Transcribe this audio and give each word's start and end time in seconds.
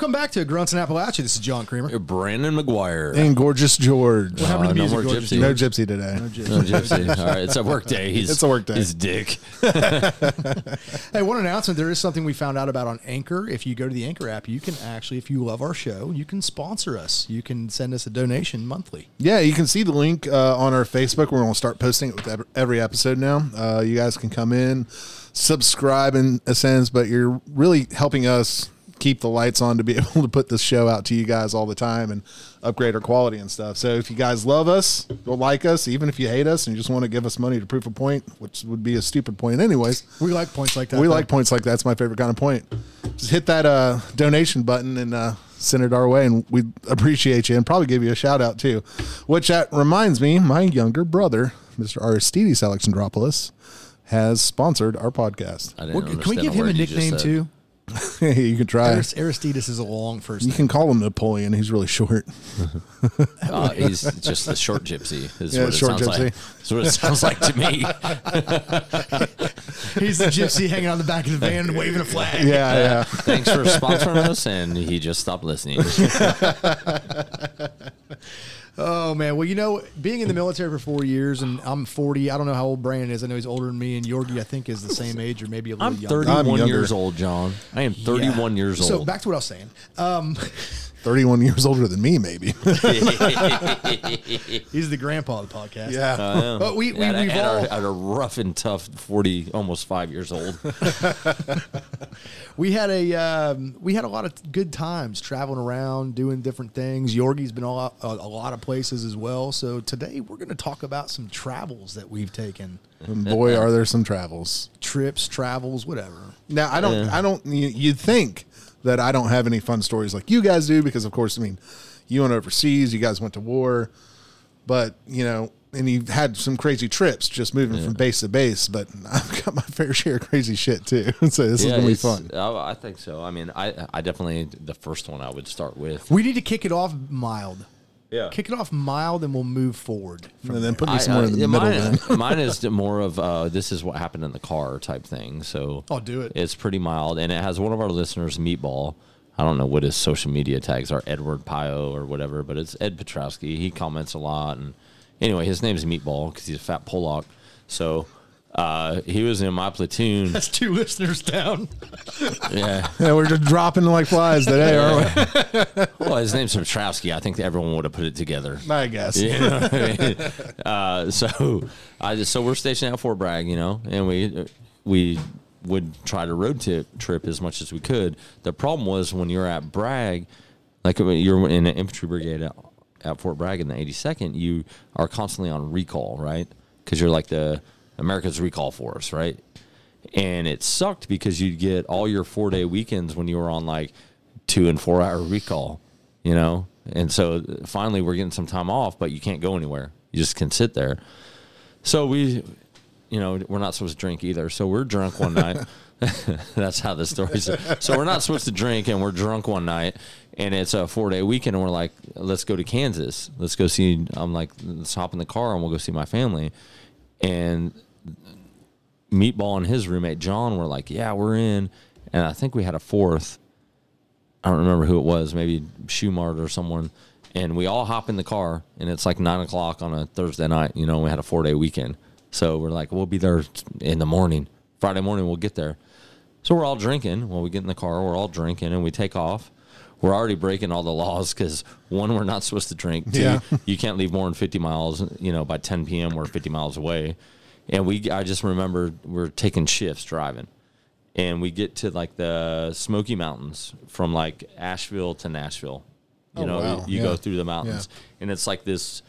Welcome 0.00 0.12
back 0.12 0.30
to 0.30 0.46
Grunts 0.46 0.72
and 0.72 0.80
Appalachia. 0.80 1.18
This 1.18 1.34
is 1.34 1.40
John 1.40 1.66
Creamer. 1.66 1.98
Brandon 1.98 2.54
McGuire. 2.56 3.14
And 3.14 3.36
gorgeous 3.36 3.76
George. 3.76 4.32
What 4.40 4.48
happened 4.48 4.64
to 4.64 4.70
Uh, 4.70 4.72
no 4.72 4.74
music, 4.74 4.92
more 4.94 5.02
Gorgeous 5.02 5.30
gypsy. 5.30 5.40
No 5.40 5.52
gypsy 5.52 5.86
today. 5.86 6.16
No, 6.18 6.62
Gypsy. 6.62 7.18
All 7.18 7.26
right, 7.26 7.40
it's 7.40 7.56
a 7.56 7.62
work 7.62 7.84
day. 7.84 8.10
He's, 8.10 8.30
It's 8.30 8.42
a 8.42 8.48
work 8.48 8.64
day. 8.64 8.76
He's 8.76 8.94
dick. 8.94 9.38
Hey, 11.12 11.20
one 11.20 11.36
announcement. 11.38 11.76
There 11.76 11.90
is 11.90 11.98
something 11.98 12.24
we 12.24 12.32
found 12.32 12.56
out 12.56 12.70
about 12.70 12.86
on 12.86 12.98
Anchor. 13.04 13.46
If 13.46 13.66
you 13.66 13.74
go 13.74 13.88
to 13.88 13.94
the 13.94 14.06
Anchor 14.06 14.26
app, 14.30 14.48
you 14.48 14.58
can 14.58 14.74
actually, 14.82 15.18
if 15.18 15.28
you 15.28 15.44
love 15.44 15.60
our 15.60 15.74
show, 15.74 16.12
you 16.12 16.24
can 16.24 16.40
sponsor 16.40 16.96
us. 16.96 17.26
You 17.28 17.42
can 17.42 17.68
send 17.68 17.92
us 17.92 18.06
a 18.06 18.10
donation 18.10 18.66
monthly. 18.66 19.08
Yeah, 19.18 19.40
you 19.40 19.52
can 19.52 19.66
see 19.66 19.82
the 19.82 19.92
link 19.92 20.26
uh, 20.26 20.56
on 20.56 20.72
our 20.72 20.84
Facebook. 20.84 21.30
We're 21.30 21.40
going 21.40 21.50
to 21.52 21.54
start 21.54 21.78
posting 21.78 22.08
it 22.08 22.16
with 22.16 22.26
ev- 22.26 22.46
every 22.56 22.80
episode 22.80 23.18
now. 23.18 23.50
Uh, 23.54 23.82
you 23.84 23.96
guys 23.96 24.16
can 24.16 24.30
come 24.30 24.50
in, 24.54 24.86
subscribe 25.34 26.14
in 26.14 26.40
a 26.46 26.54
sense, 26.54 26.88
but 26.88 27.08
you're 27.08 27.42
really 27.52 27.86
helping 27.92 28.26
us 28.26 28.70
keep 29.00 29.20
the 29.20 29.28
lights 29.28 29.60
on 29.60 29.78
to 29.78 29.84
be 29.84 29.96
able 29.96 30.22
to 30.22 30.28
put 30.28 30.48
this 30.48 30.60
show 30.60 30.88
out 30.88 31.04
to 31.06 31.14
you 31.14 31.24
guys 31.24 31.54
all 31.54 31.66
the 31.66 31.74
time 31.74 32.10
and 32.12 32.22
upgrade 32.62 32.94
our 32.94 33.00
quality 33.00 33.38
and 33.38 33.50
stuff. 33.50 33.76
So 33.76 33.88
if 33.88 34.10
you 34.10 34.16
guys 34.16 34.46
love 34.46 34.68
us, 34.68 35.08
you'll 35.26 35.38
like 35.38 35.64
us, 35.64 35.88
even 35.88 36.08
if 36.08 36.20
you 36.20 36.28
hate 36.28 36.46
us 36.46 36.66
and 36.66 36.76
you 36.76 36.80
just 36.80 36.90
want 36.90 37.02
to 37.02 37.08
give 37.08 37.26
us 37.26 37.38
money 37.38 37.58
to 37.58 37.66
prove 37.66 37.86
a 37.86 37.90
point, 37.90 38.22
which 38.38 38.62
would 38.64 38.82
be 38.82 38.94
a 38.94 39.02
stupid 39.02 39.38
point 39.38 39.60
anyways. 39.60 40.04
We 40.20 40.32
like 40.32 40.52
points 40.52 40.76
like 40.76 40.90
that. 40.90 41.00
we 41.00 41.06
though. 41.08 41.12
like 41.14 41.26
points 41.26 41.50
like 41.50 41.62
that. 41.62 41.70
That's 41.70 41.84
my 41.84 41.94
favorite 41.94 42.18
kind 42.18 42.30
of 42.30 42.36
point. 42.36 42.64
Just 43.16 43.30
hit 43.30 43.46
that 43.46 43.66
uh, 43.66 43.98
donation 44.14 44.62
button 44.62 44.96
and 44.98 45.14
uh, 45.14 45.34
send 45.58 45.82
it 45.82 45.92
our 45.92 46.08
way, 46.08 46.26
and 46.26 46.44
we 46.50 46.62
appreciate 46.88 47.48
you 47.48 47.56
and 47.56 47.66
probably 47.66 47.86
give 47.86 48.02
you 48.02 48.10
a 48.12 48.14
shout 48.14 48.40
out 48.40 48.58
too. 48.58 48.82
Which 49.26 49.48
that 49.48 49.68
reminds 49.72 50.20
me, 50.20 50.38
my 50.38 50.60
younger 50.62 51.04
brother, 51.04 51.52
Mr. 51.78 52.00
Aristides 52.02 52.60
Alexandropoulos, 52.60 53.52
has 54.04 54.40
sponsored 54.40 54.96
our 54.96 55.10
podcast. 55.10 55.74
I 55.78 55.86
didn't 55.86 55.94
Well, 55.94 56.02
can 56.02 56.10
we 56.10 56.36
understand 56.36 56.40
give 56.40 56.52
him 56.54 56.60
a 56.60 56.64
word 56.68 56.76
you 56.76 56.86
nickname 56.86 57.10
said. 57.12 57.20
too? 57.20 57.48
you 58.20 58.56
can 58.56 58.66
try. 58.66 58.94
Aris- 58.94 59.14
Aristides 59.16 59.68
is 59.68 59.78
a 59.78 59.84
long 59.84 60.20
first 60.20 60.44
You 60.44 60.48
name. 60.50 60.56
can 60.56 60.68
call 60.68 60.90
him 60.90 61.00
Napoleon. 61.00 61.52
He's 61.52 61.70
really 61.72 61.86
short. 61.86 62.26
Uh, 63.42 63.70
he's 63.70 64.02
just 64.20 64.44
the 64.46 64.54
short 64.54 64.84
gypsy. 64.84 65.24
Is 65.40 65.56
Yeah, 65.56 65.64
what 65.64 65.72
it 65.74 65.76
short 65.76 65.98
sounds 65.98 66.02
gypsy. 66.02 66.24
like. 66.24 66.34
That's 66.34 66.70
what 66.70 66.86
it 66.86 66.90
sounds 66.90 67.22
like 67.22 67.40
to 67.40 67.58
me. 67.58 67.66
He's 70.06 70.18
the 70.18 70.26
gypsy 70.26 70.68
hanging 70.68 70.88
on 70.88 70.98
the 70.98 71.04
back 71.04 71.24
of 71.24 71.32
the 71.32 71.38
van 71.38 71.68
and 71.68 71.76
waving 71.78 72.02
a 72.02 72.04
flag. 72.04 72.46
Yeah, 72.46 72.74
yeah. 72.78 73.02
Thanks 73.04 73.50
for 73.50 73.64
sponsoring 73.64 74.16
us, 74.16 74.46
and 74.46 74.76
he 74.76 74.98
just 74.98 75.20
stopped 75.20 75.44
listening. 75.44 75.80
Oh 78.82 79.14
man, 79.14 79.36
well 79.36 79.46
you 79.46 79.54
know, 79.54 79.82
being 80.00 80.20
in 80.20 80.28
the 80.28 80.34
military 80.34 80.70
for 80.70 80.78
four 80.78 81.04
years, 81.04 81.42
and 81.42 81.60
I'm 81.64 81.84
40. 81.84 82.30
I 82.30 82.38
don't 82.38 82.46
know 82.46 82.54
how 82.54 82.64
old 82.64 82.82
Brandon 82.82 83.10
is. 83.10 83.22
I 83.22 83.26
know 83.26 83.34
he's 83.34 83.44
older 83.46 83.66
than 83.66 83.78
me, 83.78 83.96
and 83.98 84.06
Yorgi 84.06 84.40
I 84.40 84.42
think 84.42 84.68
is 84.70 84.82
the 84.86 84.94
same 84.94 85.20
age 85.20 85.42
or 85.42 85.48
maybe 85.48 85.72
a 85.72 85.76
little 85.76 85.92
younger. 85.94 86.20
I'm 86.22 86.26
younger. 86.26 86.44
31 86.46 86.58
younger. 86.58 86.74
years 86.74 86.92
old, 86.92 87.16
John. 87.16 87.52
I 87.74 87.82
am 87.82 87.92
31 87.94 88.56
Yeah. 88.56 88.62
years 88.64 88.80
old. 88.80 88.88
So 88.88 89.04
back 89.04 89.20
to 89.22 89.28
what 89.28 89.34
I 89.34 89.38
was 89.38 89.44
saying. 89.44 89.70
Um, 89.98 90.36
31 91.02 91.40
years 91.42 91.64
older 91.66 91.88
than 91.88 92.00
me, 92.02 92.18
maybe. 92.18 92.48
he's 94.72 94.90
the 94.90 94.96
grandpa 94.98 95.40
of 95.40 95.48
the 95.48 95.54
podcast. 95.54 95.92
yeah. 95.92 96.12
Uh, 96.14 96.58
But 96.58 96.76
we, 96.76 96.92
we 96.92 97.00
at, 97.02 97.14
a, 97.14 97.20
we've 97.20 97.30
at, 97.30 97.44
all 97.44 97.56
a, 97.56 97.62
at 97.62 97.82
a 97.84 97.90
rough 97.90 98.38
and 98.38 98.56
tough 98.56 98.88
40, 98.96 99.50
almost 99.54 99.86
five 99.86 100.10
years 100.10 100.30
old. 100.32 100.58
we 102.56 102.72
had 102.72 102.90
a 102.90 103.14
um, 103.14 103.76
we 103.80 103.94
had 103.94 104.04
a 104.04 104.08
lot 104.08 104.24
of 104.24 104.52
good 104.52 104.72
times 104.72 105.20
traveling 105.20 105.58
around, 105.58 106.14
doing 106.14 106.42
different 106.42 106.74
things. 106.74 107.14
Yorgi's 107.16 107.52
been 107.52 107.64
a 107.64 107.72
lot, 107.72 107.94
a, 108.02 108.06
a 108.06 108.28
lot 108.28 108.52
of 108.52 108.60
places 108.60 109.04
as 109.04 109.16
well. 109.16 109.52
So 109.52 109.80
today 109.80 110.20
we're 110.20 110.36
going 110.36 110.48
to 110.48 110.54
talk 110.54 110.82
about 110.82 111.10
some 111.10 111.28
travels 111.28 111.94
that 111.94 112.10
we've 112.10 112.32
taken, 112.32 112.78
And 113.00 113.24
boy, 113.24 113.56
are 113.56 113.70
there 113.70 113.84
some 113.84 114.04
travels. 114.04 114.70
trips, 114.80 115.28
travels, 115.28 115.86
whatever. 115.86 116.34
Now 116.48 116.70
I 116.72 116.80
don't. 116.80 117.06
Yeah. 117.06 117.16
I 117.16 117.22
don't. 117.22 117.44
You, 117.46 117.68
you'd 117.68 117.98
think 117.98 118.44
that 118.82 119.00
I 119.00 119.12
don't 119.12 119.28
have 119.28 119.46
any 119.46 119.60
fun 119.60 119.82
stories 119.82 120.14
like 120.14 120.30
you 120.30 120.42
guys 120.42 120.66
do 120.66 120.82
because, 120.82 121.04
of 121.04 121.12
course, 121.12 121.38
I 121.38 121.42
mean, 121.42 121.58
you 122.08 122.22
went 122.22 122.32
overseas. 122.32 122.92
You 122.92 123.00
guys 123.00 123.20
went 123.20 123.34
to 123.34 123.40
war, 123.40 123.90
but 124.66 124.94
you 125.06 125.24
know, 125.24 125.52
and 125.72 125.88
you've 125.88 126.08
had 126.08 126.36
some 126.36 126.56
crazy 126.56 126.88
trips 126.88 127.28
just 127.28 127.54
moving 127.54 127.82
from 127.82 127.94
base 127.94 128.20
to 128.20 128.28
base. 128.28 128.68
But 128.68 128.88
I've 129.12 129.44
got 129.44 129.54
my 129.54 129.62
fair 129.62 129.92
share 129.92 130.16
of 130.16 130.28
crazy 130.28 130.54
shit 130.54 130.86
too. 130.86 131.12
so 131.28 131.46
this 131.46 131.64
is 131.64 131.70
gonna 131.70 131.86
be 131.86 131.94
fun. 131.94 132.30
I, 132.34 132.70
I 132.70 132.74
think 132.74 132.98
so. 132.98 133.22
I 133.22 133.30
mean, 133.30 133.50
I, 133.54 133.86
I 133.92 134.00
definitely 134.00 134.48
the 134.64 134.74
first 134.74 135.08
one 135.08 135.20
I 135.20 135.30
would 135.30 135.46
start 135.46 135.76
with. 135.76 136.10
We 136.10 136.22
need 136.22 136.34
to 136.34 136.42
kick 136.42 136.64
it 136.64 136.72
off 136.72 136.94
mild. 137.08 137.64
Yeah. 138.10 138.28
Kick 138.32 138.48
it 138.50 138.58
off 138.58 138.72
mild, 138.72 139.22
and 139.24 139.32
we'll 139.32 139.44
move 139.44 139.76
forward. 139.76 140.26
From 140.44 140.56
And 140.56 140.64
then 140.64 140.72
there. 140.72 140.78
put 140.78 140.88
me 140.88 140.94
I- 140.94 140.98
somewhere 140.98 141.24
I- 141.24 141.26
in 141.28 141.32
the 141.34 141.38
yeah, 141.40 141.46
middle. 141.46 141.68
Mine, 141.70 141.98
then. 142.08 142.18
mine 142.18 142.38
is 142.40 142.62
more 142.70 143.00
of 143.00 143.18
uh, 143.18 143.48
this 143.48 143.70
is 143.72 143.84
what 143.84 143.96
happened 143.96 144.24
in 144.24 144.32
the 144.32 144.38
car 144.40 144.78
type 144.78 145.04
thing. 145.04 145.42
So 145.42 145.84
I'll 145.90 146.00
do 146.00 146.20
it. 146.22 146.32
It's 146.34 146.54
pretty 146.54 146.78
mild, 146.78 147.18
and 147.18 147.30
it 147.32 147.42
has 147.42 147.60
one 147.60 147.72
of 147.72 147.80
our 147.80 147.88
listeners, 147.90 148.38
Meatball. 148.38 148.94
I 149.38 149.44
don't 149.44 149.56
know 149.56 149.66
what 149.66 149.84
his 149.84 149.96
social 149.96 150.30
media 150.30 150.60
tags 150.60 150.90
are, 150.92 151.02
Edward 151.06 151.44
Pio 151.46 151.94
or 151.94 152.04
whatever, 152.04 152.42
but 152.42 152.58
it's 152.58 152.76
Ed 152.80 152.98
Petrowski. 152.98 153.56
He 153.56 153.70
comments 153.70 154.12
a 154.12 154.18
lot, 154.18 154.58
and 154.58 154.74
anyway, 155.20 155.46
his 155.46 155.62
name 155.62 155.76
is 155.76 155.84
Meatball 155.86 156.30
because 156.32 156.46
he's 156.46 156.56
a 156.56 156.60
fat 156.60 156.84
Pollock. 156.84 157.24
So 157.66 158.06
uh, 158.54 159.00
he 159.02 159.22
was 159.22 159.42
in 159.42 159.54
my 159.54 159.70
platoon. 159.70 160.32
That's 160.32 160.48
two 160.48 160.72
listeners 160.74 161.22
down. 161.22 161.68
yeah. 162.50 162.88
yeah, 162.98 163.12
we're 163.12 163.26
just 163.26 163.42
dropping 163.42 163.84
like 163.84 164.06
flies 164.06 164.44
today, 164.46 164.76
aren't 164.76 165.16
we? 165.16 165.84
Well, 166.10 166.16
his 166.16 166.34
name's 166.34 166.56
Petrowski. 166.56 167.14
I 167.14 167.20
think 167.20 167.38
everyone 167.38 167.76
would 167.76 167.84
have 167.84 167.92
put 167.92 168.04
it 168.04 168.16
together. 168.16 168.58
I 168.68 168.88
guess. 168.88 169.16
You 169.16 169.38
know 169.38 169.68
I 169.70 169.96
mean? 169.98 170.56
uh, 170.66 171.10
so 171.10 171.68
I 172.00 172.16
just 172.16 172.32
so 172.32 172.42
we're 172.42 172.54
stationed 172.56 172.92
at 172.92 172.98
Fort 172.98 173.18
Bragg, 173.18 173.46
you 173.48 173.56
know, 173.56 173.80
and 173.88 174.08
we 174.08 174.46
we 174.84 175.18
would 175.64 176.04
try 176.04 176.24
to 176.24 176.34
road 176.34 176.60
trip 176.60 176.86
trip 176.98 177.26
as 177.26 177.40
much 177.40 177.60
as 177.60 177.72
we 177.72 177.78
could. 177.78 178.16
The 178.42 178.52
problem 178.52 178.86
was 178.86 179.12
when 179.14 179.30
you're 179.30 179.46
at 179.46 179.70
Bragg, 179.70 180.26
like 180.84 180.98
when 180.98 181.18
you're 181.18 181.48
in 181.48 181.66
an 181.66 181.76
infantry 181.76 182.08
brigade 182.08 182.42
at, 182.42 182.56
at 183.02 183.20
Fort 183.20 183.38
Bragg 183.38 183.60
in 183.60 183.68
the 183.68 183.74
82nd, 183.74 184.34
you 184.34 184.64
are 184.96 185.06
constantly 185.06 185.50
on 185.50 185.70
recall, 185.70 186.16
right? 186.18 186.48
Because 186.84 187.00
you're 187.00 187.10
like 187.10 187.28
the 187.28 187.62
America's 188.00 188.40
recall 188.40 188.70
force, 188.70 189.12
right? 189.12 189.38
And 190.14 190.48
it 190.48 190.62
sucked 190.62 191.08
because 191.08 191.40
you'd 191.40 191.58
get 191.58 191.86
all 191.86 192.08
your 192.08 192.24
four 192.24 192.50
day 192.50 192.64
weekends 192.64 193.14
when 193.14 193.28
you 193.28 193.36
were 193.36 193.50
on 193.50 193.66
like 193.66 193.92
two 194.46 194.68
and 194.68 194.80
four 194.80 195.02
hour 195.02 195.22
recall, 195.22 195.80
you 196.24 196.34
know? 196.34 196.66
And 196.92 197.12
so 197.12 197.42
finally 197.66 198.00
we're 198.00 198.14
getting 198.14 198.30
some 198.30 198.46
time 198.46 198.70
off, 198.70 198.98
but 198.98 199.12
you 199.12 199.20
can't 199.20 199.40
go 199.40 199.56
anywhere. 199.56 199.92
You 200.10 200.18
just 200.18 200.34
can 200.34 200.50
sit 200.50 200.74
there. 200.74 200.98
So 201.82 202.06
we, 202.06 202.42
you 203.10 203.20
know, 203.20 203.40
we're 203.48 203.58
not 203.58 203.74
supposed 203.74 203.96
to 203.96 204.00
drink 204.00 204.24
either. 204.24 204.48
So 204.48 204.66
we're 204.66 204.84
drunk 204.84 205.20
one 205.20 205.34
night. 205.34 205.58
That's 206.54 206.80
how 206.80 206.94
the 206.94 207.04
story's. 207.04 207.50
So 207.78 207.96
we're 207.96 208.04
not 208.04 208.22
supposed 208.22 208.46
to 208.46 208.50
drink, 208.50 208.88
and 208.88 209.02
we're 209.02 209.12
drunk 209.12 209.46
one 209.46 209.66
night, 209.66 209.96
and 210.34 210.54
it's 210.54 210.72
a 210.72 210.88
four 210.88 211.10
day 211.10 211.22
weekend, 211.22 211.54
and 211.54 211.62
we're 211.62 211.70
like, 211.70 211.92
let's 212.14 212.44
go 212.44 212.56
to 212.56 212.64
Kansas. 212.64 213.30
Let's 213.38 213.54
go 213.54 213.66
see. 213.66 214.06
I'm 214.14 214.32
like, 214.32 214.50
let's 214.64 214.94
hop 214.94 215.12
in 215.12 215.18
the 215.18 215.26
car 215.26 215.52
and 215.52 215.62
we'll 215.62 215.70
go 215.70 215.76
see 215.76 215.92
my 215.92 216.06
family. 216.06 216.52
And 217.20 217.74
Meatball 219.10 219.56
and 219.56 219.66
his 219.66 219.88
roommate 219.88 220.18
John 220.18 220.56
were 220.56 220.66
like, 220.66 220.90
yeah, 220.90 221.12
we're 221.12 221.36
in, 221.36 221.70
and 222.12 222.24
I 222.24 222.32
think 222.32 222.54
we 222.54 222.64
had 222.64 222.74
a 222.74 222.78
fourth. 222.80 223.38
I 224.44 224.50
don't 224.50 224.60
remember 224.60 224.86
who 224.86 224.98
it 224.98 225.04
was, 225.04 225.34
maybe 225.34 225.60
Schumart 225.86 226.42
or 226.42 226.48
someone. 226.48 226.90
And 227.34 227.56
we 227.56 227.66
all 227.66 227.84
hop 227.84 228.08
in 228.08 228.16
the 228.16 228.24
car, 228.24 228.64
and 228.78 228.88
it's 228.90 229.06
like 229.06 229.20
nine 229.20 229.40
o'clock 229.40 229.82
on 229.82 229.94
a 229.94 230.06
Thursday 230.06 230.48
night. 230.48 230.72
You 230.74 230.86
know, 230.86 230.98
we 231.00 231.10
had 231.10 231.18
a 231.18 231.22
four 231.22 231.42
day 231.42 231.54
weekend. 231.54 231.96
So 232.32 232.58
we're 232.58 232.70
like, 232.70 232.90
we'll 232.92 233.06
be 233.06 233.18
there 233.18 233.42
in 233.80 233.98
the 233.98 234.06
morning. 234.06 234.48
Friday 234.80 235.00
morning, 235.00 235.26
we'll 235.26 235.36
get 235.36 235.54
there. 235.54 235.76
So 236.42 236.54
we're 236.54 236.64
all 236.64 236.76
drinking. 236.76 237.28
Well, 237.28 237.42
we 237.42 237.50
get 237.50 237.60
in 237.62 237.66
the 237.68 237.74
car, 237.74 238.02
we're 238.02 238.16
all 238.16 238.28
drinking, 238.28 238.72
and 238.72 238.82
we 238.82 238.90
take 238.90 239.14
off. 239.14 239.50
We're 240.00 240.14
already 240.14 240.34
breaking 240.34 240.72
all 240.72 240.82
the 240.82 240.92
laws 240.92 241.34
because 241.34 241.62
one, 241.90 242.14
we're 242.14 242.24
not 242.24 242.42
supposed 242.42 242.68
to 242.68 242.74
drink. 242.74 243.12
Two, 243.12 243.20
Yeah. 243.20 243.40
you 243.66 243.76
can't 243.76 243.98
leave 243.98 244.12
more 244.12 244.24
than 244.24 244.32
50 244.34 244.58
miles. 244.58 245.02
You 245.20 245.32
know, 245.32 245.44
by 245.44 245.58
10 245.58 245.84
p.m., 245.86 246.14
we're 246.14 246.24
50 246.24 246.48
miles 246.48 246.76
away. 246.78 247.16
And 247.68 247.86
we, 247.86 248.10
I 248.10 248.22
just 248.24 248.42
remember 248.42 248.92
we're 249.04 249.28
taking 249.28 249.66
shifts 249.66 250.04
driving 250.04 250.48
and 251.14 251.40
we 251.40 251.50
get 251.50 251.76
to 251.76 251.90
like 251.90 252.16
the 252.16 252.72
Smoky 252.72 253.14
Mountains 253.16 253.74
from 253.88 254.12
like 254.14 254.44
Asheville 254.56 255.14
to 255.16 255.28
Nashville. 255.28 255.84
You 256.36 256.44
Oh, 256.44 256.46
know, 256.46 256.58
wow. 256.60 256.84
you 256.86 256.98
Yeah. 256.98 257.02
go 257.04 257.16
through 257.16 257.36
the 257.36 257.44
mountains, 257.44 257.88
and 258.20 258.30
it's 258.30 258.46
like 258.46 258.62
this. 258.64 259.02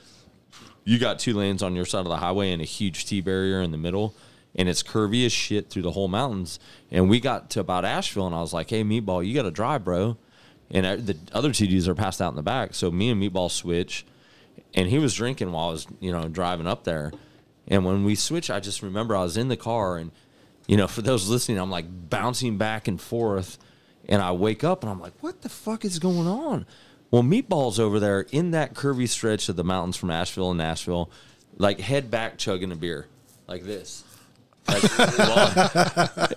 You 0.83 0.98
got 0.98 1.19
two 1.19 1.36
lanes 1.36 1.62
on 1.62 1.75
your 1.75 1.86
side 1.86 2.00
of 2.00 2.07
the 2.07 2.18
highway 2.18 2.51
and 2.51 2.59
a 2.62 2.65
huge 2.65 3.06
T 3.06 3.21
barrier 3.21 3.62
in 3.62 3.69
the 3.69 3.77
middle, 3.77 4.15
and 4.56 4.68
it's 4.68 4.81
curvy 4.81 5.24
as 5.27 5.31
shit 5.31 5.69
through 5.69 5.83
the 5.83 5.92
whole 5.92 6.07
mountains. 6.07 6.59
And 6.89 7.07
we 7.12 7.19
got 7.19 7.51
to 7.51 7.59
about 7.59 7.86
Asheville, 7.86 8.25
and 8.25 8.36
I 8.36 8.42
was 8.42 8.54
like, 8.54 8.71
"Hey, 8.71 8.83
Meatball, 8.83 9.24
you 9.25 9.36
got 9.36 9.44
to 9.44 9.51
drive, 9.51 9.83
bro." 9.86 10.18
And 10.71 10.88
I, 10.88 10.95
the 10.95 11.15
other 11.31 11.51
two 11.54 11.68
dudes 11.68 11.88
are 11.88 11.94
passed 11.94 12.19
out 12.24 12.30
in 12.30 12.36
the 12.36 12.42
back, 12.42 12.74
so 12.74 12.89
me 12.89 13.12
and 13.12 13.21
Meatball 13.21 13.51
switch, 13.51 14.04
and 14.74 14.89
he 14.89 14.97
was 14.97 15.13
drinking 15.13 15.51
while 15.51 15.69
I 15.69 15.71
was, 15.74 15.86
you 16.00 16.12
know, 16.12 16.27
driving 16.27 16.65
up 16.65 16.86
there. 16.86 17.12
And 17.71 17.85
when 17.85 18.03
we 18.03 18.15
switched, 18.15 18.51
I 18.51 18.59
just 18.59 18.83
remember 18.83 19.15
I 19.15 19.23
was 19.23 19.38
in 19.38 19.47
the 19.47 19.56
car, 19.56 19.95
and 19.95 20.12
you 20.68 20.75
know, 20.75 20.88
for 20.88 21.01
those 21.01 21.29
listening, 21.29 21.57
I'm 21.57 21.71
like 21.71 21.85
bouncing 22.09 22.57
back 22.57 22.89
and 22.89 23.00
forth, 23.00 23.57
and 24.09 24.21
I 24.21 24.33
wake 24.33 24.65
up 24.65 24.83
and 24.83 24.91
I'm 24.91 25.00
like, 25.00 25.13
"What 25.21 25.41
the 25.41 25.47
fuck 25.47 25.85
is 25.85 25.97
going 25.97 26.27
on?" 26.27 26.65
Well, 27.12 27.23
Meatball's 27.23 27.79
over 27.79 27.97
there 27.97 28.21
in 28.31 28.51
that 28.51 28.73
curvy 28.73 29.07
stretch 29.07 29.47
of 29.47 29.56
the 29.56 29.63
mountains 29.63 29.95
from 29.95 30.12
Asheville 30.12 30.51
and 30.51 30.57
Nashville, 30.57 31.09
like 31.57 31.79
head 31.79 32.12
back 32.12 32.38
chugging 32.38 32.73
a 32.73 32.75
beer, 32.75 33.07
like 33.47 33.63
this. 33.63 34.03
Like, 34.68 34.83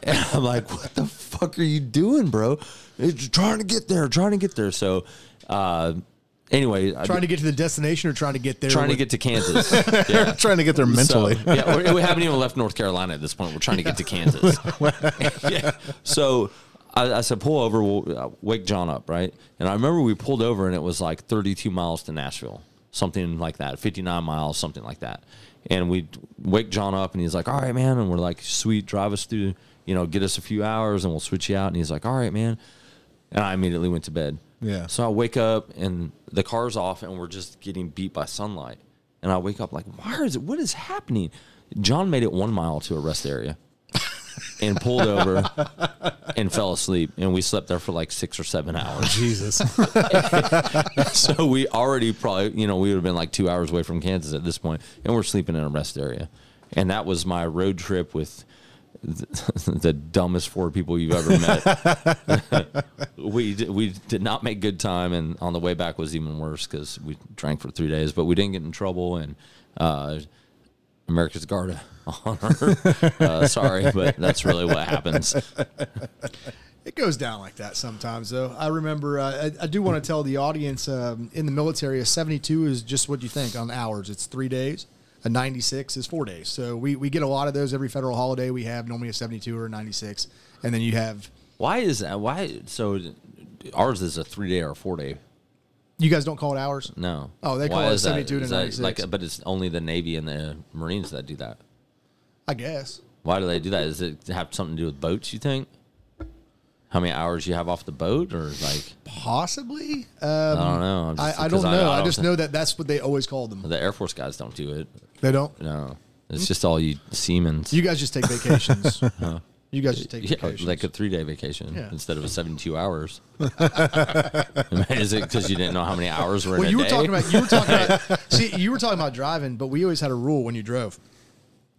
and 0.04 0.19
I'm 0.32 0.44
like, 0.44 0.70
what 0.70 0.94
the 0.94 1.06
fuck 1.06 1.58
are 1.58 1.62
you 1.62 1.81
doing, 1.81 2.28
bro? 2.28 2.58
It's 2.96 3.28
trying 3.28 3.58
to 3.58 3.64
get 3.64 3.88
there, 3.88 4.06
trying 4.08 4.31
to 4.31 4.36
get 4.36 4.54
there. 4.54 4.70
So, 4.70 5.04
uh, 5.48 5.94
anyway, 6.50 6.94
I- 6.94 7.05
Trying 7.05 7.23
to 7.23 7.26
get 7.26 7.38
to 7.38 7.44
the 7.44 7.52
destination 7.52 8.11
or 8.11 8.12
trying 8.12 8.35
to 8.35 8.38
get 8.38 8.61
there? 8.61 8.70
trying 8.70 8.88
to 8.88 8.93
with- 8.93 8.99
get 8.99 9.11
to 9.11 9.19
Kansas. 9.19 9.73
yeah. 10.08 10.32
trying 10.32 10.58
to 10.58 10.64
get 10.64 10.76
there 10.76 10.87
mentally. 10.87 11.37
So, 11.37 11.52
yeah, 11.55 11.75
we're, 11.76 11.94
we 11.94 12.00
haven't 12.00 12.23
even 12.23 12.38
left 12.38 12.56
North 12.56 12.75
Carolina 12.75 13.14
at 13.14 13.20
this 13.20 13.35
point. 13.35 13.52
We're 13.52 13.58
trying 13.61 13.79
to 13.79 13.82
get 13.82 13.96
to 13.99 14.05
Kansas. 14.05 14.58
yeah. 15.50 15.73
So 16.02 16.50
I, 16.94 17.14
I 17.14 17.20
said, 17.23 17.41
pull 17.41 17.61
over, 17.61 17.82
we'll 17.82 18.19
uh, 18.19 18.31
wake 18.41 18.64
John 18.67 18.88
up, 18.88 19.11
right? 19.11 19.35
And 19.58 19.69
I 19.69 19.73
remember 19.73 20.00
we 20.00 20.14
pulled 20.14 20.43
over 20.43 20.67
and 20.67 20.75
it 20.75 20.82
was 20.82 21.00
like 21.00 21.25
32 21.26 21.70
miles 21.70 22.02
to 22.05 22.12
Nashville, 22.12 22.62
something 22.93 23.38
like 23.38 23.56
that, 23.58 23.79
59 23.79 24.25
miles, 24.25 24.56
something 24.56 24.82
like 24.85 25.00
that. 25.00 25.25
And 25.70 25.88
we 25.88 26.08
wake 26.43 26.70
John 26.70 26.94
up 26.94 27.14
and 27.14 27.23
he's 27.23 27.35
like, 27.35 27.49
all 27.49 27.61
right, 27.61 27.75
man. 27.75 27.99
And 27.99 28.11
we're 28.11 28.19
like, 28.19 28.41
sweet, 28.43 28.87
drive 28.87 29.12
us 29.12 29.25
through, 29.25 29.55
you 29.87 29.94
know, 29.94 30.06
get 30.06 30.23
us 30.23 30.38
a 30.38 30.43
few 30.43 30.62
hours 30.62 31.05
and 31.05 31.12
we'll 31.12 31.20
switch 31.20 31.49
you 31.49 31.56
out. 31.56 31.69
And 31.69 31.76
he's 31.76 31.91
like, 31.91 32.05
all 32.05 32.14
right, 32.14 32.32
man. 32.32 32.58
And 33.32 33.43
I 33.43 33.55
immediately 33.55 33.88
went 33.88 34.05
to 34.05 34.11
bed. 34.11 34.38
Yeah. 34.60 34.86
So 34.86 35.04
I 35.04 35.08
wake 35.08 35.36
up 35.36 35.70
and 35.76 36.12
the 36.30 36.42
car's 36.42 36.76
off 36.76 37.02
and 37.02 37.18
we're 37.18 37.28
just 37.28 37.60
getting 37.60 37.88
beat 37.88 38.12
by 38.12 38.24
sunlight. 38.24 38.78
And 39.22 39.32
I 39.32 39.38
wake 39.38 39.60
up 39.60 39.72
like, 39.72 39.86
why 39.96 40.22
is 40.22 40.36
it? 40.36 40.42
What 40.42 40.58
is 40.58 40.74
happening? 40.74 41.30
John 41.80 42.10
made 42.10 42.22
it 42.22 42.32
one 42.32 42.52
mile 42.52 42.80
to 42.80 42.96
a 42.96 43.00
rest 43.00 43.24
area 43.24 43.56
and 44.60 44.76
pulled 44.80 45.02
over 45.02 45.50
and 46.36 46.52
fell 46.52 46.72
asleep. 46.72 47.12
And 47.16 47.32
we 47.32 47.40
slept 47.40 47.68
there 47.68 47.78
for 47.78 47.92
like 47.92 48.12
six 48.12 48.38
or 48.38 48.44
seven 48.44 48.76
hours. 48.76 49.04
Oh, 49.04 49.08
Jesus. 49.08 49.56
so 51.12 51.46
we 51.46 51.66
already 51.68 52.12
probably, 52.12 52.60
you 52.60 52.66
know, 52.66 52.76
we 52.76 52.90
would 52.90 52.96
have 52.96 53.04
been 53.04 53.14
like 53.14 53.32
two 53.32 53.48
hours 53.48 53.70
away 53.70 53.82
from 53.82 54.00
Kansas 54.00 54.34
at 54.34 54.44
this 54.44 54.58
point, 54.58 54.82
and 55.04 55.14
we're 55.14 55.22
sleeping 55.22 55.56
in 55.56 55.64
a 55.64 55.68
rest 55.68 55.96
area. 55.96 56.28
And 56.72 56.90
that 56.90 57.06
was 57.06 57.24
my 57.24 57.46
road 57.46 57.78
trip 57.78 58.14
with 58.14 58.44
the, 59.82 59.92
dumbest 59.92 60.48
four 60.48 60.70
people 60.70 60.98
you've 60.98 61.12
ever 61.12 61.38
met. 61.38 62.86
we 63.16 63.54
did, 63.54 63.68
we 63.68 63.90
did 64.08 64.22
not 64.22 64.42
make 64.42 64.60
good 64.60 64.80
time, 64.80 65.12
and 65.12 65.36
on 65.40 65.52
the 65.52 65.60
way 65.60 65.74
back 65.74 65.98
was 65.98 66.16
even 66.16 66.38
worse 66.38 66.66
because 66.66 66.98
we 67.00 67.18
drank 67.36 67.60
for 67.60 67.70
three 67.70 67.88
days, 67.88 68.12
but 68.12 68.24
we 68.24 68.34
didn't 68.34 68.52
get 68.52 68.62
in 68.62 68.72
trouble. 68.72 69.18
And 69.18 69.36
uh, 69.76 70.20
America's 71.06 71.44
Guard 71.44 71.78
of 72.06 72.20
Honor. 72.24 72.76
uh, 73.20 73.46
sorry, 73.46 73.90
but 73.92 74.16
that's 74.16 74.46
really 74.46 74.64
what 74.64 74.88
happens. 74.88 75.34
It 76.84 76.94
goes 76.94 77.16
down 77.16 77.40
like 77.40 77.56
that 77.56 77.76
sometimes, 77.76 78.30
though. 78.30 78.54
I 78.58 78.68
remember, 78.68 79.18
uh, 79.18 79.50
I, 79.60 79.64
I 79.64 79.66
do 79.66 79.82
want 79.82 80.02
to 80.02 80.06
tell 80.06 80.22
the 80.22 80.36
audience 80.36 80.88
um, 80.88 81.30
in 81.32 81.46
the 81.46 81.52
military, 81.52 81.98
a 82.00 82.06
72 82.06 82.66
is 82.66 82.82
just 82.82 83.08
what 83.08 83.22
you 83.22 83.28
think 83.28 83.56
on 83.56 83.70
hours. 83.70 84.10
It's 84.10 84.26
three 84.26 84.48
days. 84.48 84.86
A 85.24 85.28
96 85.28 85.96
is 85.96 86.06
four 86.06 86.24
days. 86.26 86.48
So 86.48 86.76
we, 86.76 86.96
we 86.96 87.08
get 87.10 87.22
a 87.22 87.26
lot 87.26 87.48
of 87.48 87.54
those 87.54 87.72
every 87.72 87.88
federal 87.88 88.14
holiday. 88.14 88.50
We 88.50 88.64
have 88.64 88.86
normally 88.88 89.08
a 89.08 89.12
72 89.14 89.56
or 89.58 89.66
a 89.66 89.68
96. 89.70 90.28
And 90.62 90.72
then 90.74 90.80
you 90.82 90.92
have, 90.92 91.30
Why 91.56 91.78
is 91.78 92.00
that? 92.00 92.20
Why? 92.20 92.60
So 92.66 93.00
ours 93.72 94.02
is 94.02 94.18
a 94.18 94.24
three 94.24 94.50
day 94.50 94.60
or 94.60 94.72
a 94.72 94.76
four 94.76 94.96
day. 94.96 95.16
you 95.98 96.10
guys 96.10 96.24
don't 96.26 96.36
call 96.36 96.54
it 96.54 96.58
hours? 96.60 96.92
No. 96.96 97.30
Oh, 97.42 97.56
they 97.56 97.68
Why 97.68 97.74
call 97.84 97.90
it 97.90 97.94
is 97.94 98.02
that? 98.02 98.10
72 98.28 98.40
to 98.40 98.48
96. 98.48 98.80
Like, 98.80 99.10
but 99.10 99.22
it's 99.22 99.40
only 99.46 99.68
the 99.70 99.80
Navy 99.80 100.16
and 100.16 100.28
the 100.28 100.56
Marines 100.74 101.10
that 101.12 101.24
do 101.24 101.36
that. 101.36 101.58
I 102.46 102.52
guess. 102.54 103.00
Why 103.22 103.40
do 103.40 103.46
they 103.46 103.58
do 103.60 103.70
that? 103.70 103.84
Does 103.84 104.02
it 104.02 104.26
have 104.28 104.48
something 104.54 104.76
to 104.76 104.82
do 104.82 104.86
with 104.86 105.00
boats? 105.00 105.32
You 105.32 105.38
think? 105.38 105.68
How 106.90 107.00
many 107.00 107.12
hours 107.12 107.44
you 107.46 107.54
have 107.54 107.68
off 107.68 107.84
the 107.84 107.90
boat, 107.92 108.32
or 108.32 108.44
like 108.62 108.92
Possibly. 109.04 110.06
Um, 110.22 110.28
I 110.30 110.54
don't 110.54 110.80
know. 110.80 111.02
I'm 111.08 111.18
I, 111.18 111.48
just- 111.48 111.50
don't 111.50 111.62
know. 111.72 111.90
I, 111.90 111.96
don't 111.96 112.04
just 112.06 112.18
thi- 112.18 112.22
know 112.24 112.36
that 112.36 112.52
that's 112.52 112.78
what 112.78 112.86
they 112.86 113.00
always 113.00 113.26
call 113.26 113.48
them. 113.48 113.62
the 113.62 113.80
Air 113.80 113.92
Force 113.92 114.12
guys 114.12 114.36
don't 114.36 114.54
do 114.54 114.70
it. 114.74 114.86
They 115.24 115.32
don't. 115.32 115.58
No, 115.58 115.96
it's 116.28 116.46
just 116.46 116.66
all 116.66 116.78
you 116.78 116.96
seamen. 117.10 117.64
You 117.70 117.80
guys 117.80 117.98
just 117.98 118.12
take 118.12 118.26
vacations. 118.26 119.02
You 119.70 119.82
guys 119.82 119.96
just 119.96 120.08
take 120.08 120.22
yeah, 120.22 120.36
vacations. 120.36 120.68
like 120.68 120.84
a 120.84 120.88
three 120.88 121.08
day 121.08 121.24
vacation 121.24 121.74
Yeah. 121.74 121.88
instead 121.90 122.16
of 122.16 122.22
a 122.22 122.28
seventy 122.28 122.56
two 122.62 122.76
hours. 122.76 123.20
Is 123.40 125.12
it 125.12 125.22
because 125.22 125.50
you 125.50 125.56
didn't 125.56 125.74
know 125.74 125.82
how 125.82 125.96
many 125.96 126.08
hours 126.08 126.46
were 126.46 126.58
well, 126.58 126.62
in 126.62 126.68
a 126.68 126.70
you 126.70 126.78
were 126.78 126.84
day? 126.84 126.90
talking 126.90 127.08
about 127.08 127.32
you 127.32 127.40
were 127.40 127.46
talking 127.48 127.74
about 127.74 128.20
see 128.32 128.54
you 128.54 128.70
were 128.70 128.78
talking 128.78 129.00
about 129.00 129.14
driving, 129.14 129.56
but 129.56 129.68
we 129.68 129.82
always 129.82 129.98
had 129.98 130.12
a 130.12 130.14
rule 130.14 130.44
when 130.44 130.54
you 130.54 130.62
drove. 130.62 131.00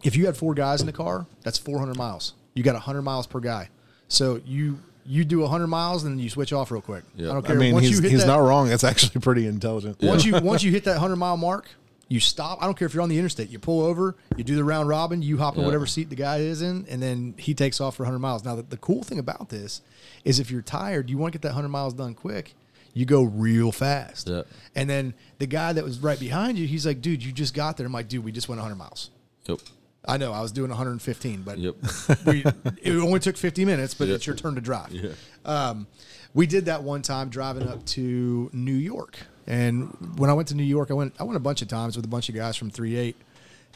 If 0.03 0.18
you 0.18 0.25
had 0.25 0.36
four 0.36 0.53
guys 0.53 0.81
in 0.81 0.88
the 0.88 0.94
car, 0.94 1.25
that's 1.42 1.57
400 1.57 1.95
miles. 1.95 2.33
You 2.53 2.63
got 2.63 2.74
100 2.74 3.01
miles 3.01 3.27
per 3.27 3.39
guy. 3.39 3.69
So 4.09 4.42
you 4.45 4.80
you 5.06 5.24
do 5.24 5.39
100 5.39 5.68
miles 5.68 6.03
and 6.03 6.12
then 6.12 6.19
you 6.19 6.30
switch 6.30 6.51
off 6.51 6.71
real 6.71 6.81
quick. 6.81 7.06
Yeah. 7.15 7.30
I 7.30 7.33
don't 7.33 7.45
I 7.45 7.47
care. 7.47 7.56
mean, 7.57 7.74
once 7.75 7.88
he's, 7.88 7.95
you 7.95 8.01
hit 8.03 8.12
he's 8.12 8.21
that, 8.21 8.27
not 8.27 8.39
wrong. 8.39 8.69
It's 8.69 8.83
actually 8.83 9.21
pretty 9.21 9.47
intelligent. 9.47 10.01
once 10.01 10.25
you 10.25 10.38
once 10.42 10.63
you 10.63 10.71
hit 10.71 10.83
that 10.83 11.00
100 11.00 11.15
mile 11.15 11.38
mark, 11.38 11.69
you 12.07 12.19
stop. 12.19 12.60
I 12.62 12.66
don't 12.66 12.78
care 12.78 12.86
if 12.86 12.94
you're 12.94 13.02
on 13.04 13.10
the 13.10 13.18
interstate. 13.18 13.50
You 13.50 13.57
pull 13.60 13.81
over, 13.84 14.16
you 14.38 14.44
do 14.44 14.56
the 14.56 14.63
round 14.63 14.88
robin, 14.90 15.22
you 15.22 15.38
hop 15.38 15.56
in 15.56 15.62
Yeah. 15.62 15.66
whatever 15.66 15.86
seat 15.88 16.10
the 16.10 16.16
guy 16.16 16.38
is 16.38 16.62
in, 16.62 16.86
and 16.88 17.02
then 17.02 17.34
he 17.38 17.54
takes 17.54 17.81
off 17.81 17.96
for 17.96 18.04
100 18.04 18.19
miles. 18.19 18.44
Now, 18.46 18.56
the, 18.56 18.62
the 18.63 18.78
cool 18.78 19.02
thing 19.04 19.18
about 19.19 19.50
this 19.50 19.81
is 20.24 20.40
if 20.40 20.52
you're 20.52 20.62
tired, 20.62 21.10
you 21.10 21.18
want 21.18 21.34
to 21.34 21.38
get 21.40 21.42
that 21.44 21.50
100 21.56 21.69
miles 21.69 21.94
done 21.94 22.13
quick, 22.13 22.54
you 22.94 23.06
go 23.06 23.24
real 23.24 23.72
fast. 23.72 24.30
Yeah. 24.30 24.44
And 24.75 24.90
then 24.90 25.13
the 25.40 25.48
guy 25.48 25.74
that 25.74 25.84
was 25.84 26.00
right 26.00 26.19
behind 26.19 26.57
you, 26.60 26.68
he's 26.68 26.86
like, 26.86 27.02
dude, 27.02 27.24
you 27.24 27.31
just 27.31 27.54
got 27.54 27.75
there. 27.78 27.86
I'm 27.88 27.92
like, 27.94 28.07
dude, 28.07 28.24
we 28.24 28.31
just 28.31 28.48
went 28.50 28.60
100 28.62 28.75
miles. 28.75 29.10
Yep. 29.48 29.60
I 30.07 30.18
know 30.18 30.31
I 30.31 30.42
was 30.42 30.52
doing 30.52 30.69
115, 30.69 31.42
but 31.42 31.57
Yep. 31.57 31.75
we, 32.28 32.46
it 32.84 32.96
only 32.96 33.19
took 33.19 33.36
50 33.36 33.66
minutes, 33.66 33.96
but 33.96 34.07
it's 34.07 34.28
your 34.28 34.36
turn 34.36 34.54
to 34.56 34.62
drive. 34.62 34.92
Yeah. 34.92 35.10
Um, 35.44 35.88
we 36.36 36.46
did 36.46 36.66
that 36.66 36.84
one 36.84 37.02
time 37.02 37.30
driving 37.30 37.68
up 37.68 37.84
to 37.88 38.50
New 38.54 38.74
York. 38.75 39.18
And 39.47 39.95
when 40.18 40.30
I 40.30 40.33
went 40.33 40.47
to 40.50 40.56
New 40.56 40.63
York, 40.63 40.89
I 40.92 40.94
went 40.94 41.13
I 41.19 41.24
went 41.24 41.38
a 41.38 41.39
bunch 41.42 41.62
of 41.62 41.68
times 41.68 41.95
with 41.95 42.06
a 42.06 42.07
bunch 42.09 42.30
of 42.30 42.36
guys 42.36 42.56
from 42.57 42.69
38. 42.69 43.15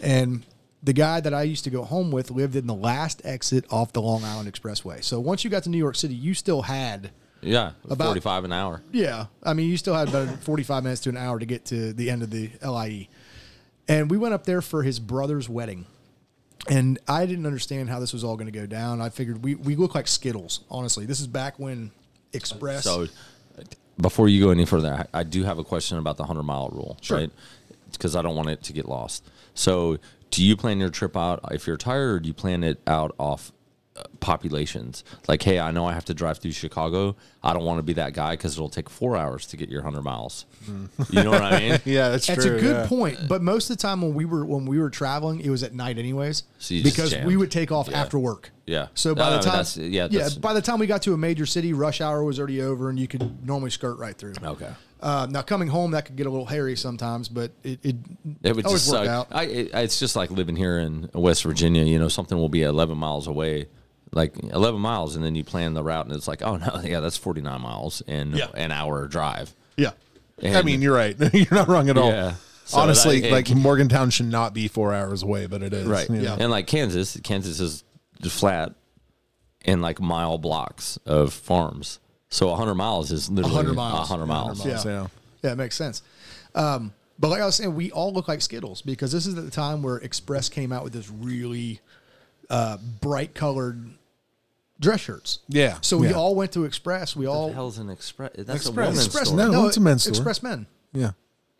And 0.01 0.43
the 0.81 0.93
guy 0.93 1.19
that 1.19 1.33
I 1.33 1.43
used 1.43 1.65
to 1.65 1.69
go 1.69 1.83
home 1.83 2.09
with 2.11 2.31
lived 2.31 2.55
in 2.55 2.65
the 2.65 2.73
last 2.73 3.21
exit 3.25 3.65
off 3.69 3.91
the 3.93 4.01
Long 4.01 4.23
Island 4.23 4.51
Expressway. 4.51 5.03
So 5.03 5.19
once 5.19 5.43
you 5.43 5.49
got 5.49 5.63
to 5.63 5.69
New 5.69 5.77
York 5.77 5.95
City, 5.95 6.13
you 6.15 6.33
still 6.33 6.61
had 6.63 7.11
Yeah, 7.41 7.71
About- 7.89 8.05
forty 8.07 8.19
five 8.21 8.43
an 8.45 8.53
hour. 8.53 8.81
yeah, 8.91 9.25
I 9.43 9.53
mean, 9.53 9.69
you 9.69 9.77
still 9.77 9.93
had 9.95 10.07
about 10.09 10.39
45 10.43 10.83
minutes 10.83 11.01
to 11.01 11.09
an 11.09 11.17
hour 11.17 11.37
to 11.39 11.45
get 11.45 11.65
to 11.65 11.93
the 11.93 12.09
end 12.09 12.23
of 12.23 12.29
the 12.31 12.49
LIE. 12.63 13.07
And 13.87 14.09
we 14.09 14.17
went 14.17 14.33
up 14.33 14.45
there 14.45 14.61
for 14.61 14.83
his 14.83 14.99
brother's 14.99 15.49
wedding. 15.49 15.85
And 16.69 16.99
I 17.07 17.25
didn't 17.25 17.45
understand 17.45 17.89
how 17.89 17.99
this 17.99 18.11
was 18.13 18.23
all 18.23 18.35
going 18.35 18.51
to 18.51 18.57
go 18.57 18.65
down. 18.65 19.01
I 19.01 19.09
figured 19.09 19.43
we, 19.43 19.55
we 19.55 19.75
look 19.75 19.95
like 19.95 20.07
Skittles, 20.07 20.59
honestly. 20.69 21.05
This 21.05 21.19
is 21.21 21.27
back 21.27 21.57
when 21.57 21.91
Express. 22.33 22.83
So, 22.83 23.07
before 24.01 24.27
you 24.29 24.43
go 24.43 24.49
any 24.51 24.65
further, 24.65 25.07
I, 25.13 25.19
I 25.19 25.23
do 25.23 25.43
have 25.43 25.57
a 25.59 25.63
question 25.63 25.97
about 25.97 26.17
the 26.17 26.23
hundred 26.25 26.43
mile 26.43 26.69
rule, 26.69 26.97
Sure. 27.01 27.17
right? 27.17 27.31
Because 27.91 28.15
I 28.15 28.21
don't 28.21 28.35
want 28.35 28.49
it 28.49 28.63
to 28.63 28.73
get 28.73 28.87
lost. 28.87 29.23
So, 29.53 29.97
do 30.31 30.43
you 30.43 30.55
plan 30.55 30.79
your 30.79 30.89
trip 30.89 31.17
out 31.17 31.39
if 31.51 31.65
you're 31.65 31.75
tired, 31.77 32.09
or 32.15 32.19
do 32.19 32.27
you 32.27 32.33
plan 32.33 32.63
it 32.63 32.79
out 32.85 33.15
off 33.17 33.51
populations? 34.19 35.03
Like, 35.27 35.41
hey, 35.41 35.59
I 35.59 35.71
know 35.71 35.85
I 35.85 35.93
have 35.93 36.05
to 36.05 36.13
drive 36.13 36.37
through 36.39 36.51
Chicago. 36.51 37.15
I 37.43 37.53
don't 37.53 37.63
want 37.63 37.79
to 37.79 37.83
be 37.83 37.93
that 37.93 38.13
guy 38.13 38.31
because 38.31 38.55
it'll 38.55 38.69
take 38.69 38.89
four 38.89 39.15
hours 39.15 39.45
to 39.47 39.57
get 39.57 39.69
your 39.69 39.81
hundred 39.81 40.01
miles. 40.03 40.45
You 41.09 41.23
know 41.23 41.31
what 41.31 41.41
I 41.41 41.59
mean? 41.59 41.79
Yeah, 41.85 42.09
that's, 42.09 42.27
That's 42.27 42.43
true. 42.45 42.57
a 42.57 42.61
good 42.61 42.75
yeah. 42.75 42.87
point, 42.87 43.17
but 43.27 43.41
most 43.41 43.69
of 43.69 43.77
the 43.77 43.81
time 43.81 44.01
when 44.01 44.13
we 44.13 44.25
were 44.25 44.45
when 44.45 44.65
we 44.65 44.77
were 44.79 44.89
traveling, 44.89 45.39
it 45.39 45.49
was 45.49 45.63
at 45.63 45.73
night 45.73 45.97
anyways, 45.97 46.43
So 46.59 46.75
because 46.83 47.15
we 47.25 47.37
would 47.37 47.51
take 47.51 47.71
off 47.71 47.87
Yeah. 47.89 48.01
after 48.01 48.19
work. 48.19 48.51
Yeah. 48.65 48.87
So 48.93 49.15
by 49.15 49.21
No, 49.25 49.29
the 49.31 49.35
no, 49.37 49.41
time, 49.41 49.51
that's- 49.53 49.77
yeah, 49.77 50.07
yeah, 50.11 50.29
by 50.39 50.53
the 50.53 50.61
time 50.61 50.79
we 50.79 50.85
got 50.87 51.01
to 51.03 51.13
a 51.13 51.17
major 51.17 51.45
city, 51.45 51.73
rush 51.73 52.01
hour 52.01 52.23
was 52.23 52.37
already 52.39 52.61
over, 52.61 52.89
and 52.89 52.99
you 52.99 53.07
could 53.07 53.45
normally 53.45 53.71
skirt 53.71 53.97
right 53.97 54.15
through. 54.15 54.33
Okay. 54.43 54.69
Uh, 55.01 55.25
now 55.29 55.41
coming 55.41 55.69
home, 55.69 55.91
that 55.91 56.05
could 56.05 56.17
get 56.17 56.27
a 56.27 56.29
little 56.29 56.45
hairy 56.45 56.75
sometimes, 56.75 57.29
but 57.29 57.51
it 57.63 57.79
it, 57.83 57.95
It 58.43 58.55
would 58.55 58.65
always 58.65 58.81
just 58.81 58.91
work 58.93 59.05
suck. 59.05 59.07
out. 59.07 59.27
I, 59.31 59.43
it, 59.45 59.69
it's 59.73 59.97
just 59.97 60.17
like 60.17 60.29
living 60.29 60.57
here 60.57 60.77
in 60.77 61.09
West 61.13 61.43
Virginia. 61.43 61.83
You 61.85 61.97
know, 61.99 62.09
something 62.09 62.37
will 62.37 62.49
be 62.49 62.63
11 62.63 62.97
miles 62.97 63.25
away, 63.25 63.67
like 64.11 64.33
11 64.43 64.79
miles, 64.81 65.15
and 65.15 65.23
then 65.23 65.35
you 65.35 65.43
plan 65.43 65.73
the 65.73 65.83
route, 65.83 66.05
and 66.05 66.15
it's 66.15 66.27
like, 66.27 66.41
oh 66.41 66.57
no, 66.57 66.81
yeah, 66.83 66.99
that's 66.99 67.17
49 67.17 67.61
miles 67.61 68.01
and 68.07 68.33
Yeah. 68.35 68.47
an 68.53 68.71
hour 68.71 69.07
drive. 69.07 69.53
yeah. 69.77 69.91
I 70.41 70.61
mean, 70.61 70.81
you're 70.81 70.95
right. 70.95 71.15
you're 71.33 71.47
not 71.51 71.67
wrong 71.67 71.89
at 71.89 71.97
all. 71.97 72.09
Yeah. 72.11 72.35
So 72.65 72.79
Honestly, 72.79 73.19
that- 73.21 73.25
and- 73.27 73.33
like 73.35 73.49
Morgantown 73.55 74.09
should 74.09 74.27
not 74.27 74.53
be 74.53 74.67
four 74.69 74.93
hours 74.93 75.21
away, 75.23 75.47
but 75.47 75.61
it 75.63 75.73
is. 75.73 75.85
right. 75.85 76.09
Yeah. 76.09 76.37
and 76.39 76.49
like 76.49 76.65
Kansas, 76.67 77.19
Kansas 77.23 77.59
is 77.59 77.83
flat 78.29 78.73
in 79.65 79.81
like 79.81 79.99
mile 79.99 80.37
blocks 80.37 80.97
of 81.05 81.33
farms. 81.33 81.99
So 82.29 82.47
100 82.49 82.75
miles 82.75 83.11
is 83.11 83.29
literally 83.29 83.55
100 83.55 83.73
miles. 83.75 84.09
100 84.09 84.25
miles. 84.27 84.59
100 84.59 84.71
miles. 84.73 84.85
Yeah. 84.85 84.91
Yeah. 85.01 85.07
Yeah, 85.43 85.51
it 85.53 85.57
makes 85.57 85.75
sense. 85.75 86.03
Um, 86.55 86.93
but 87.17 87.29
like 87.29 87.41
I 87.41 87.45
was 87.45 87.55
saying, 87.55 87.75
we 87.75 87.91
all 87.91 88.13
look 88.13 88.27
like 88.29 88.41
Skittles 88.41 88.81
because 88.81 89.11
this 89.11 89.25
is 89.25 89.37
at 89.37 89.43
the 89.43 89.51
time 89.51 89.81
where 89.83 89.97
Express 89.97 90.47
came 90.47 90.71
out 90.71 90.83
with 90.85 90.93
this 90.93 91.09
really 91.09 91.81
uh, 92.49 92.77
bright 93.01 93.33
colored 93.33 93.83
dress 94.79 95.01
shirts. 95.01 95.39
Yeah, 95.47 95.77
So 95.81 95.97
we 95.97 96.07
yeah. 96.09 96.13
all 96.13 96.35
went 96.35 96.51
to 96.53 96.65
Express. 96.65 97.15
We 97.15 97.27
What 97.27 97.33
all 97.33 97.47
the 97.49 97.53
hell's 97.53 97.77
an 97.77 97.89
express? 97.89 98.31
That's 98.35 98.67
Express. 98.67 98.67
a 98.67 98.71
woman's 98.89 99.05
Express, 99.05 99.27
store. 99.27 99.37
no. 99.49 99.67
it's 99.67 99.77
a 99.77 99.81
men's 99.81 100.03
store. 100.03 100.11
Express 100.13 100.41
Men. 100.43 100.67
Yeah. 100.93 101.11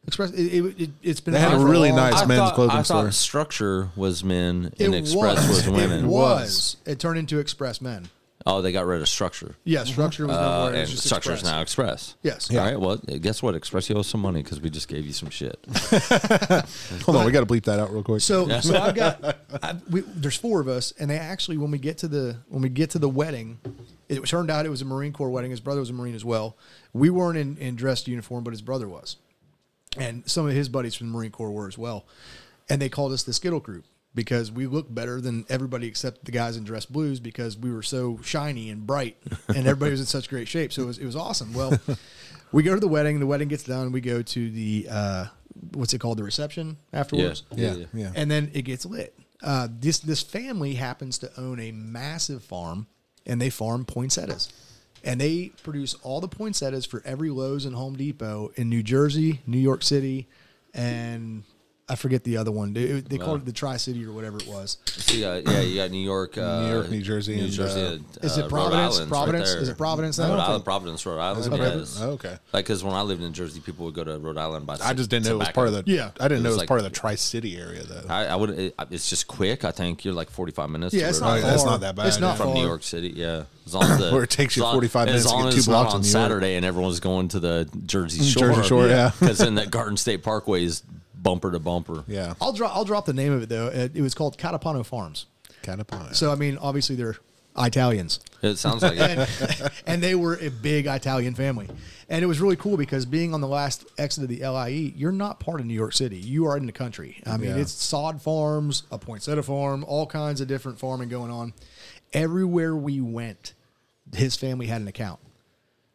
Express. 0.07 0.31
It, 0.31 0.41
it, 0.41 0.81
it, 0.81 0.89
it's 1.03 1.19
been 1.19 1.33
They 1.33 1.39
had 1.39 1.51
around 1.51 1.61
a 1.61 1.65
for 1.65 1.69
really 1.71 1.89
long 1.89 1.97
nice 1.97 2.21
I 2.21 2.25
men's 2.25 2.39
thought, 2.39 2.55
clothing 2.55 2.77
I 2.77 2.81
store. 2.83 3.03
thought 3.03 3.13
structure 3.13 3.89
was 3.95 4.23
men 4.23 4.71
It 4.77 4.85
and 4.85 4.95
express 4.95 5.47
was, 5.47 5.67
women. 5.67 6.05
It 6.05 6.07
was. 6.07 6.77
It 6.85 6.99
turned 6.99 7.19
into 7.19 7.37
Express 7.39 7.81
Men. 7.81 8.09
Oh, 8.51 8.61
they 8.61 8.71
got 8.71 8.85
rid 8.85 9.01
of 9.01 9.07
structure. 9.07 9.55
Yeah, 9.63 9.83
structure 9.83 10.25
was 10.27 10.35
no 10.35 10.41
Uh, 10.41 10.59
more. 10.59 10.67
It 10.69 10.73
and 10.73 10.79
was 10.81 10.91
just 10.91 11.05
structure 11.05 11.31
is 11.31 11.39
Express. 11.39 11.51
now 11.53 11.61
express. 11.61 12.15
Yes. 12.23 12.49
All 12.51 12.57
right. 12.57 12.79
Well, 12.79 12.97
guess 12.97 13.43
what? 13.43 13.55
Express 13.55 13.89
you 13.89 13.95
owe 13.95 14.01
some 14.01 14.21
money 14.21 14.41
because 14.41 14.59
we 14.61 14.69
just 14.69 14.87
gave 14.87 15.05
you 15.05 15.13
some 15.13 15.29
shit. 15.29 15.57
Hold 17.05 17.17
on, 17.17 17.25
we 17.25 17.31
got 17.31 17.41
to 17.41 17.45
bleep 17.45 17.63
that 17.65 17.79
out 17.79 17.91
real 17.91 18.03
quick. 18.03 18.21
So, 18.21 18.47
so 18.59 18.75
I've 18.79 18.95
got 18.95 19.37
I, 19.63 19.75
we, 19.89 20.01
there's 20.01 20.35
four 20.37 20.59
of 20.59 20.67
us, 20.67 20.93
and 20.99 21.09
they 21.09 21.17
actually 21.17 21.57
when 21.57 21.71
we 21.71 21.77
get 21.77 21.97
to 21.99 22.07
the 22.07 22.37
when 22.47 22.61
we 22.61 22.69
get 22.69 22.89
to 22.91 22.99
the 22.99 23.09
wedding, 23.09 23.59
It 24.07 24.25
turned 24.25 24.49
out 24.49 24.65
it 24.65 24.69
was 24.69 24.81
a 24.81 24.85
Marine 24.85 25.13
Corps 25.13 25.29
wedding. 25.29 25.51
His 25.51 25.59
brother 25.59 25.79
was 25.79 25.89
a 25.89 25.93
Marine 25.93 26.15
as 26.15 26.25
well. 26.25 26.57
We 26.93 27.09
weren't 27.09 27.37
in, 27.37 27.57
in 27.57 27.75
dressed 27.75 28.07
uniform, 28.07 28.43
but 28.43 28.51
his 28.51 28.61
brother 28.61 28.87
was. 28.87 29.17
And 29.97 30.27
some 30.29 30.47
of 30.47 30.53
his 30.53 30.69
buddies 30.69 30.95
from 30.95 31.07
the 31.11 31.13
Marine 31.17 31.31
Corps 31.31 31.51
were 31.51 31.67
as 31.67 31.77
well. 31.77 32.05
And 32.69 32.81
they 32.81 32.89
called 32.89 33.11
us 33.11 33.23
the 33.23 33.33
Skittle 33.33 33.59
Group 33.59 33.85
because 34.19 34.51
we 34.51 34.67
looked 34.67 34.93
better 34.93 35.21
than 35.21 35.45
everybody 35.47 35.87
except 35.87 36.25
the 36.25 36.31
guys 36.33 36.57
in 36.57 36.65
dress 36.65 36.85
blues 36.85 37.21
because 37.21 37.57
we 37.57 37.71
were 37.71 37.81
so 37.81 38.19
shiny 38.21 38.69
and 38.69 38.85
bright 38.85 39.15
and 39.47 39.59
everybody 39.65 39.91
was 39.91 40.01
in 40.01 40.05
such 40.05 40.27
great 40.27 40.45
shape. 40.45 40.73
So 40.73 40.81
it 40.81 40.85
was, 40.87 40.97
it 40.97 41.05
was 41.05 41.15
awesome. 41.15 41.53
Well, 41.53 41.79
we 42.51 42.61
go 42.61 42.73
to 42.73 42.81
the 42.81 42.87
wedding. 42.89 43.21
The 43.21 43.25
wedding 43.25 43.47
gets 43.47 43.63
done. 43.63 43.93
We 43.93 44.01
go 44.01 44.21
to 44.21 44.51
the, 44.51 44.87
uh, 44.91 45.25
what's 45.73 45.93
it 45.93 45.99
called? 45.99 46.17
The 46.17 46.25
reception 46.25 46.75
afterwards. 46.91 47.43
Yeah, 47.55 47.75
yeah. 47.93 48.11
And 48.13 48.29
then 48.29 48.51
it 48.53 48.63
gets 48.63 48.85
lit. 48.85 49.17
Uh, 49.41 49.69
this 49.71 49.99
this 49.99 50.21
family 50.21 50.73
happens 50.73 51.17
to 51.19 51.31
own 51.39 51.61
a 51.61 51.71
massive 51.71 52.43
farm, 52.43 52.87
and 53.25 53.41
they 53.41 53.49
farm 53.49 53.85
poinsettias, 53.85 54.51
and 55.01 55.21
they 55.21 55.53
produce 55.63 55.93
all 56.03 56.19
the 56.19 56.27
poinsettias 56.27 56.85
for 56.85 57.01
every 57.05 57.29
Lowe's 57.29 57.63
and 57.63 57.73
Home 57.73 57.95
Depot 57.95 58.51
in 58.55 58.67
New 58.67 58.83
Jersey, 58.83 59.39
New 59.47 59.59
York 59.59 59.81
City, 59.81 60.27
and 60.73 61.45
I 61.89 61.95
forget 61.95 62.23
the 62.23 62.37
other 62.37 62.51
one. 62.51 62.73
They, 62.73 62.85
they 63.01 63.17
called 63.17 63.41
it 63.41 63.45
the 63.45 63.51
Tri 63.51 63.77
City 63.77 64.05
or 64.05 64.11
whatever 64.11 64.37
it 64.37 64.47
was. 64.47 64.77
So 64.85 65.15
you 65.15 65.21
got, 65.23 65.51
yeah, 65.51 65.61
you 65.61 65.75
got 65.75 65.89
New 65.91 66.03
York, 66.03 66.37
uh, 66.37 66.61
New 66.61 66.73
York, 66.73 66.89
New 66.91 67.01
Jersey, 67.01 67.35
New 67.37 67.43
and, 67.45 67.51
Jersey. 67.51 67.81
uh, 67.81 68.25
Is 68.25 68.37
uh, 68.37 68.43
it 68.45 68.49
Providence? 68.49 68.99
Providence? 69.07 69.53
Right 69.53 69.61
Is 69.63 69.69
it 69.69 69.77
Providence 69.77 70.19
Rhode? 70.19 70.37
Island, 70.39 70.63
Providence, 70.65 71.05
Rhode 71.05 71.19
Island. 71.19 71.53
Okay. 71.53 71.77
yes. 71.79 71.99
Oh, 72.01 72.09
okay. 72.11 72.37
Like, 72.53 72.65
because 72.65 72.83
when 72.83 72.93
I 72.93 73.01
lived 73.01 73.23
in 73.23 73.33
Jersey, 73.33 73.59
people 73.59 73.85
would 73.85 73.95
go 73.95 74.03
to 74.03 74.19
Rhode 74.19 74.37
Island 74.37 74.67
by. 74.67 74.77
I 74.83 74.93
just 74.93 75.09
didn't 75.09 75.25
know 75.25 75.35
it 75.35 75.39
was 75.39 75.49
part 75.49 75.67
of 75.67 75.73
the. 75.73 75.83
Yeah. 75.85 76.11
I 76.19 76.27
didn't 76.27 76.39
It 76.39 76.43
know 76.43 76.49
it 76.49 76.51
was 76.51 76.57
like- 76.59 76.67
part 76.67 76.79
of 76.79 76.83
the 76.83 76.89
Tri 76.91 77.15
City 77.15 77.57
area 77.57 77.83
though. 77.83 78.03
I, 78.07 78.25
I 78.27 78.35
would. 78.35 78.51
It, 78.51 78.75
it's 78.91 79.09
just 79.09 79.27
quick. 79.27 79.65
I 79.65 79.71
think 79.71 80.05
you're 80.05 80.13
like 80.13 80.29
45 80.29 80.69
minutes. 80.69 80.93
Yeah, 80.93 81.09
it's 81.09 81.21
not 81.21 81.41
that's 81.41 81.65
not 81.65 81.81
that 81.81 81.95
bad, 81.95 82.07
It's 82.07 82.19
not 82.19 82.37
from 82.37 82.47
far. 82.47 82.55
New 82.55 82.65
York 82.65 82.83
City. 82.83 83.09
Yeah, 83.15 83.43
as 83.65 83.73
long 83.73 83.83
as 83.83 83.97
the, 83.99 84.11
Where 84.11 84.23
it 84.23 84.29
takes 84.29 84.55
you 84.55 84.63
45 84.63 85.07
minutes 85.07 85.25
to 85.31 85.43
get 85.43 85.53
two 85.53 85.63
blocks 85.63 85.93
on. 85.95 86.03
Saturday 86.03 86.55
and 86.55 86.65
everyone's 86.65 86.99
going 86.99 87.29
to 87.29 87.39
the 87.39 87.69
Jersey 87.85 88.23
Shore. 88.23 88.49
Jersey 88.53 88.67
Shore, 88.67 88.87
yeah. 88.87 89.11
Because 89.19 89.39
then 89.39 89.55
that 89.55 89.71
Garden 89.71 89.97
State 89.97 90.23
Parkway 90.23 90.63
is 90.63 90.83
bumper 91.21 91.51
to 91.51 91.59
bumper. 91.59 92.03
yeah. 92.07 92.33
I'll 92.41 92.53
drop 92.53 92.75
I'll 92.75 92.85
drop 92.85 93.05
the 93.05 93.13
name 93.13 93.33
of 93.33 93.41
it 93.43 93.49
though. 93.49 93.67
It, 93.67 93.95
it 93.95 94.01
was 94.01 94.13
called 94.13 94.37
Catapano 94.37 94.85
Farms. 94.85 95.25
Catapult. 95.61 96.15
So 96.15 96.31
I 96.31 96.35
mean, 96.35 96.57
obviously 96.57 96.95
they're 96.95 97.17
Italians. 97.57 98.19
It 98.41 98.55
sounds 98.57 98.83
like 98.83 98.93
it. 98.97 99.71
and 99.87 100.01
they 100.01 100.15
were 100.15 100.37
a 100.39 100.49
big 100.49 100.85
Italian 100.87 101.35
family. 101.35 101.67
And 102.07 102.23
it 102.23 102.25
was 102.27 102.39
really 102.39 102.55
cool 102.55 102.77
because 102.77 103.05
being 103.05 103.33
on 103.33 103.41
the 103.41 103.47
last 103.47 103.85
exit 103.97 104.23
of 104.23 104.29
the 104.29 104.39
LIE, 104.47 104.93
you're 104.95 105.11
not 105.11 105.39
part 105.41 105.59
of 105.59 105.65
New 105.65 105.73
York 105.73 105.93
City. 105.93 106.17
You 106.17 106.45
are 106.45 106.55
in 106.55 106.65
the 106.65 106.71
country. 106.71 107.21
I 107.25 107.35
mean, 107.37 107.49
Yeah. 107.49 107.57
it's 107.57 107.71
sod 107.73 108.21
farms, 108.21 108.83
a 108.91 108.97
poinsettia 108.97 109.43
farm, 109.43 109.83
all 109.85 110.05
kinds 110.07 110.39
of 110.39 110.47
different 110.47 110.79
farming 110.79 111.09
going 111.09 111.31
on. 111.31 111.53
Everywhere 112.13 112.75
we 112.75 113.01
went, 113.01 113.53
his 114.15 114.35
family 114.37 114.67
had 114.67 114.79
an 114.81 114.87
account. 114.87 115.19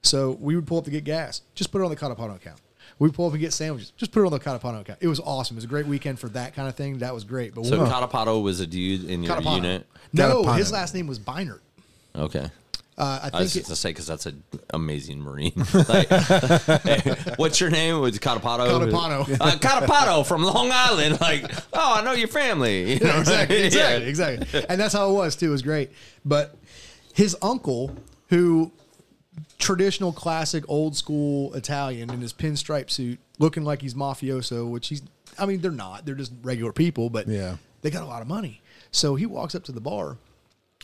So 0.03 0.33
we 0.39 0.55
would 0.57 0.67
pull 0.67 0.79
up 0.79 0.85
to 0.85 0.91
get 0.91 1.05
gas, 1.05 1.41
just 1.55 1.73
put 1.73 1.81
it 1.81 1.85
on 1.85 1.91
the 1.91 1.97
Catapano 1.97 2.37
account. 2.37 2.61
We 2.99 3.11
pull 3.11 3.27
up 3.27 3.33
and 3.33 3.41
get 3.41 3.53
sandwiches, 3.53 3.93
just 3.97 4.13
put 4.13 4.23
it 4.23 4.27
on 4.27 4.33
the 4.33 4.39
Catapano 4.41 4.81
account. 4.83 5.01
It 5.03 5.09
was 5.09 5.19
awesome. 5.21 5.57
It 5.57 5.59
was 5.59 5.65
a 5.65 5.69
great 5.69 5.87
weekend 5.87 6.19
for 6.21 6.29
that 6.31 6.55
kind 6.55 6.69
of 6.69 6.75
thing. 6.77 6.99
That 6.99 7.13
was 7.15 7.25
great. 7.25 7.55
But 7.55 7.67
So 7.67 7.83
we- 7.83 7.89
Catapato 7.91 8.41
was 8.43 8.61
a 8.61 8.67
dude 8.67 9.05
in 9.11 9.23
your 9.23 9.37
Catapano. 9.37 9.57
unit. 9.57 9.87
No, 10.13 10.43
Catapano. 10.45 10.57
his 10.59 10.73
last 10.73 10.95
name 10.95 11.07
was 11.09 11.19
Beinert. 11.19 11.61
Okay. 12.15 12.47
Uh, 12.97 13.03
I 13.25 13.31
I 13.37 13.41
was 13.41 13.53
think 13.53 13.65
just 13.65 13.71
it, 13.71 13.75
to 13.75 13.77
say 13.77 13.89
because 13.91 14.07
that's 14.07 14.27
an 14.27 14.41
amazing 14.71 15.21
marine. 15.21 15.53
Like, 15.89 16.09
hey, 16.09 17.17
what's 17.37 17.61
your 17.61 17.71
name? 17.71 17.99
Was 18.01 18.17
Catapato? 18.21 18.69
Catapano. 18.69 19.37
Uh, 19.41 19.51
Catapato 19.59 20.25
from 20.25 20.45
Long 20.45 20.71
Island. 20.73 21.21
Like, 21.21 21.51
oh, 21.73 21.95
I 21.97 22.05
know 22.05 22.13
your 22.13 22.29
family. 22.29 22.93
You 22.95 23.01
know, 23.01 23.07
Yeah, 23.07 23.19
exactly, 23.19 23.57
Yeah. 23.57 23.65
exactly, 23.97 24.09
exactly. 24.09 24.65
And 24.69 24.81
that's 24.81 24.95
how 24.95 25.11
it 25.11 25.15
was 25.15 25.35
too. 25.35 25.47
It 25.49 25.51
was 25.51 25.63
great. 25.63 25.91
But 26.25 26.55
his 27.15 27.37
uncle, 27.43 27.91
who 28.29 28.71
traditional, 29.59 30.13
classic, 30.13 30.65
old 30.69 30.97
school 30.97 31.53
Italian 31.55 32.11
in 32.11 32.21
his 32.21 32.33
pinstripe 32.33 32.91
suit, 32.91 33.19
looking 33.39 33.65
like 33.65 33.83
he's 33.83 33.95
mafioso, 33.95 34.69
which 34.71 34.89
he's. 34.89 35.03
I 35.39 35.47
mean, 35.47 35.61
they're 35.61 35.71
not. 35.71 36.07
They're 36.07 36.15
just 36.15 36.33
regular 36.43 36.73
people, 36.73 37.11
but 37.11 37.27
Yeah. 37.27 37.57
they 37.83 37.91
got 37.91 38.03
a 38.03 38.07
lot 38.07 38.23
of 38.23 38.29
money. 38.29 38.61
So 38.93 39.17
he 39.17 39.27
walks 39.27 39.55
up 39.55 39.65
to 39.65 39.73
the 39.73 39.81
bar. 39.81 40.19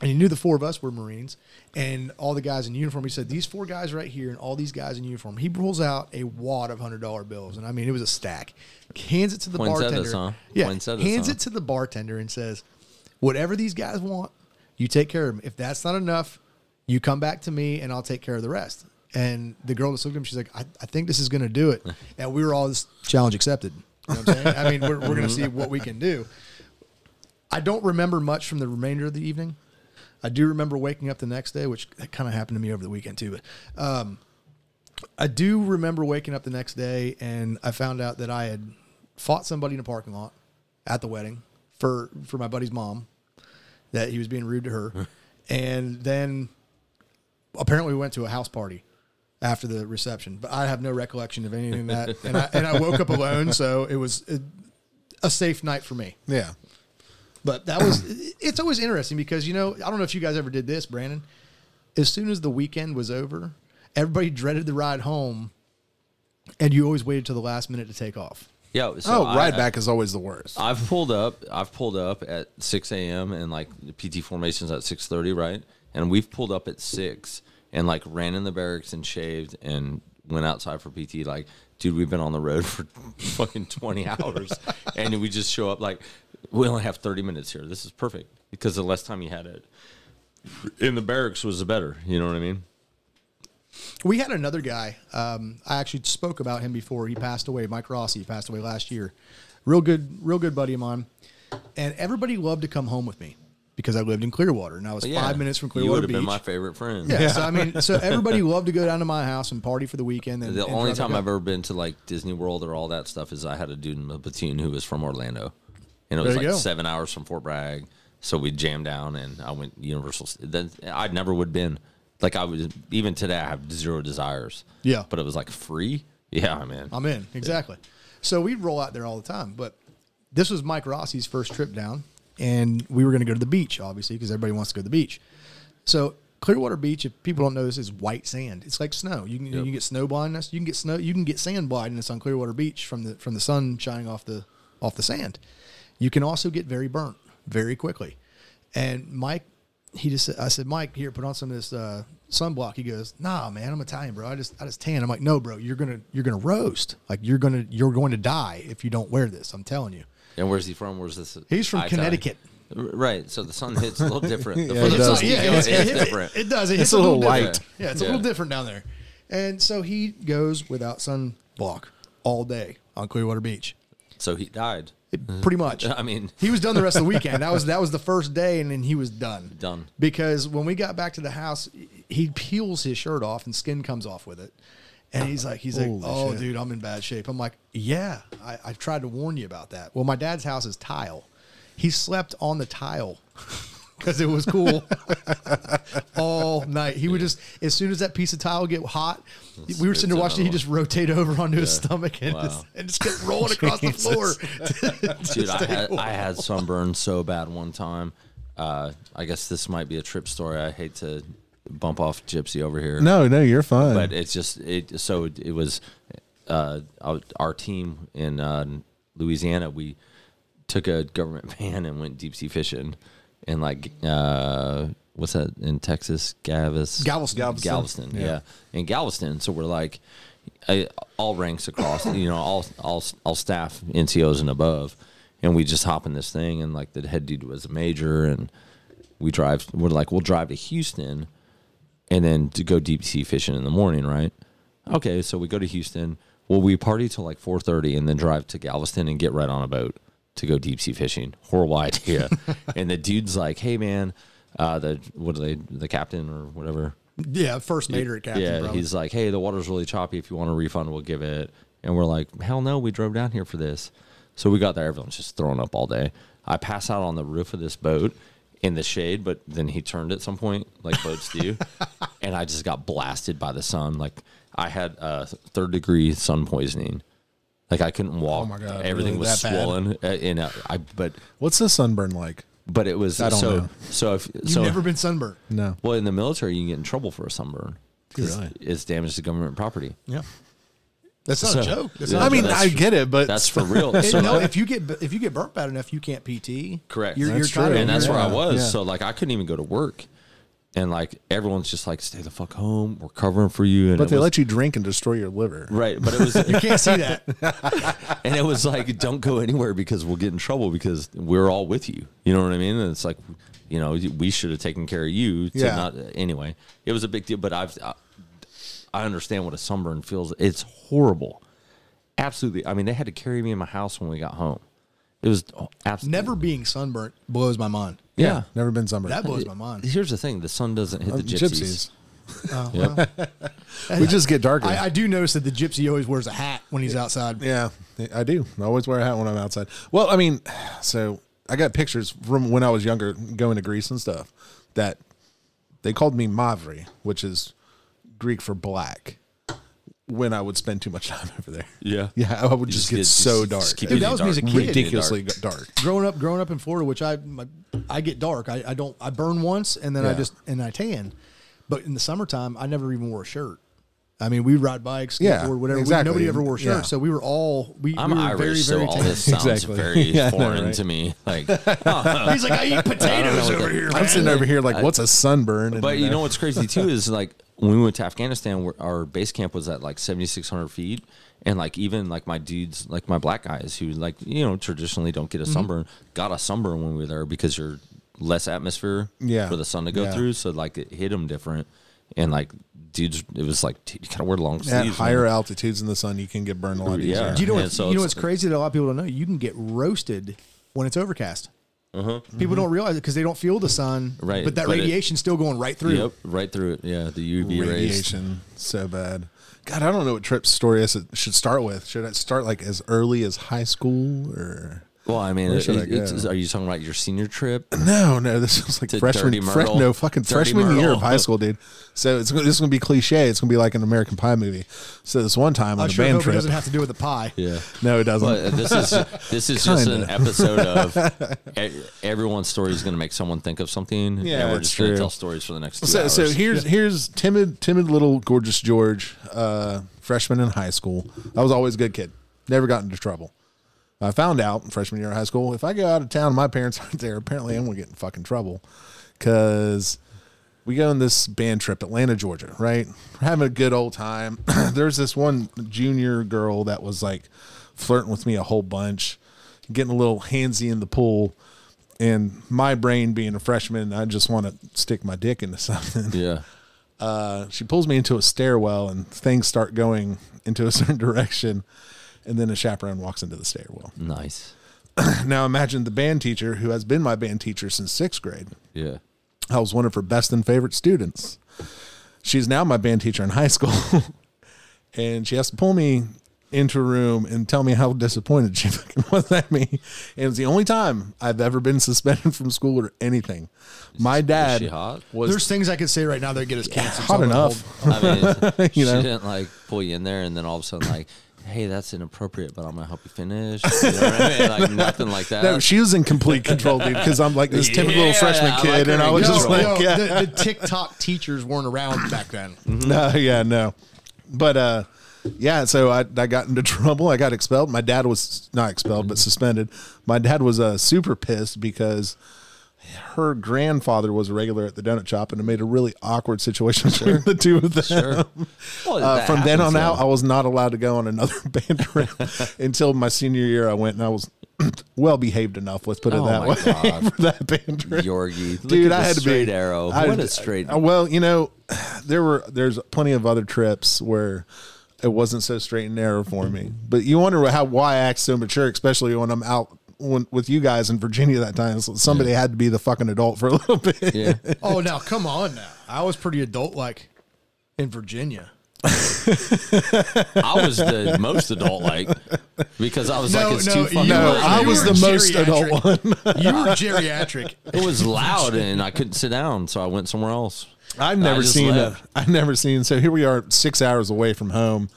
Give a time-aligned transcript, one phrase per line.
[0.01, 1.37] And he knew the four of us were Marines
[1.77, 3.05] and all the guys in uniform.
[3.05, 5.37] He said, These four guys right here and all these guys in uniform.
[5.37, 7.59] He pulls out a wad of $100 bills.
[7.59, 8.55] And I mean, it was a stack.
[9.11, 10.17] Hands it to the Poinsettias, bartender.
[10.17, 10.33] huh?
[10.55, 10.67] Yeah.
[10.69, 11.33] Poinsettias, hands huh?
[11.33, 12.65] it to the bartender and says,
[13.19, 14.31] Whatever these guys want,
[14.79, 15.43] you take care of them.
[15.45, 16.40] If that's not enough,
[16.91, 18.85] you come back to me and I'll take care of the rest.
[19.15, 20.25] And the girl just looked at him.
[20.25, 21.87] She's like, I, I think this is going to do it.
[22.19, 23.73] And we were all this challenge accepted.
[24.09, 24.57] You know what I'm saying?
[24.57, 26.27] I mean, we're, we're going to see what we can do.
[27.51, 29.57] I don't remember much from the remainder of the evening.
[30.23, 32.83] I do remember waking up the next day, which kind of happened to me over
[32.83, 33.39] the weekend too.
[33.77, 34.19] But um,
[35.17, 38.73] I do remember waking up the next day and I found out that I had
[39.17, 40.33] fought somebody in a parking lot
[40.87, 41.43] at the wedding
[41.79, 43.07] for for my buddy's mom.
[43.93, 45.09] That he was being rude to her,
[45.49, 46.49] and then
[47.59, 48.85] apparently we went to a house party
[49.43, 50.39] after the reception.
[50.41, 53.53] But I have no recollection of anything that, and I and I woke up alone,
[53.53, 54.41] so it was a,
[55.27, 56.17] a safe night for me.
[56.27, 56.51] yeah.
[57.45, 58.03] But that was
[58.41, 60.87] it's always interesting because you know I don't know if you guys ever did this,
[60.87, 61.23] Brandon.
[61.97, 63.53] As soon as the weekend was over,
[63.97, 65.51] everybody dreaded the ride home,
[66.61, 68.49] and you always waited till the last minute to take off.
[68.73, 68.89] Yeah.
[68.89, 70.61] Oh, so oh, I- ride I- back is always the worst.
[70.61, 71.43] I've pulled up.
[71.51, 73.33] I've pulled up at 6 a.m.
[73.33, 75.63] and like the PT formations at 6:30, right?
[75.95, 77.43] And we've pulled up at six
[77.73, 81.27] and like ran in the barracks and shaved and went outside for PT.
[81.27, 81.47] Like,
[81.79, 82.85] dude, we've been on the road for
[83.19, 84.53] fucking 20 hours,
[84.97, 86.01] and we just show up like
[86.51, 87.67] we only have 30 minutes here.
[87.67, 89.65] This is perfect because the less time you had it
[90.81, 91.97] in the barracks was the better.
[92.07, 92.63] You know what I mean?
[94.05, 94.97] We had another guy.
[95.13, 97.07] Um, I actually spoke about him before.
[97.09, 97.67] He passed away.
[97.67, 99.13] Mike Rossi passed away last year.
[99.65, 101.07] Real good, real good buddy of mine.
[101.77, 103.37] And everybody loved to come home with me
[103.81, 105.21] because I lived in Clearwater and I was Yeah.
[105.21, 106.17] five minutes from You Clearwater would have Beach.
[106.17, 107.09] been my favorite friend.
[107.09, 109.87] yeah, So I mean, so everybody loved to go down to my house and party
[109.87, 110.43] for the weekend.
[110.45, 113.09] And, The and only time I've ever been to like Disney World or all that
[113.09, 115.53] stuff is I had a dude in the platoon who was from Orlando,
[116.11, 116.57] and it was like go.
[116.57, 117.85] seven hours from Fort Bragg.
[118.21, 120.29] So we jammed down, and I went Universal.
[120.41, 121.79] Then I never would have been
[122.21, 123.39] like I was even today.
[123.39, 124.65] I have zero desires.
[124.83, 125.05] Yeah.
[125.09, 126.05] but it was like free.
[126.31, 126.91] Yeah, man.
[126.93, 127.77] I'm in exactly.
[128.21, 129.77] So we'd roll out there all the time, but
[130.33, 132.05] this was Mike Rossi's first trip down,
[132.41, 134.81] and we were going to go to the beach, obviously, because everybody wants to go
[134.81, 135.21] to the beach.
[135.85, 138.65] So Clearwater Beach, if people don't know this, is white sand.
[138.65, 139.25] It's like snow.
[139.27, 140.53] You can you can get snow blindness.
[140.53, 140.97] You can get snow.
[140.97, 144.25] You can get sand blindness on Clearwater Beach from the from the sun shining off
[144.25, 144.45] the
[144.81, 145.39] off the sand.
[145.99, 148.17] You can also get very burnt very quickly.
[148.75, 149.45] And Mike,
[149.95, 152.77] he just said, I said, Mike, here, put on some of this uh, sunblock.
[152.77, 154.27] He goes, Nah, man, I'm Italian, bro.
[154.27, 155.03] I just I just tan.
[155.03, 156.97] I'm like, No, bro, you're gonna you're gonna roast.
[157.11, 159.53] Like you're gonna you're going to die if you don't wear this.
[159.53, 160.05] I'm telling you.
[160.41, 160.99] And where's he from?
[160.99, 161.37] Where's this?
[161.51, 161.99] He's from Italian?
[161.99, 162.37] Connecticut.
[162.75, 163.29] Right.
[163.31, 164.69] So the sun hits a little different.
[164.69, 165.19] The Yeah, it does.
[165.21, 166.37] sun yeah, go, it's, it's, it, different.
[166.37, 166.71] It, does.
[166.71, 167.45] It It's hits a little different.
[167.47, 167.61] light.
[167.79, 168.85] Yeah, it's a little different down there.
[169.29, 171.85] And so he goes without sunblock
[172.25, 173.77] all day on Clearwater Beach.
[174.19, 174.93] so he died.
[175.13, 175.85] It- pretty much.
[175.99, 177.43] I mean, He was done the rest of the weekend.
[177.43, 179.57] That was that was the first day, and then he was done.
[179.59, 179.89] Done.
[179.99, 181.69] Because when we got back to the house,
[182.09, 184.55] he peels his shirt off and skin comes off with it.
[185.13, 186.39] And he's like, he's like, Holy oh, shit.
[186.41, 187.27] dude, I'm in bad shape.
[187.29, 189.95] I'm like, yeah, I, I tried to warn you about that.
[189.95, 191.25] Well, my dad's house is tile.
[191.77, 193.19] He slept on the tile
[193.99, 194.85] because it was cool
[196.17, 196.97] all night.
[196.97, 199.23] He would just, as soon as that piece of tile get hot,
[199.81, 200.45] we were sitting there watching.
[200.45, 202.43] He just rotate over onto his stomach and Wow.
[202.43, 204.35] just and just kept rolling across the floor.
[204.35, 206.01] to dude, I stay had warm.
[206.01, 208.13] I had sunburn so bad one time.
[208.57, 210.59] Uh, I guess this might be a trip story.
[210.61, 211.23] I hate to
[211.71, 213.01] bump off Gypsy over here.
[213.01, 213.95] No, no, you're fine.
[213.95, 214.99] but it's just it.
[215.01, 215.81] So it, it was
[216.49, 218.65] uh, our our team in uh,
[219.17, 219.71] Louisiana.
[219.71, 219.97] We
[220.69, 222.95] took a government van and went deep sea fishing,
[223.47, 226.35] and like uh, what's that in Texas?
[226.45, 227.39] Gavis, Galveston.
[227.39, 227.71] Galveston.
[227.71, 228.27] Galveston, Yeah.
[228.27, 228.41] yeah.
[228.73, 229.41] in Galveston.
[229.41, 230.01] So we're like
[230.69, 234.97] I, all ranks across, you know, all all all staff, NCOs and above,
[235.43, 238.25] and we just hop in this thing, and like the head dude was a major,
[238.25, 238.51] and
[239.19, 239.67] we drive.
[239.75, 241.27] We're like, we'll drive to Houston,
[242.11, 244.33] and then to go deep sea fishing in the morning, right?
[244.93, 246.19] Okay, so we go to Houston.
[246.49, 249.49] Well, we party till like four thirty, and then drive to Galveston and get right
[249.49, 249.97] on a boat
[250.37, 251.35] to go deep sea fishing.
[251.43, 252.29] Horrible idea.
[252.77, 254.13] and the dude's like, "Hey, man,
[254.59, 255.55] uh, the what are they?
[255.55, 256.95] The captain or whatever."
[257.31, 258.43] Yeah, first mate at captain.
[258.43, 258.79] yeah, probably.
[258.79, 260.19] he's like, "Hey, the water's really choppy.
[260.19, 261.51] If you want a refund, we'll give it."
[261.83, 263.93] And we're like, "Hell no, we drove down here for this."
[264.35, 264.87] So we got there.
[264.87, 266.13] Everyone's just throwing up all day.
[266.47, 268.17] I pass out on the roof of this boat
[268.63, 271.57] in the shade, but then he turned at some point, like boats do,
[272.23, 273.99] and I just got blasted by the sun.
[273.99, 274.21] Like
[274.55, 277.03] I had uh, third degree sun poisoning.
[277.71, 278.43] Like I couldn't walk.
[278.43, 279.21] Oh my God, everything really?
[279.29, 279.97] was swollen.
[280.03, 282.45] Uh, and uh, I, but What's the sunburn like?
[282.67, 283.69] but it was I don't so know.
[283.91, 285.37] so if You've so never been sunburned.
[285.49, 285.77] No.
[285.83, 287.79] well in the military you can get in trouble for a sunburn.
[288.15, 288.53] 'Cause Really?
[288.61, 289.95] It's damage to government property.
[290.07, 290.23] Yeah,
[291.25, 291.91] that's not So- a joke.
[291.99, 293.95] That's Yeah, not I a mean, that's- I get it, but That's for real.
[293.97, 296.81] It- So no, if you get if you get burnt bad enough, you can't PT.
[296.89, 297.19] Correct.
[297.19, 297.77] You're, That's you're true.
[297.77, 298.57] and that's where I was.
[298.57, 298.61] yeah.
[298.69, 300.07] So like I couldn't even go to work,
[300.75, 302.99] and like everyone's just like, "Stay the fuck home.
[303.01, 305.67] We're covering for you." And but they was, let you drink and destroy your liver.
[305.71, 307.23] right, but it was You can't see that.
[308.25, 311.67] and it was like, "Don't go anywhere because we'll get in trouble because we're all
[311.67, 312.77] with you." You know what I mean?
[312.77, 313.19] And it's like,
[313.69, 315.51] you know, we should have taken care of you.
[315.51, 315.77] To Yeah.
[315.77, 316.55] Not anyway.
[316.87, 317.77] It was a big deal, but I've
[318.93, 320.33] I, I understand what a sunburn feels.
[320.39, 321.43] It's horrible.
[322.19, 322.67] Absolutely.
[322.67, 324.61] I mean, they had to carry me in my house when we got home.
[325.23, 325.45] It was
[325.85, 328.01] absolutely Never being sunburnt blows my mind.
[328.17, 328.45] Yeah.
[328.55, 329.13] Never been sunburned.
[329.13, 329.85] That blows my mind.
[329.85, 331.91] Here's the thing: the sun doesn't hit the Um, gypsies.
[332.53, 333.11] Oh, Yep.
[333.17, 334.01] well.
[334.01, 334.67] we just get darker.
[334.67, 337.43] I, I do notice that the gypsy always wears a hat when he's outside.
[337.43, 337.71] Yeah,
[338.15, 338.47] I do.
[338.59, 339.67] I always wear a hat when I'm outside.
[339.91, 340.41] Well, I mean,
[340.81, 344.33] so I got pictures from when I was younger going to Greece and stuff
[344.75, 344.99] that
[345.83, 347.53] they called me Mavri, which is
[348.21, 349.19] Greek for black,
[350.07, 351.65] when I would spend too much time over there.
[351.81, 352.11] Yeah.
[352.15, 353.63] Yeah, I would just, just get, get- so just- dark.
[353.63, 354.53] just Dude, that was me as a dark.
[354.53, 354.67] kid.
[354.69, 355.75] ridiculously dark.
[355.77, 357.47] Growing up, growing up in Florida, which I my,
[357.89, 358.49] I get dark.
[358.49, 358.97] I, I don't.
[359.01, 361.13] I burn once and then I just and I tan.
[361.69, 363.59] But in the summertime, I never even wore a shirt.
[364.21, 365.77] I mean, we ride bikes, skateboard, Yeah, whatever.
[365.77, 366.11] We- exactly.
[366.11, 366.83] nobody ever wore shirts, Yeah.
[366.83, 369.05] so we were all we, I'm we were Irish, very so very all tan.
[369.05, 369.77] this sounds Exactly.
[369.77, 370.75] very Yeah, I know, foreign right?
[370.75, 371.15] to me.
[371.27, 373.87] Like, He's like, I eat potatoes what over the- here.
[373.89, 374.09] I'm man.
[374.09, 375.73] sitting over here like, what's a sunburn?
[375.75, 378.75] And, but you know what's crazy too is like when we went to Afghanistan, where
[378.81, 381.05] our base camp was at like 7,600 feet,
[381.47, 385.13] and like even like my dudes, like my black guys who like you know traditionally
[385.13, 385.39] don't Mm-hmm.
[385.39, 387.79] get a sunburn, got a sunburn when we were there because you're
[388.19, 389.49] less atmosphere Yeah.
[389.49, 390.13] for the sun to go Yeah.
[390.13, 391.67] through, so like it hit them different,
[392.17, 392.53] and like
[392.93, 395.33] dudes, it was like dude, you gotta wear long at higher man.
[395.33, 397.05] altitudes in the sun, you can get burned a lot Yeah.
[397.13, 397.35] easier.
[397.35, 398.89] Do you know And what's, so you know what's crazy that a lot of people
[398.89, 399.05] don't know?
[399.05, 400.37] You can get roasted
[400.73, 401.51] when it's overcast.
[401.93, 402.21] Uh-huh.
[402.39, 404.15] People don't realize it because they don't feel the sun.
[404.23, 405.95] Right, But that but it- still going right through.
[405.95, 406.81] Yep, right through it.
[406.85, 407.69] Yeah, the UV rays.
[407.69, 409.27] radiation so bad.
[409.65, 410.97] God, I don't know what Trip's story is.
[411.15, 411.87] should start with.
[411.87, 414.85] Should I start like as early as high school or?
[415.07, 417.67] Well, I mean, Where it, I it's- are you talking about your senior trip?
[417.77, 419.79] No, no, this was like To freshman, Dirty fre- Myrtle.
[419.79, 420.97] no fucking Dirty freshman year Myrtle.
[420.97, 421.57] of high school, dude.
[421.95, 423.29] So it's this is gonna be cliche.
[423.29, 424.67] It's gonna be like an American Pie movie.
[425.03, 426.71] So this one time on I the sure band hope it trip, doesn't have to
[426.71, 427.33] do with the pie.
[427.37, 427.59] Yeah.
[427.83, 428.29] no, it doesn't.
[428.29, 428.91] Well, this is
[429.31, 430.13] this is just an Kinda.
[430.13, 434.19] episode of e- everyone's story is going to make someone think of something.
[434.19, 434.97] Yeah, and we're that's just going true.
[434.97, 436.13] to tell stories for the next two So, hours.
[436.13, 441.11] so here's here's timid timid little gorgeous George, uh, freshman in high school.
[441.37, 442.13] I was always a good kid.
[442.49, 443.33] Never got into trouble.
[444.01, 446.35] I found out in freshman year of high school if I go out of town,
[446.35, 447.17] my parents aren't there.
[447.17, 448.63] Apparently, I'm gonna get in fucking trouble
[449.19, 449.99] because
[450.65, 452.55] we go on this band trip, Atlanta, Georgia.
[452.59, 454.39] Right, we're having a good old time.
[454.73, 457.25] There's this one junior girl that was like
[457.75, 459.19] flirting with me a whole bunch,
[459.73, 461.35] getting a little handsy in the pool
[462.01, 466.19] and my brain being a freshman, I just want to stick my dick into something.
[466.19, 466.41] Yeah.
[466.99, 471.63] Uh, she pulls me into a stairwell, and things start going into a certain direction,
[472.25, 473.93] and then a chaperone walks into the stairwell.
[473.97, 474.55] Nice.
[475.25, 478.49] Now imagine the band teacher who has been my band teacher since sixth grade.
[478.75, 478.99] Yeah.
[479.49, 481.39] I was one of her best and favorite students.
[482.23, 483.73] She's now my band teacher in high school.
[484.95, 486.03] and she has to pull me
[486.53, 489.69] into a room and tell me how disappointed she fucking was at me.
[490.17, 493.49] And it's the only time I've ever been suspended from school or anything.
[493.99, 495.03] My Is dad she hot?
[495.13, 497.07] was There's things I could say right now that get us canceled.
[497.07, 497.81] hot so I'm enough.
[497.81, 499.03] hold- I mean, You she know?
[499.03, 501.07] didn't like pull you in there and then all of a sudden like,
[501.47, 503.63] hey, that's inappropriate, but I'm gonna help you finish.
[503.83, 504.49] You know what I mean?
[504.49, 505.43] Like nothing like that.
[505.43, 508.55] No, she was in complete control, dude, because I'm like this typical Yeah, freshman I
[508.55, 509.97] like kid, her and I was just like, Yo, yeah.
[509.97, 512.57] the, the TikTok teachers weren't around back then.
[512.67, 513.75] No, yeah, no.
[514.33, 514.85] But uh
[515.39, 517.09] yeah, so I, I got into trouble.
[517.09, 517.71] I got expelled.
[517.71, 519.69] My dad was not expelled, but suspended.
[520.07, 522.17] My dad was uh, super pissed because
[523.15, 526.41] her grandfather was a regular at the donut shop, and it made a really awkward
[526.41, 527.83] situation between the two of them.
[527.85, 528.25] Sure.
[528.87, 529.99] Well, Uh, from then on out.
[529.99, 532.11] I was not allowed to go on another band trip
[532.59, 533.69] until my senior year.
[533.69, 534.31] I went and I was
[534.97, 535.87] well behaved enough.
[535.87, 536.55] Let's put it Oh that my way
[537.01, 537.15] God.
[537.15, 538.05] for that band trip.
[538.05, 539.91] Yorgie, Look Dude, I had to straight be arrow.
[539.91, 540.71] I- what a straight.
[540.73, 541.51] uh, Well, you know,
[542.05, 544.47] there were there's plenty of other trips where
[545.03, 546.71] it wasn't so straight and narrow for me.
[546.87, 550.49] But you wonder how why I act so mature, especially when I'm out when, with
[550.49, 551.81] you guys in Virginia that time.
[551.81, 554.15] So somebody had to be the fucking adult for a little bit.
[554.15, 554.33] yeah.
[554.63, 555.69] Oh, now come on now.
[555.89, 557.09] I was pretty adult like
[557.79, 558.51] in Virginia.
[558.83, 562.09] I was the most adult like
[562.79, 564.09] because I was No, like it's no, too fucking.
[564.09, 564.43] No, were- loud.
[564.43, 565.99] I you was were the most adult one.
[566.43, 567.55] You were geriatric.
[567.73, 570.67] It was loud and I couldn't sit down, so I went somewhere else.
[570.99, 572.03] I've never just seen left.
[572.05, 572.11] it.
[572.17, 572.83] I've never seen.
[572.85, 574.89] So here we are, six hours away from home,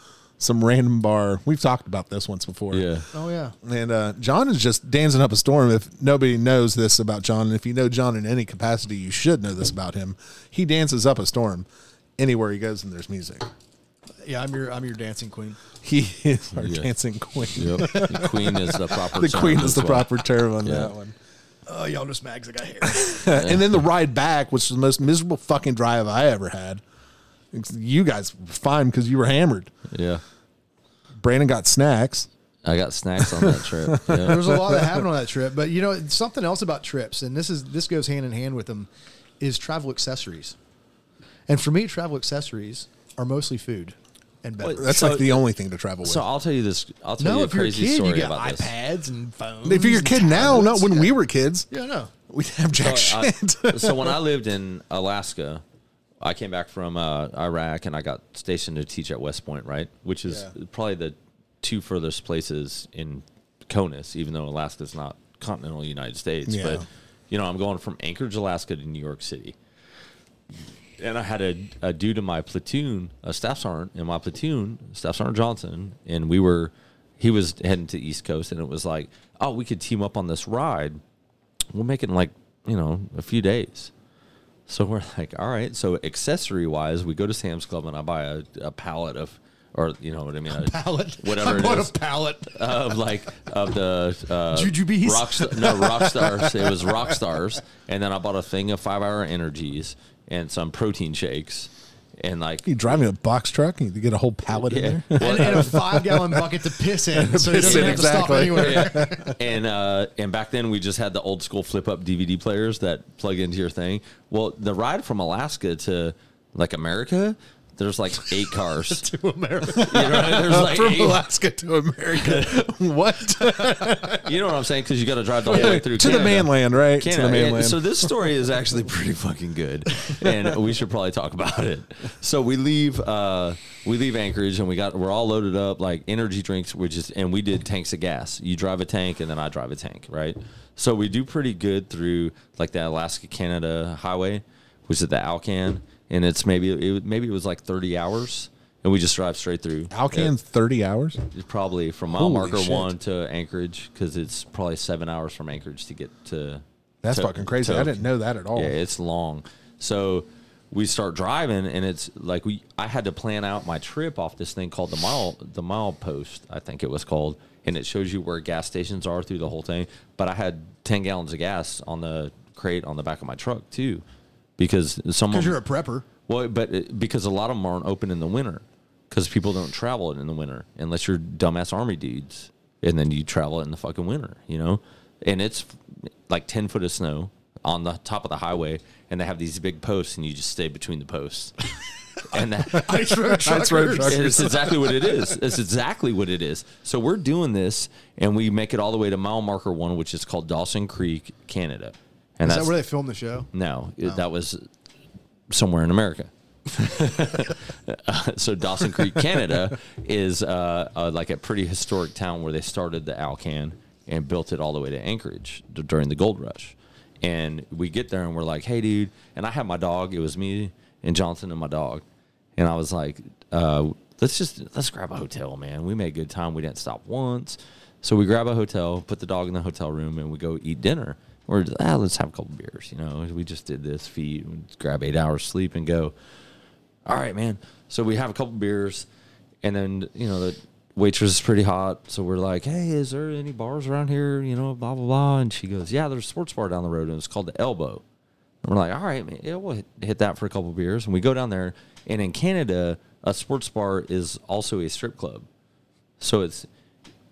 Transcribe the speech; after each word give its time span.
some 0.43 0.63
random 0.63 1.01
bar. 1.01 1.39
We've 1.45 1.59
talked 1.59 1.87
about 1.87 2.09
this 2.09 2.27
once 2.29 2.45
before. 2.45 2.75
Yeah. 2.75 2.99
Oh 3.13 3.29
yeah. 3.29 3.51
And 3.69 3.91
uh, 3.91 4.13
John 4.19 4.47
is 4.49 4.61
just 4.61 4.91
dancing 4.91 5.21
up 5.21 5.31
a 5.31 5.35
storm. 5.35 5.71
If 5.71 6.01
nobody 6.01 6.37
knows 6.37 6.75
this 6.75 6.99
about 6.99 7.21
John, 7.23 7.47
and 7.47 7.55
if 7.55 7.65
you 7.65 7.73
know 7.73 7.89
John 7.89 8.15
in 8.15 8.25
any 8.25 8.45
capacity, 8.45 8.95
you 8.95 9.11
should 9.11 9.41
know 9.41 9.53
this 9.53 9.69
about 9.69 9.95
him. 9.95 10.15
He 10.49 10.65
dances 10.65 11.05
up 11.05 11.17
a 11.19 11.25
storm 11.25 11.65
anywhere 12.19 12.51
he 12.51 12.59
goes, 12.59 12.83
and 12.83 12.91
there's 12.93 13.09
music. 13.09 13.41
Yeah, 14.25 14.41
I'm 14.41 14.53
your 14.53 14.71
I'm 14.71 14.85
your 14.85 14.93
dancing 14.95 15.29
queen. 15.29 15.55
He 15.81 16.07
is 16.23 16.53
our 16.55 16.63
Yeah. 16.63 16.83
dancing 16.83 17.15
queen. 17.19 17.47
Yep. 17.55 17.77
The 17.91 18.21
queen 18.29 18.55
is 18.57 18.71
the 18.73 18.87
proper. 18.87 19.19
The 19.19 19.27
term 19.29 19.41
queen 19.41 19.57
is 19.57 19.63
as 19.65 19.75
the 19.75 19.81
well. 19.81 19.87
proper 19.87 20.17
term 20.17 20.53
on 20.55 20.65
Yeah. 20.67 20.73
that 20.75 20.91
one. 20.95 21.13
Oh, 21.67 21.85
y'all 21.85 22.05
just 22.05 22.23
mags. 22.25 22.49
I 22.49 22.51
got 22.51 22.65
hair. 22.67 22.79
and 23.47 23.61
then 23.61 23.71
the 23.71 23.79
ride 23.79 24.13
back, 24.13 24.51
which 24.51 24.63
was 24.63 24.69
the 24.69 24.77
most 24.77 24.99
miserable 24.99 25.37
fucking 25.37 25.75
drive 25.75 26.07
I 26.07 26.25
ever 26.27 26.49
had. 26.49 26.81
You 27.73 28.03
guys 28.03 28.33
were 28.35 28.47
fine 28.47 28.87
because 28.87 29.09
you 29.09 29.17
were 29.17 29.25
hammered. 29.27 29.69
Yeah. 29.91 30.19
Brandon 31.23 31.47
got 31.47 31.65
snacks. 31.65 32.27
I 32.65 32.77
got 32.77 32.93
snacks 32.93 33.33
on 33.33 33.41
that 33.41 33.63
trip. 33.65 33.87
Yeah. 34.07 34.15
There 34.27 34.37
was 34.37 34.47
a 34.47 34.55
lot 34.55 34.71
that 34.71 34.83
happened 34.83 35.07
on 35.07 35.15
that 35.15 35.27
trip, 35.27 35.53
but 35.55 35.69
you 35.69 35.81
know 35.81 35.99
something 36.07 36.43
else 36.45 36.61
about 36.61 36.83
trips, 36.83 37.23
and 37.23 37.35
this 37.35 37.49
is 37.49 37.63
this 37.65 37.87
goes 37.87 38.05
hand 38.07 38.25
in 38.25 38.31
hand 38.31 38.55
with 38.55 38.67
them, 38.67 38.87
is 39.39 39.57
travel 39.57 39.89
accessories. 39.89 40.55
And 41.49 41.59
for 41.59 41.71
me, 41.71 41.87
travel 41.87 42.15
accessories 42.15 42.87
are 43.17 43.25
mostly 43.25 43.57
food 43.57 43.93
and 44.45 44.57
beverage. 44.57 44.77
That's 44.77 44.99
So- 44.99 45.09
like 45.09 45.17
the 45.17 45.33
only 45.33 45.51
thing 45.51 45.71
to 45.71 45.77
travel 45.77 46.03
with. 46.03 46.11
So 46.11 46.21
I'll 46.21 46.39
tell 46.39 46.53
you 46.53 46.63
this. 46.63 46.85
I'll 47.03 47.17
tell 47.17 47.33
no, 47.33 47.37
you 47.39 47.41
a 47.41 47.45
if 47.47 47.53
you're 47.53 47.63
a 47.63 47.65
crazy 47.67 47.85
kid, 47.87 47.95
story 47.95 48.09
you 48.09 48.15
get 48.15 48.25
about 48.27 48.49
this. 48.51 48.61
iPads 48.61 49.09
and 49.09 49.33
phones. 49.35 49.69
if 49.71 49.83
you're 49.83 49.99
a 49.99 50.03
kid 50.03 50.23
now, 50.23 50.61
not 50.61 50.79
when 50.81 50.93
Yeah. 50.93 50.99
we 51.01 51.11
were 51.11 51.25
kids, 51.25 51.67
Yeah, 51.69 51.85
no. 51.85 52.07
we 52.29 52.45
didn't 52.45 52.57
have 52.57 52.71
jack 52.71 52.97
So, 52.97 53.17
I- 53.19 53.31
shit. 53.31 53.57
so 53.81 53.93
when 53.95 54.07
I 54.07 54.19
lived 54.19 54.47
in 54.47 54.81
Alaska, 54.89 55.61
I 56.25 56.33
came 56.33 56.49
back 56.51 56.69
from 56.69 56.95
uh, 56.97 57.27
Iraq 57.37 57.85
and 57.85 57.95
I 57.95 58.01
got 58.01 58.21
stationed 58.33 58.77
to 58.77 58.85
teach 58.85 59.11
at 59.11 59.19
West 59.19 59.45
Point, 59.45 59.65
right? 59.65 59.89
Which 60.03 60.23
is 60.25 60.43
Yeah. 60.55 60.63
probably 60.71 60.95
the 60.95 61.13
two 61.61 61.81
furthest 61.81 62.23
places 62.23 62.87
in 62.93 63.23
CONUS, 63.69 64.15
even 64.15 64.33
though 64.33 64.45
Alaska's 64.45 64.95
not 64.95 65.17
continental 65.41 65.83
United 65.83 66.15
States. 66.17 66.55
Yeah. 66.55 66.63
But 66.63 66.85
you 67.29 67.37
know, 67.37 67.45
I'm 67.45 67.57
going 67.57 67.77
from 67.77 67.97
Anchorage, 68.01 68.35
Alaska, 68.35 68.75
to 68.75 68.85
New 68.87 69.01
York 69.01 69.21
City. 69.21 69.55
And 71.01 71.17
I 71.17 71.23
had 71.23 71.41
a, 71.41 71.69
a 71.81 71.91
dude 71.93 72.17
in 72.17 72.23
my 72.23 72.41
platoon, 72.41 73.09
a 73.23 73.33
staff 73.33 73.57
sergeant 73.57 73.91
in 73.95 74.05
my 74.05 74.19
platoon, 74.19 74.77
Staff 74.93 75.15
Sergeant 75.17 75.35
Johnson, 75.37 75.95
and 76.05 76.29
we 76.29 76.39
were, 76.39 76.71
he 77.17 77.31
was 77.31 77.55
heading 77.63 77.87
to 77.87 77.99
East 77.99 78.23
Coast, 78.23 78.51
and 78.51 78.61
it 78.61 78.67
was 78.69 78.85
like, 78.85 79.09
oh, 79.41 79.51
we 79.51 79.65
could 79.65 79.81
team 79.81 80.01
up 80.03 80.15
on 80.15 80.27
this 80.27 80.47
ride. 80.47 80.99
We'll 81.73 81.83
make 81.83 82.03
it 82.03 82.09
in 82.09 82.15
like, 82.15 82.29
you 82.67 82.77
know, 82.77 83.01
a 83.17 83.21
few 83.21 83.41
days. 83.41 83.91
So 84.73 84.85
we're 84.85 85.03
like, 85.19 85.35
all 85.37 85.49
right. 85.49 85.75
So 85.75 85.99
accessory 86.03 86.65
wise, 86.65 87.05
we 87.05 87.13
go 87.13 87.27
to 87.27 87.33
Sam's 87.33 87.67
Club 87.67 87.85
and 87.85 87.95
I 87.95 88.01
buy 88.01 88.23
a, 88.23 88.43
a 88.59 88.71
pallet 88.71 89.15
of, 89.15 89.39
or 89.75 89.93
you 90.01 90.11
know 90.11 90.23
what 90.23 90.35
I 90.35 90.39
mean, 90.39 90.51
a 90.51 90.63
Pallet. 90.63 91.15
whatever 91.23 91.51
I 91.51 91.57
it 91.57 91.63
bought 91.63 91.77
is 91.77 91.91
a 91.91 91.93
pallet. 91.93 92.47
of 92.55 92.97
like 92.97 93.21
of 93.51 93.75
the 93.75 94.17
uh, 94.31 94.57
Jujubes? 94.57 95.09
rock 95.09 95.57
no 95.57 95.77
rock 95.77 96.01
stars. 96.09 96.55
It 96.55 96.67
was 96.67 96.83
rock 96.83 97.11
stars, 97.11 97.61
and 97.87 98.01
then 98.01 98.11
I 98.11 98.17
bought 98.17 98.35
a 98.35 98.41
thing 98.41 98.71
of 98.71 98.79
five 98.79 99.03
hour 99.03 99.23
energies 99.23 99.95
and 100.27 100.49
some 100.49 100.71
protein 100.71 101.13
shakes, 101.13 101.69
and 102.21 102.39
like 102.39 102.65
you 102.67 102.75
driving 102.75 103.07
a 103.07 103.13
box 103.13 103.49
truck 103.49 103.81
and 103.81 103.95
you 103.95 104.01
get 104.01 104.13
a 104.13 104.17
whole 104.17 104.31
pallet 104.31 104.73
yeah, 104.73 104.79
in 104.79 105.03
there. 105.09 105.23
and, 105.23 105.39
and 105.39 105.55
a 105.59 105.63
five 105.63 106.03
gallon 106.03 106.31
bucket 106.31 106.61
to 106.63 106.69
piss 106.69 107.07
in, 107.07 107.37
so 107.39 107.51
he 107.51 107.57
Piss 107.57 107.73
doesn't 107.73 107.81
in, 107.81 107.87
have 107.89 107.95
to 107.95 108.01
stop 108.01 108.29
exactly. 108.29 108.37
anywhere. 108.41 108.69
Yeah. 108.69 109.33
and 109.39 109.65
uh, 109.65 110.07
and 110.17 110.31
back 110.31 110.51
then 110.51 110.69
we 110.69 110.79
just 110.79 110.97
had 110.97 111.13
the 111.13 111.21
old 111.21 111.43
school 111.43 111.63
flip 111.63 111.87
up 111.87 112.03
DVD 112.03 112.39
players 112.39 112.79
that 112.79 113.17
plug 113.17 113.39
into 113.39 113.57
your 113.57 113.69
thing. 113.69 114.01
Well, 114.29 114.53
the 114.57 114.73
ride 114.73 115.03
from 115.03 115.19
Alaska 115.19 115.75
to 115.75 116.13
like 116.53 116.73
America, 116.73 117.35
there's 117.77 117.99
like 117.99 118.13
eight 118.31 118.49
cars. 118.51 119.01
to 119.11 119.29
America. 119.29 119.73
You 119.93 120.01
know, 120.09 120.41
there's 120.41 120.61
like 120.61 120.77
From 120.77 120.93
eight- 120.93 120.99
Alaska 121.01 121.51
to 121.51 121.75
America. 121.77 122.65
what? 122.79 123.35
you 124.29 124.39
know 124.39 124.47
what 124.47 124.55
I'm 124.55 124.63
saying? 124.63 124.83
Because 124.83 124.99
you 124.99 125.07
got 125.07 125.15
to 125.15 125.23
drive 125.23 125.45
the 125.45 125.53
whole 125.53 125.63
way 125.63 125.79
through 125.79 125.97
to 125.97 126.09
the 126.09 126.19
mainland, 126.19 126.75
right? 126.75 127.01
To 127.01 127.21
the 127.21 127.29
mainland. 127.29 127.65
so 127.65 127.79
this 127.79 127.99
story 127.99 128.33
is 128.33 128.49
actually 128.49 128.83
pretty 128.83 129.13
fucking 129.13 129.53
good, 129.53 129.87
and 130.21 130.55
we 130.57 130.73
should 130.73 130.89
probably 130.89 131.11
talk 131.11 131.33
about 131.33 131.59
it. 131.59 131.79
So 132.21 132.41
we 132.41 132.57
leave, 132.57 132.99
uh, 132.99 133.53
we 133.85 133.97
leave 133.97 134.15
Anchorage, 134.15 134.59
and 134.59 134.67
we 134.67 134.75
got 134.75 134.95
we're 134.95 135.11
all 135.11 135.27
loaded 135.27 135.55
up 135.55 135.79
like 135.79 136.03
energy 136.07 136.41
drinks, 136.41 136.73
which 136.75 136.95
is, 136.95 137.11
and 137.11 137.33
we 137.33 137.41
did 137.41 137.65
tanks 137.65 137.93
of 137.93 137.99
gas. 137.99 138.39
You 138.41 138.55
drive 138.55 138.81
a 138.81 138.85
tank, 138.85 139.19
and 139.19 139.29
then 139.29 139.39
I 139.39 139.49
drive 139.49 139.71
a 139.71 139.75
tank, 139.75 140.07
right? 140.09 140.37
So 140.75 140.95
we 140.95 141.07
do 141.09 141.23
pretty 141.23 141.53
good 141.53 141.89
through 141.89 142.31
like 142.57 142.71
the 142.71 142.87
Alaska 142.87 143.27
Canada 143.27 143.97
highway, 144.01 144.43
which 144.87 145.01
is 145.01 145.07
the 145.07 145.19
Alcan, 145.19 145.81
and 146.13 146.23
it's 146.23 146.45
maybe 146.45 146.71
it, 146.97 147.05
maybe 147.05 147.27
it 147.27 147.31
was 147.31 147.45
like 147.45 147.61
30 147.61 147.97
hours. 147.97 148.49
And 148.83 148.91
we 148.91 148.99
just 148.99 149.15
drive 149.15 149.37
straight 149.37 149.61
through. 149.61 149.87
Alcan, 149.91 150.35
30 150.35 150.83
hours? 150.83 151.17
It's 151.35 151.45
probably 151.45 151.91
from 151.91 152.09
mile 152.11 152.23
Holy 152.23 152.33
marker 152.33 152.57
shit. 152.57 152.69
one 152.71 152.97
to 152.99 153.29
Anchorage 153.31 153.89
because 153.93 154.17
it's 154.17 154.43
probably 154.43 154.75
seven 154.75 155.07
hours 155.07 155.33
from 155.33 155.47
Anchorage 155.47 155.85
to 155.85 155.93
get 155.93 156.09
to. 156.25 156.61
That's 157.01 157.15
to- 157.17 157.23
fucking 157.23 157.45
crazy. 157.45 157.71
to- 157.73 157.79
I 157.79 157.83
didn't 157.83 158.01
know 158.01 158.17
that 158.17 158.35
at 158.35 158.45
all. 158.45 158.59
Yeah, 158.59 158.67
it's 158.67 158.99
long. 158.99 159.45
So 159.79 160.25
we 160.69 160.85
start 160.85 161.15
driving, 161.15 161.65
and 161.65 161.85
it's 161.85 162.11
like 162.15 162.43
we. 162.45 162.61
I 162.77 162.87
had 162.87 163.05
to 163.05 163.13
plan 163.13 163.45
out 163.45 163.65
my 163.65 163.77
trip 163.79 164.19
off 164.19 164.35
this 164.35 164.51
thing 164.51 164.69
called 164.69 164.91
the 164.91 164.97
mile 164.97 165.37
the 165.39 165.61
mile 165.63 165.93
post. 165.93 166.45
I 166.49 166.59
think 166.59 166.83
it 166.83 166.89
was 166.89 167.05
called, 167.05 167.37
and 167.65 167.77
it 167.77 167.85
shows 167.85 168.11
you 168.11 168.19
where 168.19 168.41
gas 168.41 168.67
stations 168.67 169.07
are 169.07 169.23
through 169.23 169.37
the 169.37 169.49
whole 169.49 169.61
thing. 169.61 169.87
But 170.17 170.27
I 170.27 170.33
had 170.33 170.61
ten 170.83 171.03
gallons 171.03 171.31
of 171.31 171.39
gas 171.39 171.81
on 171.87 172.01
the 172.01 172.33
crate 172.53 172.83
on 172.83 172.97
the 172.97 173.03
back 173.03 173.21
of 173.21 173.27
my 173.27 173.35
truck 173.35 173.69
too, 173.69 174.01
because 174.57 174.99
some 175.15 175.31
Because 175.31 175.45
you're 175.45 175.57
a 175.57 175.61
prepper. 175.61 176.03
well, 176.27 176.47
but 176.47 176.73
it, 176.73 176.99
because 176.99 177.25
a 177.25 177.29
lot 177.29 177.49
of 177.49 177.55
them 177.57 177.65
aren't 177.65 177.85
open 177.85 178.11
in 178.11 178.19
the 178.19 178.27
winter, 178.27 178.61
because 179.09 179.27
people 179.27 179.53
don't 179.53 179.73
travel 179.73 180.11
it 180.11 180.17
in 180.17 180.27
the 180.27 180.33
winter 180.33 180.65
unless 180.77 181.07
you're 181.07 181.17
dumbass 181.17 181.73
army 181.73 181.95
dudes, 181.95 182.51
and 182.81 182.97
then 182.97 183.11
you 183.11 183.23
travel 183.23 183.59
it 183.61 183.65
in 183.65 183.71
the 183.71 183.77
fucking 183.77 184.05
winter, 184.05 184.37
you 184.47 184.57
know. 184.57 184.79
And 185.25 185.41
it's 185.41 185.65
like 186.29 186.47
ten 186.47 186.67
foot 186.67 186.83
of 186.83 186.91
snow 186.91 187.31
on 187.65 187.83
the 187.83 187.93
top 188.03 188.25
of 188.25 188.29
the 188.29 188.37
highway, 188.37 188.79
and 189.09 189.21
they 189.21 189.25
have 189.25 189.39
these 189.39 189.57
big 189.59 189.81
posts, 189.81 190.17
and 190.17 190.25
you 190.25 190.33
just 190.33 190.49
stay 190.49 190.67
between 190.67 190.99
the 190.99 191.05
posts. 191.05 191.53
and 192.33 192.51
that, 192.53 192.85
Ice 192.89 193.17
road 193.17 193.31
Ice 193.47 193.71
road 193.71 193.95
truckers. 193.95 193.97
truckers. 193.97 194.19
it's 194.19 194.39
exactly 194.41 194.77
what 194.77 194.93
it 194.93 195.03
is. 195.05 195.37
It's 195.37 195.59
exactly 195.59 196.11
what 196.11 196.27
it 196.29 196.41
is. 196.41 196.65
So 196.83 196.99
we're 196.99 197.17
doing 197.17 197.53
this, 197.53 197.87
and 198.17 198.35
we 198.35 198.49
make 198.49 198.73
it 198.73 198.79
all 198.79 198.91
the 198.91 198.97
way 198.97 199.09
to 199.09 199.17
mile 199.17 199.41
marker 199.41 199.71
one, 199.71 199.95
which 199.95 200.13
is 200.13 200.25
called 200.25 200.47
Dawson 200.47 200.87
Creek, 200.87 201.33
Canada. 201.47 201.93
And 202.43 202.51
Is 202.51 202.55
that's 202.57 202.67
that 202.67 202.71
where 202.71 202.81
they 202.81 202.87
filmed 202.87 203.07
the 203.09 203.13
show? 203.13 203.45
no, 203.53 203.93
it- 203.97 204.15
that 204.17 204.31
was 204.31 204.59
somewhere 205.51 205.83
in 205.83 205.91
America. 205.91 206.25
so 208.37 208.55
Dawson 208.55 208.91
Creek, 208.91 209.13
Canada, 209.15 209.77
is 210.05 210.41
uh, 210.43 210.89
uh, 210.95 211.11
like 211.13 211.29
a 211.29 211.37
pretty 211.37 211.65
historic 211.65 212.13
town 212.13 212.41
where 212.43 212.53
they 212.53 212.61
started 212.61 213.05
the 213.05 213.19
Alcan 213.19 213.73
and 214.07 214.27
built 214.27 214.51
it 214.53 214.59
all 214.59 214.73
the 214.73 214.79
way 214.79 214.89
to 214.89 214.97
Anchorage 214.99 215.63
d- 215.71 215.81
during 215.83 216.09
the 216.09 216.15
gold 216.15 216.39
rush. 216.39 216.75
And 217.21 217.65
we 217.71 217.89
get 217.89 218.09
there 218.09 218.23
and 218.23 218.35
we're 218.35 218.43
like, 218.43 218.63
"Hey, 218.63 218.81
dude!" 218.81 219.09
And 219.35 219.45
I 219.45 219.51
had 219.51 219.65
my 219.65 219.77
dog. 219.77 220.13
It 220.13 220.19
was 220.19 220.37
me 220.37 220.71
and 221.03 221.15
Johnson 221.15 221.51
and 221.51 221.59
my 221.59 221.67
dog. 221.67 222.01
And 222.57 222.67
I 222.67 222.75
was 222.75 222.91
like, 222.91 223.17
uh, 223.51 223.89
"Let's 224.19 224.37
just 224.37 224.61
let's 224.75 224.89
grab 224.89 225.11
a 225.11 225.15
hotel, 225.17 225.55
man. 225.55 225.85
We 225.85 225.95
made 225.95 226.13
good 226.15 226.29
time. 226.29 226.53
We 226.53 226.61
didn't 226.61 226.77
stop 226.77 227.05
once." 227.05 227.57
So 228.01 228.17
we 228.17 228.25
grab 228.25 228.47
a 228.47 228.55
hotel, 228.55 229.01
put 229.01 229.19
the 229.21 229.25
dog 229.25 229.47
in 229.47 229.53
the 229.53 229.61
hotel 229.61 229.89
room, 229.91 230.17
and 230.19 230.29
we 230.31 230.37
go 230.37 230.59
eat 230.61 230.81
dinner. 230.81 231.15
We're 231.47 231.65
ah, 231.79 231.95
let's 231.95 232.17
have 232.17 232.29
a 232.29 232.31
couple 232.31 232.55
beers. 232.55 232.91
You 232.91 232.97
know, 232.97 233.27
we 233.33 233.43
just 233.43 233.65
did 233.65 233.83
this 233.83 234.07
feed, 234.07 234.47
grab 234.79 235.03
eight 235.03 235.15
hours 235.15 235.43
sleep, 235.43 235.75
and 235.75 235.85
go. 235.85 236.13
All 237.05 237.17
right, 237.17 237.35
man. 237.35 237.57
So 237.89 238.03
we 238.03 238.15
have 238.15 238.29
a 238.29 238.33
couple 238.33 238.53
beers, 238.53 239.07
and 239.61 239.75
then 239.75 240.09
you 240.13 240.27
know 240.27 240.39
the 240.39 240.57
waitress 240.95 241.31
is 241.31 241.41
pretty 241.41 241.63
hot. 241.63 242.09
So 242.09 242.23
we're 242.23 242.37
like, 242.37 242.63
"Hey, 242.63 242.89
is 242.89 243.11
there 243.11 243.29
any 243.29 243.51
bars 243.51 243.87
around 243.87 244.09
here?" 244.09 244.41
You 244.41 244.55
know, 244.55 244.73
blah 244.73 244.95
blah 244.95 245.05
blah. 245.05 245.39
And 245.39 245.51
she 245.51 245.67
goes, 245.67 245.91
"Yeah, 245.91 246.07
there's 246.07 246.25
a 246.25 246.27
sports 246.27 246.53
bar 246.53 246.69
down 246.69 246.83
the 246.83 246.89
road, 246.89 247.09
and 247.09 247.17
it's 247.17 247.27
called 247.27 247.47
the 247.47 247.59
Elbow." 247.59 248.01
And 248.63 248.71
we're 248.71 248.77
like, 248.77 248.93
"All 248.93 249.05
right, 249.05 249.25
man, 249.25 249.39
yeah, 249.43 249.55
we'll 249.55 249.83
hit 250.01 250.19
that 250.19 250.37
for 250.37 250.45
a 250.45 250.49
couple 250.49 250.71
beers." 250.71 251.05
And 251.05 251.13
we 251.13 251.19
go 251.19 251.33
down 251.33 251.49
there, 251.49 251.73
and 252.07 252.21
in 252.21 252.31
Canada, 252.31 252.97
a 253.23 253.33
sports 253.33 253.67
bar 253.67 254.05
is 254.07 254.39
also 254.47 254.79
a 254.79 254.89
strip 254.89 255.17
club. 255.17 255.43
So 256.19 256.41
it's 256.41 256.65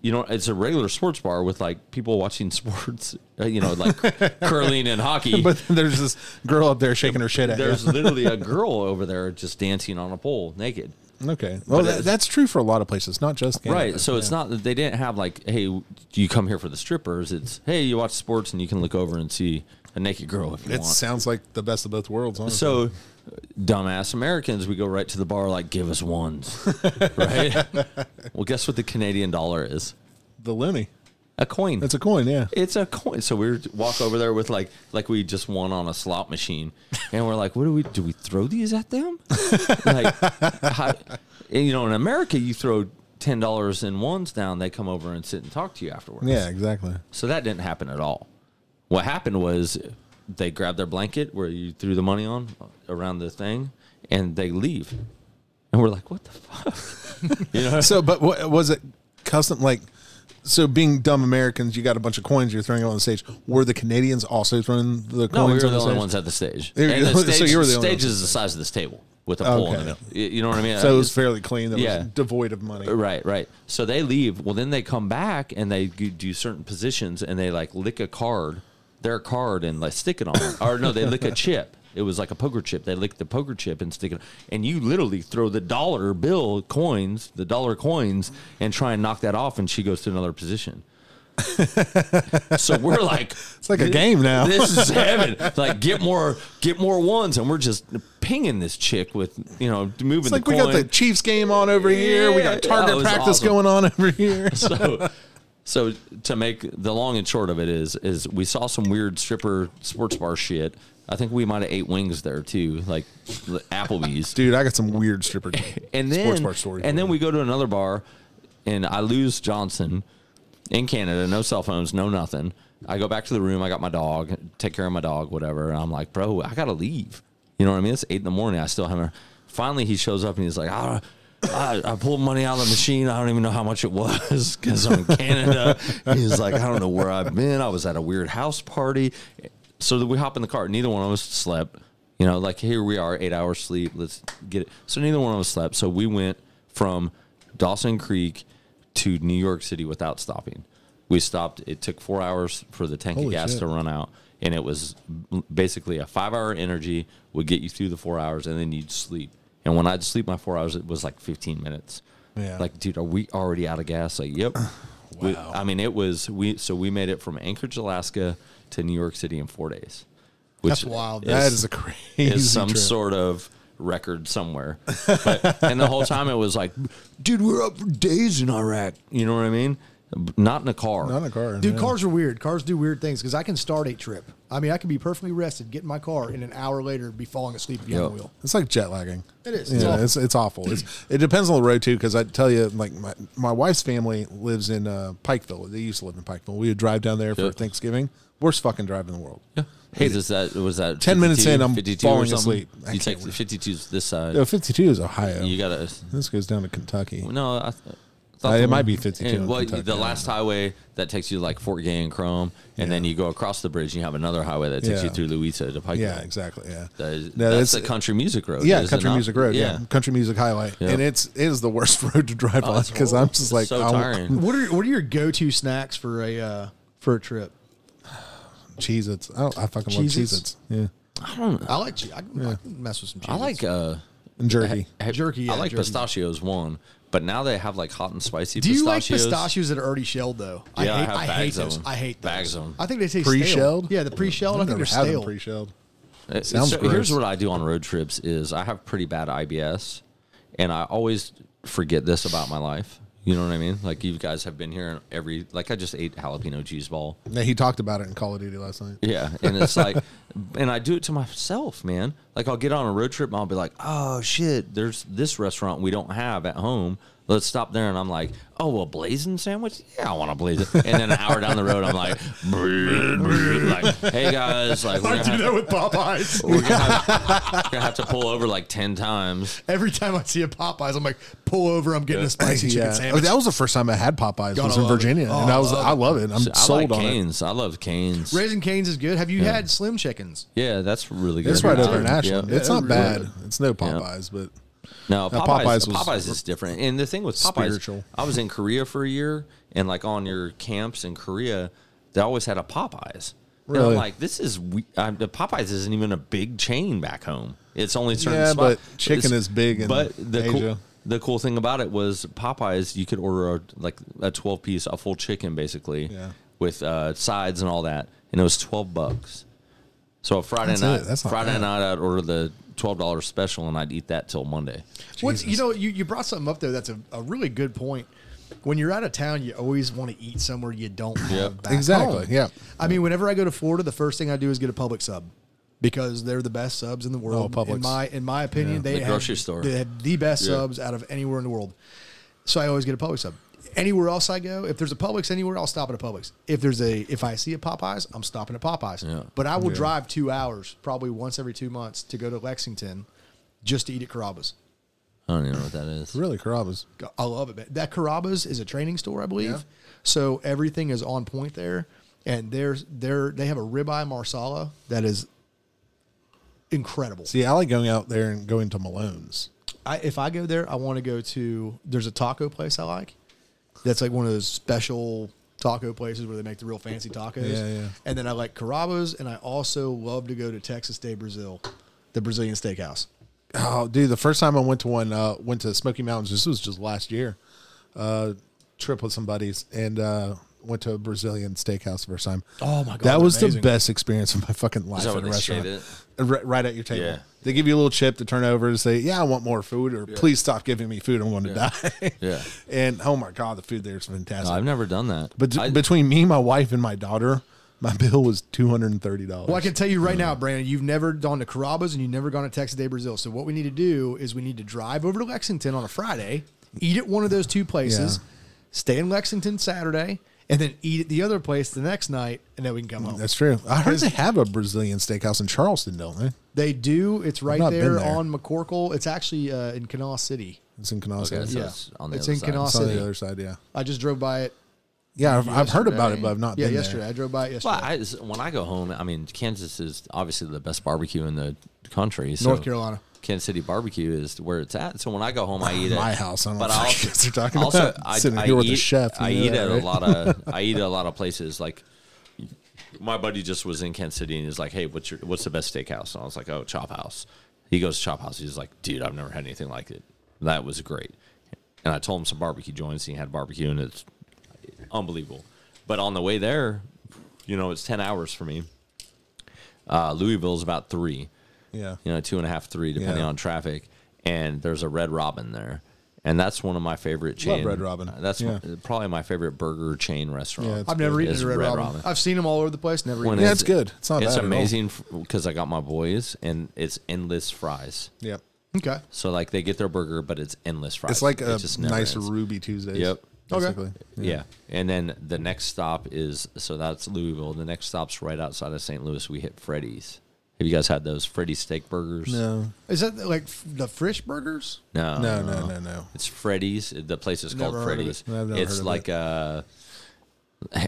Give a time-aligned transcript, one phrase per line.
[0.02, 3.74] you know, it's a regular sports bar with like people watching sports, uh, you know,
[3.74, 3.96] like
[4.42, 5.42] curling and hockey.
[5.44, 7.92] But there's this girl up there shaking her shit at There's you.
[7.92, 10.94] literally a girl over there just dancing on a pole naked.
[11.24, 11.62] Okay.
[11.68, 13.92] Well, that, that's true for a lot of places, not just Canada.
[13.92, 14.00] Right.
[14.00, 15.84] So it's not that they didn't have like, hey, do
[16.14, 17.32] you come here for the strippers?
[17.32, 20.56] It's hey, you watch sports and you can look over and see a naked girl
[20.56, 20.86] if you It want.
[20.92, 22.40] sounds like the best of both worlds.
[22.40, 22.58] Honestly.
[22.58, 22.90] so,
[23.60, 26.58] dumbass Americans, we go right to the bar like, give us ones,
[27.18, 27.56] right?
[28.34, 29.94] well, guess what the Canadian dollar is?
[30.44, 30.88] the Loonie,
[31.38, 31.84] A coin.
[31.84, 32.28] it's a coin.
[32.28, 32.48] Yeah.
[32.52, 33.22] It's a coin.
[33.22, 36.72] So we walk over there with like like we just won on a slot machine,
[37.12, 38.02] and we're like, "What do we do?
[38.02, 39.20] We throw these at them?"
[39.86, 40.16] like,
[40.64, 40.94] how,
[41.52, 42.88] and, you know, in America, you throw
[43.20, 46.26] ten dollars in ones down, they come over and sit and talk to you afterwards.
[46.28, 46.48] Yeah.
[46.50, 46.96] Exactly.
[47.12, 48.28] So that didn't happen at all.
[48.88, 49.78] What happened was
[50.38, 53.72] they grab their blanket where you threw the money on uh, around the thing,
[54.10, 54.94] and they leave,
[55.72, 57.82] and we're like, "What the fuck?" you know.
[57.82, 58.82] So, but what, was it
[59.24, 59.60] custom?
[59.62, 59.82] Like,
[60.44, 63.24] so being dumb Americans, you got a bunch of coins you're throwing on the stage.
[63.48, 65.34] Were the Canadians also throwing the coins?
[65.34, 65.98] No, we were on the only stage?
[65.98, 66.74] ones at the stage.
[66.76, 68.60] Were And the the only- so stage, you were the stage is the size of
[68.60, 69.98] this table with a pole in the middle.
[70.12, 70.80] You, you know what I mean?
[70.80, 71.70] So it was fairly clean.
[71.70, 72.00] That Yeah.
[72.00, 72.90] was devoid of money.
[72.90, 73.48] Right, right.
[73.68, 74.42] So they leave.
[74.42, 78.08] Well, then they come back and they do certain positions and they like lick a
[78.08, 78.62] card,
[79.02, 80.36] their card, and like stick it on.
[80.62, 81.78] or no, they lick a chip.
[81.94, 82.86] It was like a poker chip.
[82.86, 86.62] They lick the poker chip and stick it, and you literally throw the dollar bill
[86.62, 90.34] coins, the dollar coins, and try and knock that off, and she goes to another
[90.34, 90.84] position.
[92.58, 94.46] so we're like, It's like a game now.
[94.46, 95.36] this is heaven.
[95.56, 97.86] Like get more, get more ones, and we're just
[98.22, 101.70] pinging this chick with you know moving It's like we got the Chiefs game on
[101.70, 102.32] over here.
[102.32, 103.48] We got target practice awesome.
[103.48, 104.52] going on over here.
[104.54, 105.10] so
[105.72, 109.18] so to make the long and short of it is is we saw some weird
[109.18, 110.76] stripper sports bar shit.
[111.08, 114.34] I think we might have ate wings there too, like Applebee's.
[114.36, 115.52] Dude, I got some weird stripper
[115.94, 116.84] and then sports bar stories.
[116.84, 118.04] and then we go to another bar,
[118.66, 120.04] and I lose Johnson
[120.70, 121.26] in Canada.
[121.26, 122.52] No cell phones, no nothing.
[122.86, 123.62] I go back to the room.
[123.62, 124.38] I got my dog.
[124.58, 125.70] Take care of my dog, whatever.
[125.70, 127.24] And I'm like, bro, I gotta leave.
[127.58, 127.94] You know what I mean?
[127.94, 128.60] It's eight in the morning.
[128.60, 129.14] I still haven't.
[129.48, 131.00] Finally, he shows up and he's like, ah,
[131.44, 133.08] I, I pulled money out of the machine.
[133.08, 135.78] I don't even know how much it was because I'm in Canada.
[136.06, 137.62] He's like, I don't know where I've been.
[137.62, 139.14] I was at a weird house party.
[139.80, 140.68] So we hop in the car.
[140.68, 141.78] Neither one of us slept.
[142.20, 143.94] You know, like here we are, eight hours sleep.
[143.96, 144.70] Let's get it.
[144.86, 145.76] So neither one of us slept.
[145.76, 147.12] So we went from
[147.58, 148.44] Dawson Creek
[148.94, 150.64] to New York City without stopping.
[151.10, 151.64] We stopped.
[151.66, 153.60] It took four hours for the tank Holy of gas shit.
[153.60, 154.96] to run out, and it was
[155.54, 159.32] basically a five-hour energy would get you through the four hours, and then you'd sleep.
[159.66, 162.02] And when I'd sleep my four hours, it was like 15 minutes.
[162.36, 162.58] Yeah.
[162.58, 164.20] Like, dude, are we already out of gas?
[164.20, 164.56] Like, yep.
[165.20, 165.52] We- Wow.
[165.54, 166.58] I mean, it was we.
[166.58, 168.38] So we made it from Anchorage, Alaska,
[168.72, 170.06] to New York City in four days.
[170.62, 171.26] Which That's wild.
[171.26, 172.80] that is a crazy is some trip.
[172.80, 174.80] sort of record somewhere.
[175.06, 176.72] But, and the whole time it was like,
[177.22, 178.94] dude, we're up for days in Iraq.
[179.12, 179.78] You know what I mean?
[180.38, 181.08] Not in a car.
[181.08, 181.58] Not in a car.
[181.58, 181.80] Dude, yeah.
[181.80, 182.40] cars are weird.
[182.40, 184.30] Cars do weird things because I can start a trip.
[184.50, 187.12] I mean, I can be perfectly rested, get in my car, and an hour later
[187.12, 188.10] be falling asleep behind Yep.
[188.12, 188.32] the wheel.
[188.44, 189.24] It's like jet lagging.
[189.46, 189.72] It is.
[189.72, 190.04] It's yeah, awful.
[190.04, 190.72] it's it's awful.
[190.72, 193.82] It's, it depends on the road too, because I tell you, like my, my wife's
[193.82, 195.72] family lives in uh, Pikeville.
[195.72, 196.58] They used to live in Pikeville.
[196.58, 198.10] We would drive down there for Thanksgiving.
[198.42, 199.40] Worst fucking drive in the world.
[199.56, 199.64] Yeah.
[199.94, 202.38] Hey, was that was that 10 minutes in, I'm 52 or falling something?
[202.38, 202.70] asleep.
[202.88, 204.36] I You take the 52's this side.
[204.36, 205.44] No, 52 is Ohio.
[205.44, 205.90] You gotta.
[206.12, 207.22] this goes down to Kentucky.
[207.22, 207.72] No, I.
[208.42, 210.34] Th- Uh, it might be 52 in Well, Kentucky, the I last know.
[210.34, 213.62] highway that takes you to like Fort Gay and Crum, and then you go across
[213.62, 213.94] the bridge.
[213.94, 215.98] and You have another highway that takes you through Louisa to Pikeville.
[215.98, 216.70] Yeah, exactly.
[216.70, 216.88] Yeah.
[216.98, 218.64] That is, No, that's it's- the country music road.
[218.64, 219.54] Yeah, country music road.
[219.56, 219.80] Yeah.
[219.90, 220.90] country music highway, Yeah.
[220.90, 223.86] and it's it is the worst road to drive on because I'm just like so
[223.88, 224.42] I- tiring.
[224.42, 226.68] What are what are your go to snacks for a uh,
[227.00, 227.52] for a trip?
[228.80, 229.30] Cheez Its.
[229.38, 230.18] I, I fucking love Cheez-Its?
[230.34, 230.56] Cheez Its.
[230.70, 230.88] Yeah.
[231.24, 231.70] I don't.
[231.70, 231.96] I like.
[231.96, 233.22] che- I can, I can mess with some.
[233.28, 233.96] I like uh,
[234.40, 234.88] And jerky.
[235.00, 235.82] ha- Jerky, I like jerky.
[235.82, 236.80] pistachios one,
[237.12, 238.60] but now they have like hot and spicy.
[238.60, 238.64] Pistachios.
[238.78, 239.26] Do you like pistachios.
[239.26, 240.64] pistachios that are already shelled though?
[240.76, 241.78] I Yeah, I hate, have I hate bags of those.
[241.78, 241.84] them.
[241.88, 242.30] I hate those.
[242.32, 242.76] Bags of them.
[242.80, 243.40] I think they taste stale.
[243.40, 243.92] Pre-shelled?
[243.92, 244.58] Yeah, the pre-shelled.
[244.58, 245.24] I I've think never they're had them stale.
[245.24, 245.74] pre-shelled.
[246.30, 246.92] It- Sounds so gross.
[246.94, 250.02] here's what I do on road trips: is I have pretty bad IBS,
[250.58, 251.34] and I always
[251.66, 253.01] forget this about my life.
[253.24, 253.78] You know what I mean?
[253.84, 257.18] Like you guys have been here, and every like I just ate jalapeno cheese ball.
[257.30, 258.98] Yeah, he talked about it in Call of Duty last night.
[259.02, 259.98] Yeah, and it's like,
[260.58, 262.16] and I do it to myself, man.
[262.36, 265.38] Like I'll get on a road trip and I'll be like, oh shit, there's this
[265.38, 266.98] restaurant we don't have at home.
[267.32, 269.82] Let's stop there, and I'm like, oh, a blazing sandwich?
[269.98, 270.68] Yeah, I want a blazing.
[270.74, 275.18] And then an hour down the road, I'm like, like, hey guys, like we're I
[275.18, 276.44] gonna, do have, that with Popeyes.
[276.44, 277.08] we're, gonna have,
[277.66, 279.62] we're gonna have to pull over like ten times.
[279.68, 281.94] Every time I see a Popeyes, I'm like, pull over.
[281.94, 283.24] I'm getting a spicy chicken Yeah, sandwich.
[283.24, 284.56] that was the first time I had Popeyes.
[284.56, 284.96] God, was in love it.
[284.96, 286.24] Virginia, Oh, and I was I love I love it.
[286.32, 287.10] I'm I sold like on it.
[287.10, 287.42] Canes.
[287.42, 288.34] I love Canes.
[288.34, 289.18] Raising Canes is good.
[289.18, 290.48] Have you had Slim Chickens?
[290.56, 291.52] Yeah, that's really good.
[291.52, 292.18] It's right over in Yeah.
[292.18, 292.50] Ashland.
[292.50, 292.56] Yeah.
[292.58, 293.28] It's not really bad.
[293.46, 294.50] It's no Popeyes, but
[295.12, 296.80] No, Now, Popeyes, Popeyes was Popeyes is different.
[296.80, 298.04] And the thing with Popeyes, spiritual.
[298.16, 301.70] I was in Korea for a year, and like on your camps in Korea,
[302.14, 303.34] they always had a Popeyes.
[303.68, 303.90] And Really?
[303.90, 307.56] I'm like, this is we- uh, the Popeyes isn't even a big chain back home.
[307.76, 310.52] It's only certain Yeah, spot- but chicken it's- is big in but the Asia.
[310.52, 312.96] Cool, the cool thing about it was Popeyes.
[312.96, 316.32] You could order a, like a 12 piece, a full chicken basically, Yeah.
[316.60, 319.46] with uh, sides and all that, and it was 12 bucks.
[320.24, 321.06] So a Friday That's night, it.
[321.08, 321.62] That's not Friday bad.
[321.62, 324.84] night, I'd order the twelve dollars special, and I'd eat that till Monday.
[325.22, 328.08] What's you know you, you brought something up there that's a, a really good point.
[328.64, 331.54] When you're out of town, you always want to eat somewhere you don't have Yep.
[331.72, 332.26] Exactly, home.
[332.30, 332.48] yeah.
[332.80, 334.74] I mean, whenever I go to Florida, the first thing I do is get a
[334.74, 335.24] Publix sub
[335.80, 337.56] because they're the best subs in the world.
[337.56, 337.76] Oh, Publix.
[337.76, 339.62] in my in my opinion, they The have, grocery store.
[339.64, 340.56] They have the best Yeah.
[340.56, 341.74] subs out of anywhere in the world.
[342.46, 343.34] So I always get a Publix sub.
[343.76, 346.32] Anywhere else I go, if there's a Publix anywhere, I'll stop at a Publix.
[346.48, 349.04] If there's a if I see a Popeyes, I'm stopping at Popeyes.
[349.08, 349.24] Yeah.
[349.36, 349.76] But I will Yeah.
[349.76, 353.06] drive two hours, probably once every two months, to go to Lexington
[353.64, 354.54] just to eat at Carrabba's.
[355.30, 356.16] I don't even know what that is.
[356.16, 356.86] really Carrabba's.
[357.18, 357.68] I love it, man.
[357.70, 359.52] That Carrabba's is a training store, I believe.
[359.52, 359.60] Yeah.
[360.04, 361.88] So everything is on point there,
[362.26, 365.28] and there's there they have a ribeye marsala that is
[366.72, 367.26] incredible.
[367.26, 369.50] See, I like going out there and going to Malone's.
[369.86, 371.80] I, if I go there, I want to go to.
[371.86, 373.16] There's a taco place I like.
[373.84, 377.52] That's like one of those special taco places where they make the real fancy tacos.
[377.52, 377.88] Yeah, yeah.
[378.06, 381.62] And then I like Carrabba's, and I also love to go to Texas de Brazil,
[382.14, 383.08] the Brazilian steakhouse.
[383.54, 386.32] Oh, dude, the first time I went to one, uh, went to Smoky Mountains.
[386.32, 387.38] This was just last year.
[387.96, 388.34] Uh,
[388.78, 392.44] trip with some buddies and uh, went to a Brazilian steakhouse the first time.
[392.62, 393.62] Oh my God, that was amazing.
[393.62, 395.84] the best experience of my fucking life Is that at a they restaurant.
[396.26, 396.34] Shade it?
[396.34, 397.04] Right, right at your table.
[397.06, 397.18] Yeah.
[397.44, 399.64] They give you a little chip to turn over and say, "Yeah, I want more
[399.64, 401.22] food," or "Please stop giving me food.
[401.22, 402.42] I'm going to die." Yeah.
[402.70, 404.50] and oh my god, the food there is fantastic.
[404.50, 405.32] No, I've never done that.
[405.38, 407.42] but I- between me, my wife, and my daughter,
[407.80, 409.48] my bill was two hundred and thirty dollars.
[409.48, 412.12] Well, I can tell you right now, Brandon, you've never gone to Carrabba's and you've
[412.12, 413.18] never gone to Texas de Brazil.
[413.18, 415.84] So what we need to do is we need to drive over to Lexington on
[415.84, 416.44] a Friday,
[416.80, 418.24] eat at one of those two places, Yeah.
[418.72, 420.20] stay in Lexington Saturday,
[420.52, 423.04] and then eat at the other place the next night, and then we can come
[423.06, 423.18] home.
[423.18, 423.58] That's true.
[423.68, 426.32] I heard they have a Brazilian steakhouse in Charleston, don't they?
[426.54, 427.22] They do.
[427.24, 428.16] It's right not been there, there.
[428.18, 428.94] on MacCorkle.
[428.94, 430.60] It's actually uh, in Kanawha City.
[430.80, 431.24] It's in Kanawha.
[431.24, 431.66] Okay, so Yeah.
[431.66, 432.46] it's on the It's other in side.
[432.48, 432.96] Kanawha It's on City.
[432.96, 433.40] the other side.
[433.40, 433.56] Yeah.
[433.74, 434.54] I just drove by it.
[435.16, 437.00] Yeah, I've, I've heard about it, but I've not Yeah, been yesterday.
[437.02, 437.10] there.
[437.10, 437.76] I drove by it yesterday.
[437.76, 441.36] Well, I, when I go home, I mean, Kansas is obviously the best barbecue in
[441.36, 441.56] the
[441.90, 442.34] country.
[442.38, 443.02] So North Carolina.
[443.22, 445.00] Kansas City barbecue is where it's at.
[445.00, 446.78] So when I go home, I eat at My house, I don't but know I
[446.78, 448.02] what also, you're talking also, about.
[448.06, 449.82] I, Sitting I here with eat, a chef, I eat that, at right?
[449.82, 451.60] a lot of I eat at a lot of places.
[451.60, 451.84] Like
[453.00, 455.50] my buddy just was in Kansas City and he's like, "Hey, what's your what's the
[455.50, 457.26] best steakhouse?" And I was like, "Oh, Chop House."
[457.70, 458.40] He goes Chop House.
[458.40, 460.04] He's like, "Dude, I've never had anything like it.
[460.42, 461.14] That was great."
[461.84, 463.08] And I told him some barbecue joints.
[463.08, 464.06] And he had barbecue, and it's
[464.92, 465.46] unbelievable.
[465.88, 466.82] But on the way there,
[467.46, 468.64] you know, it's ten hours for me.
[469.88, 471.30] Uh, is about three
[471.72, 471.96] Yeah.
[472.04, 473.26] you know, two and a half, three, depending Yeah.
[473.28, 473.90] on traffic.
[474.26, 475.82] And there's a Red Robin there,
[476.24, 477.66] and that's one of my favorite chain.
[477.66, 478.08] Red Robin.
[478.08, 478.60] uh, That's Yeah.
[478.84, 480.70] probably my favorite burger chain restaurant.
[480.70, 481.84] Yeah, I've never eaten at a Red, Red Robin.
[481.86, 482.02] Robin.
[482.06, 483.04] I've seen them all over the place.
[483.06, 483.46] Never When eaten.
[483.46, 483.92] Yeah, it's it's good.
[483.98, 488.12] It's not It's bad amazing because I got my boys, and it's endless fries.
[488.20, 488.42] Yep.
[488.78, 489.00] Okay.
[489.10, 491.12] So like they get their burger, but it's endless fries.
[491.12, 492.30] It's like It a just nice ends.
[492.30, 492.98] Ruby Tuesdays.
[492.98, 493.24] Yep.
[493.52, 493.66] Okay.
[493.66, 493.92] Basically.
[494.16, 494.44] Yeah.
[494.70, 497.52] And then the next stop is so that's Louisville.
[497.54, 499.04] The next stop's right outside of St.
[499.04, 499.30] Louis.
[499.30, 500.21] We hit Freddy's.
[500.62, 502.32] Have you guys had those Freddy's steak burgers?
[502.32, 502.72] No.
[502.88, 504.82] Is that like f- the Frisch burgers?
[504.94, 505.18] No.
[505.18, 506.06] No, no, no, no.
[506.14, 506.92] It's Freddy's.
[506.92, 508.22] The place is called Never heard of Freddy's.
[508.22, 508.30] it.
[508.32, 509.62] I've never It's heard of like uh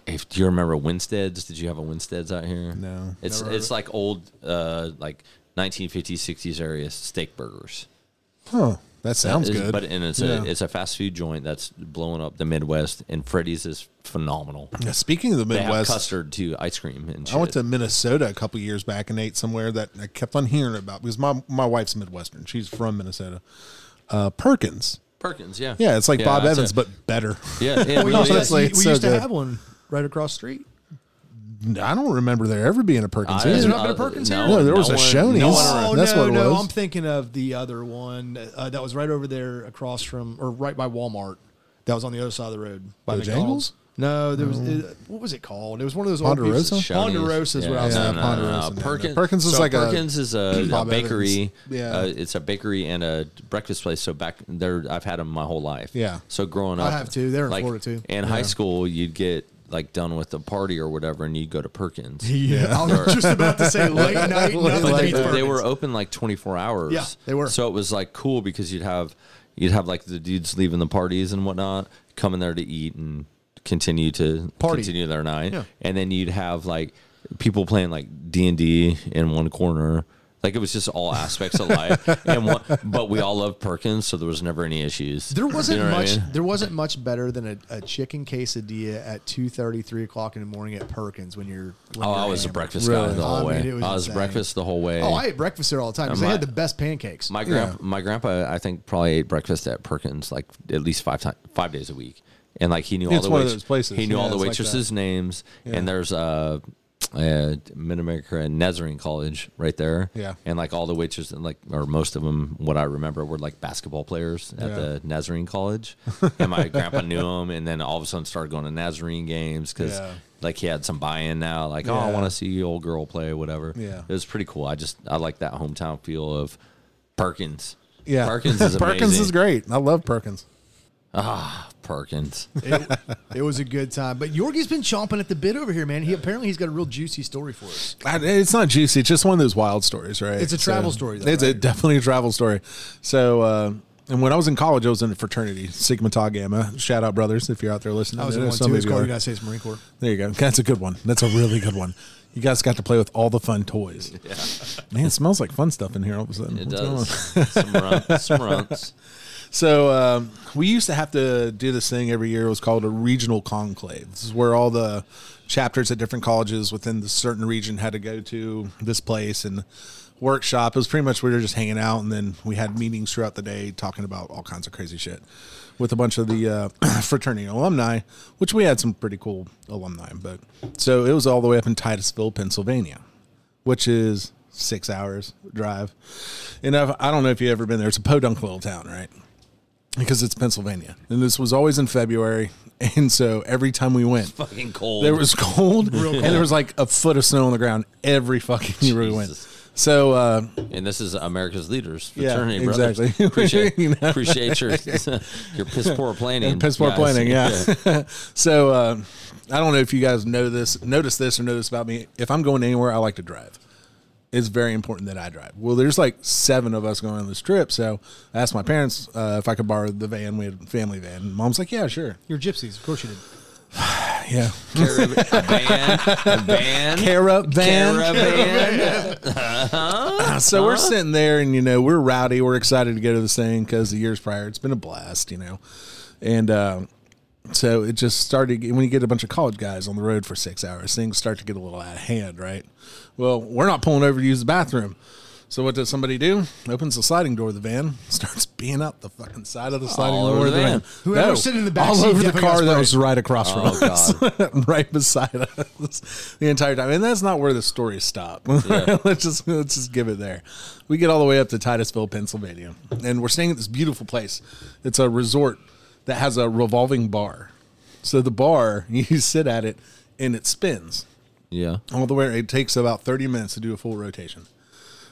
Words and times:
if 0.05 0.29
do 0.29 0.39
you 0.41 0.45
remember 0.45 0.77
Winsteads? 0.77 1.45
Did 1.45 1.57
you 1.57 1.69
have 1.69 1.79
a 1.79 1.81
Winsteads 1.81 2.31
out 2.31 2.45
here? 2.45 2.75
No. 2.75 3.15
It's 3.23 3.39
Never 3.41 3.49
heard 3.49 3.55
it's 3.57 3.65
of 3.65 3.71
it. 3.71 3.73
like 3.73 3.93
old 3.95 4.31
uh 4.43 4.91
like 4.99 5.23
1950s 5.57 6.17
60s 6.19 6.61
area 6.61 6.91
steak 6.91 7.35
burgers. 7.35 7.87
Huh. 8.49 8.75
That 9.03 9.17
sounds 9.17 9.49
It's- 9.49 9.61
good. 9.63 9.71
But 9.73 9.83
and 9.83 10.03
it's 10.03 10.19
Yeah. 10.19 10.41
a 10.41 10.45
it's 10.45 10.61
a 10.61 10.67
fast 10.67 10.97
food 10.97 11.13
joint 11.13 11.43
that's 11.43 11.69
blowing 11.77 12.21
up 12.21 12.37
the 12.37 12.45
Midwest, 12.45 13.03
and 13.09 13.25
Freddy's 13.25 13.65
is 13.65 13.87
phenomenal. 14.05 14.69
Yeah, 14.79 14.93
speaking 14.93 15.33
of 15.33 15.39
the 15.39 15.45
They 15.45 15.57
have 15.57 15.65
Midwest, 15.67 15.91
custard 15.91 16.31
to 16.33 16.55
ice 16.59 16.79
cream 16.79 17.09
and 17.09 17.27
shit. 17.27 17.35
I 17.35 17.39
went 17.39 17.51
to 17.53 17.63
Minnesota 17.63 18.27
a 18.29 18.33
couple 18.33 18.59
years 18.61 18.83
back 18.83 19.09
and 19.09 19.19
ate 19.19 19.35
somewhere 19.35 19.71
that 19.73 19.89
I 20.01 20.07
kept 20.07 20.35
on 20.37 20.45
hearing 20.47 20.75
about 20.77 21.01
because 21.01 21.17
my 21.19 21.43
my 21.49 21.65
wife's 21.65 21.95
Midwestern. 21.97 22.45
She's 22.45 22.67
from 22.69 22.97
Minnesota. 22.97 23.41
Uh, 24.09 24.29
Perkins. 24.29 24.99
Perkins, 25.19 25.59
yeah, 25.59 25.75
Yeah, 25.79 25.97
it's 25.97 26.09
like 26.09 26.23
Bob 26.23 26.43
Evans, 26.45 26.71
a- 26.71 26.73
but 26.73 26.87
better. 27.07 27.37
yeah, 27.61 27.79
it 27.79 27.87
We 28.03 28.11
really 28.11 28.29
used, 28.33 28.49
to, 28.49 28.55
we 28.55 28.63
it's 28.65 28.83
used 28.85 29.01
to 29.03 29.07
good. 29.09 29.21
have 29.21 29.31
one 29.31 29.59
right 29.89 30.03
across 30.03 30.33
the 30.33 30.35
street. 30.35 30.65
I 31.81 31.95
don't 31.95 32.11
remember 32.13 32.47
there 32.47 32.65
ever 32.67 32.83
being 32.83 33.03
a 33.03 33.09
Perkins. 33.09 33.45
I- 33.45 33.49
Has 33.49 33.61
there 33.61 33.69
not 33.71 33.83
been 33.83 33.91
a 33.91 33.95
Perkins 33.95 34.29
here? 34.29 34.37
No, 34.37 34.63
there 34.63 34.75
was 34.75 34.89
a 34.89 34.95
Shoney's. 34.95 35.39
No 35.39 35.49
No 35.49 35.51
one 35.51 35.73
one 35.75 35.85
Oh 35.85 35.95
That's 35.95 36.13
no, 36.13 36.19
what 36.21 36.29
it 36.29 36.33
no! 36.33 36.51
was. 36.51 36.61
I'm 36.61 36.67
thinking 36.67 37.05
of 37.05 37.33
the 37.33 37.53
other 37.53 37.83
one 37.85 38.37
uh, 38.55 38.69
that 38.69 38.81
was 38.81 38.95
right 38.95 39.09
over 39.09 39.27
there 39.27 39.65
across 39.65 40.01
from, 40.03 40.37
or 40.39 40.51
right 40.51 40.75
by 40.75 40.87
Walmart. 40.87 41.37
That 41.85 41.93
was 41.95 42.03
on 42.03 42.11
the 42.13 42.19
other 42.21 42.31
side 42.31 42.47
of 42.47 42.51
the 42.53 42.59
road 42.59 42.91
by 43.05 43.15
Bojangles? 43.17 43.27
McDonald's. 43.27 43.73
No, 43.95 44.35
there 44.35 44.47
was 44.47 44.59
uh, 44.59 44.95
what 45.07 45.21
was 45.21 45.33
it 45.33 45.43
called? 45.43 45.79
It 45.79 45.83
was 45.83 45.93
one 45.93 46.07
of 46.07 46.11
those 46.11 46.21
old 46.21 46.37
Ponderosa? 46.37 46.75
pieces- 46.77 46.87
Ponderosa 46.95 47.57
is 47.59 47.67
what 47.69 47.77
I 47.77 47.85
was 47.85 47.93
Yeah, 47.95 48.03
thinking. 48.05 48.21
Ponderosa. 48.23 48.69
no, 48.69 48.75
no. 48.75 48.81
Perkins, 48.81 49.13
Perkins 49.13 49.45
is 49.45 49.53
so 49.53 49.59
like 49.59 49.73
a 49.75 49.85
Perkins 49.85 50.17
is 50.17 50.33
a, 50.33 50.67
a 50.73 50.83
bakery. 50.85 51.51
Yeah. 51.69 51.97
uh, 51.97 52.05
it's 52.05 52.33
a 52.33 52.39
bakery 52.39 52.87
and 52.87 53.03
a 53.03 53.27
breakfast 53.51 53.83
place. 53.83 54.01
So 54.01 54.13
back 54.13 54.37
there, 54.47 54.83
I've 54.89 55.03
had 55.03 55.19
them 55.19 55.27
my 55.29 55.43
whole 55.43 55.61
life. 55.61 55.91
Yeah. 55.93 56.21
So 56.27 56.47
growing 56.47 56.79
up, 56.79 56.87
I 56.91 56.97
have 56.97 57.11
too. 57.11 57.29
They're 57.29 57.45
in 57.45 57.51
like, 57.51 57.61
Florida 57.63 57.83
too. 57.83 58.01
In 58.09 58.23
high 58.23 58.41
school, 58.41 58.87
you'd 58.87 59.13
get 59.13 59.47
like 59.73 59.91
done 59.91 60.15
with 60.15 60.33
a 60.33 60.39
party 60.39 60.79
or 60.79 60.87
whatever, 60.87 61.25
and 61.25 61.35
you'd 61.35 61.49
go 61.49 61.61
to 61.61 61.69
Perkins. 61.69 62.29
Yeah, 62.31 62.79
I 62.79 62.85
was 62.85 63.13
just 63.13 63.27
about 63.27 63.57
to 63.57 63.69
say 63.69 63.89
late 63.89 64.13
night. 64.29 64.53
Nothing 64.53 64.61
but 64.61 64.91
night. 64.91 65.01
they, 65.01 65.11
beats 65.11 65.31
they 65.33 65.43
were 65.43 65.61
open 65.63 65.91
like 65.93 66.11
24 66.11 66.57
hours. 66.57 66.93
Yeah, 66.93 67.05
they 67.25 67.33
were. 67.33 67.47
So 67.49 67.67
it 67.67 67.71
was 67.73 67.91
like 67.91 68.13
cool 68.13 68.41
because 68.41 68.71
you'd 68.71 68.83
have 68.83 69.15
you'd 69.55 69.71
have 69.71 69.87
like 69.87 70.05
the 70.05 70.19
dudes 70.19 70.57
leaving 70.57 70.79
the 70.79 70.87
parties 70.87 71.33
and 71.33 71.45
whatnot, 71.45 71.87
coming 72.15 72.39
there 72.39 72.53
to 72.53 72.61
eat 72.63 72.95
and 72.95 73.25
continue 73.65 74.11
to 74.11 74.51
Party. 74.59 74.83
continue 74.83 75.07
their 75.07 75.23
night. 75.23 75.53
Yeah. 75.53 75.63
And 75.81 75.95
then 75.97 76.11
you'd 76.11 76.29
have 76.29 76.65
like 76.65 76.93
people 77.39 77.65
playing 77.65 77.89
like 77.89 78.07
D 78.31 78.47
and 78.47 78.57
D 78.57 78.97
in 79.11 79.31
one 79.31 79.49
corner. 79.49 80.05
Like 80.43 80.55
it 80.55 80.59
was 80.59 80.73
just 80.73 80.89
all 80.89 81.15
aspects 81.15 81.57
of 81.61 81.69
life, 81.69 82.05
and 82.27 82.45
one, 82.45 82.61
but 82.83 83.09
we 83.09 83.21
all 83.21 83.37
loved 83.37 83.61
Perkins, 83.61 84.05
so 84.05 84.17
there 84.17 84.27
was 84.27 84.43
never 84.43 84.65
any 84.65 84.81
issues. 84.81 85.29
There 85.29 85.47
wasn't 85.47 85.77
You 85.77 85.83
know 85.85 85.91
what 85.91 85.97
I 85.99 86.01
much. 86.01 86.17
mean? 86.17 86.25
There 86.33 86.43
wasn't 86.43 86.71
much 86.73 87.01
better 87.01 87.31
than 87.31 87.47
a, 87.47 87.57
a 87.77 87.79
chicken 87.79 88.25
quesadilla 88.25 89.07
at 89.07 89.25
2.30, 89.25 89.85
3 89.85 90.03
o'clock 90.03 90.35
in 90.35 90.41
the 90.41 90.45
morning 90.57 90.75
at 90.75 90.89
Perkins 90.89 91.37
when 91.37 91.47
you're. 91.47 91.73
When 91.95 92.05
Oh, 92.05 92.09
you're 92.09 92.19
I 92.19 92.25
was 92.25 92.41
a 92.43 92.47
hammered. 92.49 92.53
breakfast 92.55 92.89
Really? 92.89 93.07
guy 93.07 93.13
the 93.13 93.23
whole 93.23 93.35
I 93.37 93.43
way. 93.43 93.69
it 93.69 93.73
was 93.73 93.83
I 93.83 93.93
was 93.93 94.03
insane. 94.07 94.13
breakfast 94.15 94.55
the 94.55 94.65
whole 94.65 94.81
way. 94.81 95.01
Oh, 95.01 95.13
I 95.13 95.27
ate 95.27 95.37
breakfast 95.37 95.69
there 95.69 95.79
all 95.79 95.93
the 95.93 95.95
time 95.95 96.07
because 96.07 96.19
they 96.19 96.27
had 96.27 96.41
the 96.41 96.47
best 96.47 96.77
pancakes. 96.77 97.29
My 97.29 97.45
grandpa, 97.45 97.77
my 97.81 98.01
grandpa, 98.01 98.45
I 98.51 98.59
think 98.59 98.85
probably 98.85 99.13
ate 99.13 99.29
breakfast 99.29 99.65
at 99.67 99.81
Perkins 99.83 100.29
like 100.29 100.47
at 100.69 100.81
least 100.81 101.03
five 101.03 101.21
times, 101.21 101.37
five 101.53 101.71
days 101.71 101.89
a 101.89 101.95
week, 101.95 102.21
and 102.59 102.69
like 102.69 102.83
he 102.83 102.97
knew 102.97 103.09
all 103.09 103.21
the 103.21 103.29
one 103.29 103.39
of 103.43 103.47
wait- 103.47 103.53
those 103.53 103.63
places. 103.63 103.97
He 103.97 104.07
knew 104.07 104.17
Yeah, 104.17 104.23
all 104.23 104.27
the 104.27 104.35
it's 104.35 104.41
like 104.41 104.49
waitresses' 104.49 104.91
names, 104.91 105.45
Yeah. 105.63 105.77
and 105.77 105.87
there's 105.87 106.11
uh, 106.11 106.59
uh, 107.13 107.55
Mid 107.75 107.99
America 107.99 108.37
and 108.37 108.57
Nazarene 108.57 108.97
College 108.97 109.49
right 109.57 109.75
there. 109.77 110.09
Yeah. 110.13 110.35
and 110.45 110.57
like 110.57 110.73
all 110.73 110.85
the 110.87 110.95
witches 110.95 111.31
and 111.31 111.43
like 111.43 111.57
or 111.69 111.85
most 111.85 112.15
of 112.15 112.23
them, 112.23 112.55
what 112.57 112.77
I 112.77 112.83
remember 112.83 113.23
were 113.23 113.37
like 113.37 113.61
basketball 113.61 114.03
players 114.03 114.53
at 114.57 114.69
Yeah. 114.69 114.75
the 114.75 115.01
Nazarene 115.03 115.45
College, 115.45 115.95
and 116.39 116.49
my 116.49 116.67
grandpa 116.69 117.01
knew 117.01 117.21
them, 117.21 117.49
and 117.49 117.67
then 117.67 117.81
all 117.81 117.97
of 117.97 118.03
a 118.03 118.05
sudden 118.05 118.25
started 118.25 118.49
going 118.51 118.65
to 118.65 118.71
Nazarene 118.71 119.25
games 119.25 119.73
because. 119.73 119.99
Yeah. 119.99 120.13
Like 120.41 120.57
he 120.57 120.67
had 120.67 120.83
some 120.83 120.99
buy-in 120.99 121.39
now, 121.39 121.67
like 121.67 121.87
oh, 121.87 121.93
I 121.95 122.11
want 122.11 122.25
to 122.25 122.29
see 122.29 122.61
old 122.61 122.83
girl 122.83 123.05
play, 123.05 123.33
whatever. 123.33 123.71
Yeah. 123.77 123.99
it 124.05 124.11
was 124.11 124.25
pretty 124.25 124.43
cool. 124.43 124.65
I 124.65 124.75
just 124.75 124.97
I 125.07 125.15
like 125.15 125.37
that 125.39 125.53
hometown 125.53 126.01
feel 126.01 126.33
of 126.33 126.57
Perkins. 127.15 127.77
Yeah, 128.05 128.25
Perkins 128.27 128.59
is 128.61 128.75
Perkins 128.77 129.17
is 129.17 129.31
great. 129.31 129.71
I 129.71 129.77
love 129.77 130.03
Perkins. 130.03 130.45
Perkins. 131.83 132.47
it, 132.55 132.99
it 133.35 133.41
was 133.41 133.59
a 133.59 133.65
good 133.65 133.91
time. 133.91 134.17
But 134.17 134.29
Yorgie's 134.29 134.67
been 134.67 134.81
chomping 134.81 135.19
at 135.19 135.27
the 135.27 135.35
bit 135.35 135.55
over 135.55 135.71
here, 135.73 135.85
man. 135.85 136.01
He 136.03 136.13
apparently 136.13 136.47
he's 136.47 136.57
got 136.57 136.69
a 136.69 136.71
real 136.71 136.85
juicy 136.85 137.23
story 137.23 137.53
for 137.53 137.65
us. 137.65 137.95
I, 138.05 138.17
it's 138.21 138.53
not 138.53 138.69
juicy. 138.69 139.01
It's 139.01 139.09
just 139.09 139.25
one 139.25 139.33
of 139.33 139.39
those 139.39 139.55
wild 139.55 139.83
stories, 139.83 140.21
right? 140.21 140.41
It's 140.41 140.53
a 140.53 140.57
travel 140.57 140.91
story, 140.91 141.19
though, 141.19 141.29
it's 141.31 141.43
a, 141.43 141.53
definitely 141.53 141.97
a 141.97 142.01
travel 142.01 142.31
story. 142.31 142.61
So, 143.01 143.41
uh, 143.41 143.73
and 144.09 144.21
when 144.21 144.33
I 144.33 144.35
was 144.35 144.47
in 144.47 144.55
college, 144.55 144.85
I 144.85 144.89
was 144.89 145.01
in 145.01 145.11
a 145.11 145.15
fraternity, 145.15 145.67
Sigma 145.67 146.09
Tau 146.09 146.29
Gamma. 146.29 146.77
Shout 146.77 147.03
out, 147.03 147.15
brothers, 147.15 147.49
if 147.49 147.61
you're 147.63 147.71
out 147.73 147.81
there 147.81 147.93
listening. 147.93 148.21
I 148.21 148.25
was 148.25 148.35
I 148.35 148.39
in 148.39 148.43
know 148.45 148.49
one 148.49 148.57
some 148.57 148.67
too. 148.67 148.73
of 148.73 148.77
It's 148.77 148.85
you 148.85 148.91
called 148.91 149.01
are. 149.01 149.05
United 149.05 149.21
States 149.21 149.43
Marine 149.43 149.59
Corps. 149.59 149.79
There 149.99 150.11
you 150.11 150.17
go. 150.17 150.29
That's 150.31 150.59
a 150.59 150.63
good 150.63 150.79
one. 150.79 150.97
That's 151.05 151.23
a 151.23 151.27
really 151.27 151.59
good 151.59 151.75
one. 151.75 151.93
You 152.33 152.41
guys 152.41 152.61
got 152.61 152.77
to 152.77 152.83
play 152.83 152.97
with 152.97 153.11
all 153.13 153.29
the 153.29 153.39
fun 153.39 153.63
toys. 153.63 154.11
Yeah. 154.23 154.35
Man, 154.91 155.05
it 155.05 155.11
smells 155.11 155.39
like 155.39 155.51
fun 155.51 155.69
stuff 155.71 155.95
in 155.95 156.03
here 156.03 156.15
all 156.15 156.23
of 156.23 156.29
a 156.29 156.33
sudden. 156.33 156.57
It 156.59 156.67
What's 156.67 157.33
does. 157.33 157.49
some 157.51 157.73
runts. 157.73 158.25
Some 158.25 158.41
runts. 158.41 158.93
So 159.53 159.91
um, 159.91 160.31
we 160.55 160.65
used 160.65 160.87
to 160.87 160.95
have 160.95 161.11
to 161.11 161.51
do 161.51 161.71
this 161.71 161.87
thing 161.87 162.09
every 162.09 162.29
year. 162.29 162.47
It 162.47 162.49
was 162.49 162.59
called 162.59 162.83
a 162.83 162.89
regional 162.89 163.39
conclave. 163.39 164.09
This 164.09 164.23
is 164.23 164.33
where 164.33 164.55
all 164.55 164.71
the 164.71 165.05
chapters 165.45 165.91
at 165.91 165.99
different 165.99 166.25
colleges 166.25 166.71
within 166.71 167.01
the 167.01 167.07
certain 167.07 167.45
region 167.45 167.77
had 167.77 167.93
to 167.93 167.99
go 167.99 168.19
to 168.19 168.69
this 168.81 168.99
place 168.99 169.45
and 169.45 169.63
workshop. 170.19 170.75
It 170.75 170.79
was 170.79 170.87
pretty 170.87 171.05
much 171.05 171.21
we 171.21 171.29
were 171.29 171.39
just 171.39 171.53
hanging 171.53 171.77
out, 171.77 171.99
and 171.99 172.11
then 172.11 172.33
we 172.43 172.55
had 172.55 172.79
meetings 172.79 173.13
throughout 173.13 173.35
the 173.35 173.43
day 173.43 173.69
talking 173.69 174.03
about 174.03 174.31
all 174.31 174.41
kinds 174.41 174.65
of 174.65 174.73
crazy 174.73 174.97
shit 174.97 175.21
with 175.77 175.91
a 175.91 175.95
bunch 175.95 176.17
of 176.17 176.25
the 176.25 176.49
uh, 176.49 176.69
fraternity 177.03 177.45
alumni, 177.45 177.99
which 178.39 178.55
we 178.55 178.63
had 178.63 178.79
some 178.79 178.95
pretty 178.95 179.17
cool 179.17 179.47
alumni. 179.69 180.09
But 180.19 180.39
so 180.77 181.05
it 181.05 181.13
was 181.13 181.27
all 181.27 181.41
the 181.41 181.47
way 181.47 181.59
up 181.59 181.67
in 181.67 181.75
Titusville, 181.75 182.31
Pennsylvania, 182.31 183.01
which 183.65 183.87
is 183.87 184.31
six 184.49 184.89
hours 184.89 185.33
drive. 185.53 185.93
And 186.63 186.75
I've, 186.75 186.95
I 186.99 187.11
don't 187.11 187.21
know 187.21 187.29
if 187.29 187.39
you've 187.39 187.51
ever 187.51 187.67
been 187.67 187.77
there. 187.77 187.87
It's 187.87 187.97
a 187.97 188.01
podunk 188.01 188.41
little 188.41 188.59
town, 188.59 188.87
right? 188.87 189.11
Because 189.97 190.23
it's 190.23 190.33
Pennsylvania. 190.35 190.95
And 191.09 191.21
this 191.21 191.37
was 191.39 191.53
always 191.53 191.77
in 191.79 191.87
February. 191.87 192.51
And 192.97 193.09
so 193.09 193.41
every 193.45 193.71
time 193.71 193.93
we 193.93 194.03
went, 194.03 194.27
Fucking 194.29 194.73
cold. 194.73 195.05
there 195.05 195.15
was 195.15 195.33
cold, 195.35 195.93
and 195.93 196.21
there 196.25 196.41
was 196.41 196.51
like 196.51 196.73
a 196.77 196.85
foot 196.85 197.15
of 197.15 197.23
snow 197.23 197.45
on 197.45 197.53
the 197.53 197.57
ground 197.57 197.85
every 198.03 198.41
fucking 198.41 198.75
year 198.81 198.99
we 198.99 199.09
went. 199.11 199.29
Jesus. 199.29 199.69
So, 199.73 200.11
uh, 200.11 200.41
and 200.71 200.85
this 200.85 200.99
is 200.99 201.13
America's 201.13 201.69
leaders, 201.69 202.11
Yeah, 202.13 202.33
fraternity 202.35 202.65
brothers. 202.65 202.99
exactly. 202.99 203.25
Appreciate, 203.27 203.79
You 203.79 203.89
know? 204.01 204.09
appreciate 204.09 204.59
your 204.59 204.71
your 205.55 205.65
piss 205.65 205.89
poor 205.95 206.13
planning. 206.13 206.51
and 206.53 206.59
piss 206.61 206.75
poor 206.75 206.89
guys. 206.89 206.97
planning, 206.97 207.27
yeah. 207.29 208.03
so, 208.33 208.69
uh, 208.71 208.97
I 209.49 209.59
don't 209.59 209.71
know 209.71 209.79
if 209.79 209.93
you 209.93 210.01
guys 210.01 210.25
know 210.25 210.49
this, 210.49 210.83
notice 210.83 211.15
this, 211.17 211.39
or 211.39 211.43
know 211.43 211.55
this 211.55 211.69
about 211.69 211.87
me. 211.87 212.07
If 212.17 212.29
I'm 212.31 212.41
going 212.41 212.63
anywhere, 212.63 212.91
I 212.91 212.97
like 212.97 213.15
to 213.15 213.21
drive. 213.23 213.57
It's 214.33 214.47
very 214.49 214.73
important 214.73 215.07
that 215.07 215.17
I 215.17 215.29
drive. 215.29 215.51
Well, 215.57 215.75
there's 215.75 215.97
like 215.97 216.17
seven 216.21 216.73
of 216.73 216.83
us 216.83 216.99
going 216.99 217.15
on 217.15 217.27
this 217.27 217.39
trip, 217.41 217.71
so 217.71 217.99
I 218.33 218.39
asked 218.41 218.53
my 218.55 218.63
parents 218.63 219.07
uh, 219.15 219.37
if 219.39 219.47
I 219.47 219.55
could 219.55 219.67
borrow 219.67 219.89
the 219.89 220.07
van. 220.07 220.37
We 220.37 220.45
had 220.45 220.55
a 220.61 220.65
family 220.65 220.99
van. 220.99 221.21
And 221.21 221.35
Mom's 221.35 221.59
like, 221.59 221.71
"Yeah, 221.71 221.85
sure." 221.87 222.17
You're 222.27 222.39
gypsies, 222.39 222.77
of 222.77 222.83
course 222.83 223.03
you 223.03 223.11
did. 223.11 223.19
Yeah, 224.31 224.51
Carib- 224.73 225.11
a 225.17 225.41
van, 225.41 225.99
a 226.25 226.37
van, 226.41 226.97
caravan. 226.97 227.95
caravan. 229.21 230.39
so 230.39 230.63
we're 230.63 230.77
sitting 230.77 231.11
there 231.11 231.39
and 231.39 231.53
you 231.53 231.61
know 231.61 231.81
we're 231.81 231.99
rowdy 231.99 232.39
we're 232.41 232.55
excited 232.55 232.95
to 232.95 233.01
go 233.01 233.13
to 233.13 233.19
this 233.19 233.35
thing 233.35 233.65
because 233.65 233.91
the 233.91 233.97
years 233.97 234.21
prior 234.21 234.47
it's 234.47 234.59
been 234.59 234.71
a 234.71 234.77
blast 234.77 235.29
you 235.29 235.37
know 235.37 235.59
and 236.21 236.49
uh, 236.49 236.81
so 237.51 237.83
it 237.83 237.93
just 237.93 238.21
started 238.21 238.63
when 238.71 238.83
you 238.83 238.89
get 238.89 239.03
a 239.03 239.07
bunch 239.07 239.23
of 239.23 239.29
college 239.29 239.57
guys 239.57 239.87
on 239.87 239.95
the 239.97 240.01
road 240.01 240.25
for 240.25 240.35
six 240.35 240.63
hours 240.63 240.95
things 240.95 241.17
start 241.17 241.37
to 241.37 241.43
get 241.45 241.55
a 241.55 241.59
little 241.59 241.81
out 241.81 241.95
of 241.95 242.01
hand 242.01 242.39
right 242.39 242.65
well 243.17 243.41
we're 243.41 243.67
not 243.67 243.81
pulling 243.81 244.01
over 244.03 244.19
to 244.21 244.25
use 244.25 244.39
the 244.39 244.45
bathroom 244.45 244.95
so 245.49 245.61
what 245.61 245.75
does 245.75 245.87
somebody 245.89 246.17
do 246.17 246.45
opens 246.69 246.95
the 246.95 247.03
sliding 247.03 247.35
door 247.35 247.49
of 247.49 247.53
the 247.53 247.59
van 247.59 247.95
starts 248.09 248.45
being 248.45 248.81
up 248.81 249.01
the 249.01 249.09
fucking 249.09 249.43
side 249.43 249.73
of 249.73 249.81
the 249.81 249.89
sliding 249.89 250.15
All 250.15 250.27
door 250.29 250.37
over 250.37 250.47
of 250.47 250.53
the 250.53 250.57
the 250.59 250.63
van. 250.63 250.79
van 250.79 250.89
Whoever 251.03 251.35
sitting 251.35 251.59
in 251.59 251.65
the 251.65 251.71
back 251.71 251.89
all 251.89 251.95
seat 251.95 252.07
over 252.07 252.23
the 252.23 252.39
car 252.39 252.63
that 252.63 252.77
was 252.77 252.95
right 252.95 253.17
across 253.17 253.51
from 253.51 253.63
Oh, 253.65 253.85
us 253.87 254.13
right 254.67 254.89
beside 254.91 255.35
us 255.35 256.37
the 256.39 256.47
entire 256.49 256.75
time. 256.77 256.89
And 256.91 257.03
that's 257.03 257.21
not 257.21 257.39
where 257.41 257.51
the 257.53 257.61
story 257.61 257.99
stopped. 257.99 258.47
let's 259.05 259.23
just 259.23 259.45
let's 259.47 259.75
just 259.75 259.91
give 259.91 260.07
it 260.07 260.17
there. 260.17 260.43
We 260.87 260.97
get 260.97 261.09
all 261.09 261.19
the 261.19 261.25
way 261.25 261.39
up 261.39 261.49
to 261.49 261.59
Titusville, 261.59 262.07
Pennsylvania, 262.07 262.73
and 263.03 263.21
we're 263.21 263.27
staying 263.27 263.51
at 263.51 263.57
this 263.57 263.67
beautiful 263.67 264.05
place. 264.05 264.41
It's 264.83 264.97
a 264.97 265.09
resort 265.09 265.59
that 266.05 266.15
has 266.15 266.37
a 266.37 266.49
revolving 266.49 267.07
bar. 267.07 267.51
So 268.01 268.21
the 268.21 268.31
bar, 268.31 268.85
you 268.89 269.03
sit 269.19 269.47
at 269.47 269.63
it 269.65 269.77
and 270.19 270.35
it 270.35 270.45
spins 270.45 271.05
Yeah. 271.49 271.77
all 271.93 272.05
the 272.07 272.13
way. 272.13 272.39
It 272.39 272.47
takes 272.47 272.75
about 272.75 273.01
thirty 273.03 273.27
minutes 273.27 273.53
to 273.55 273.59
do 273.59 273.73
a 273.73 273.77
full 273.77 273.95
rotation. 273.97 274.45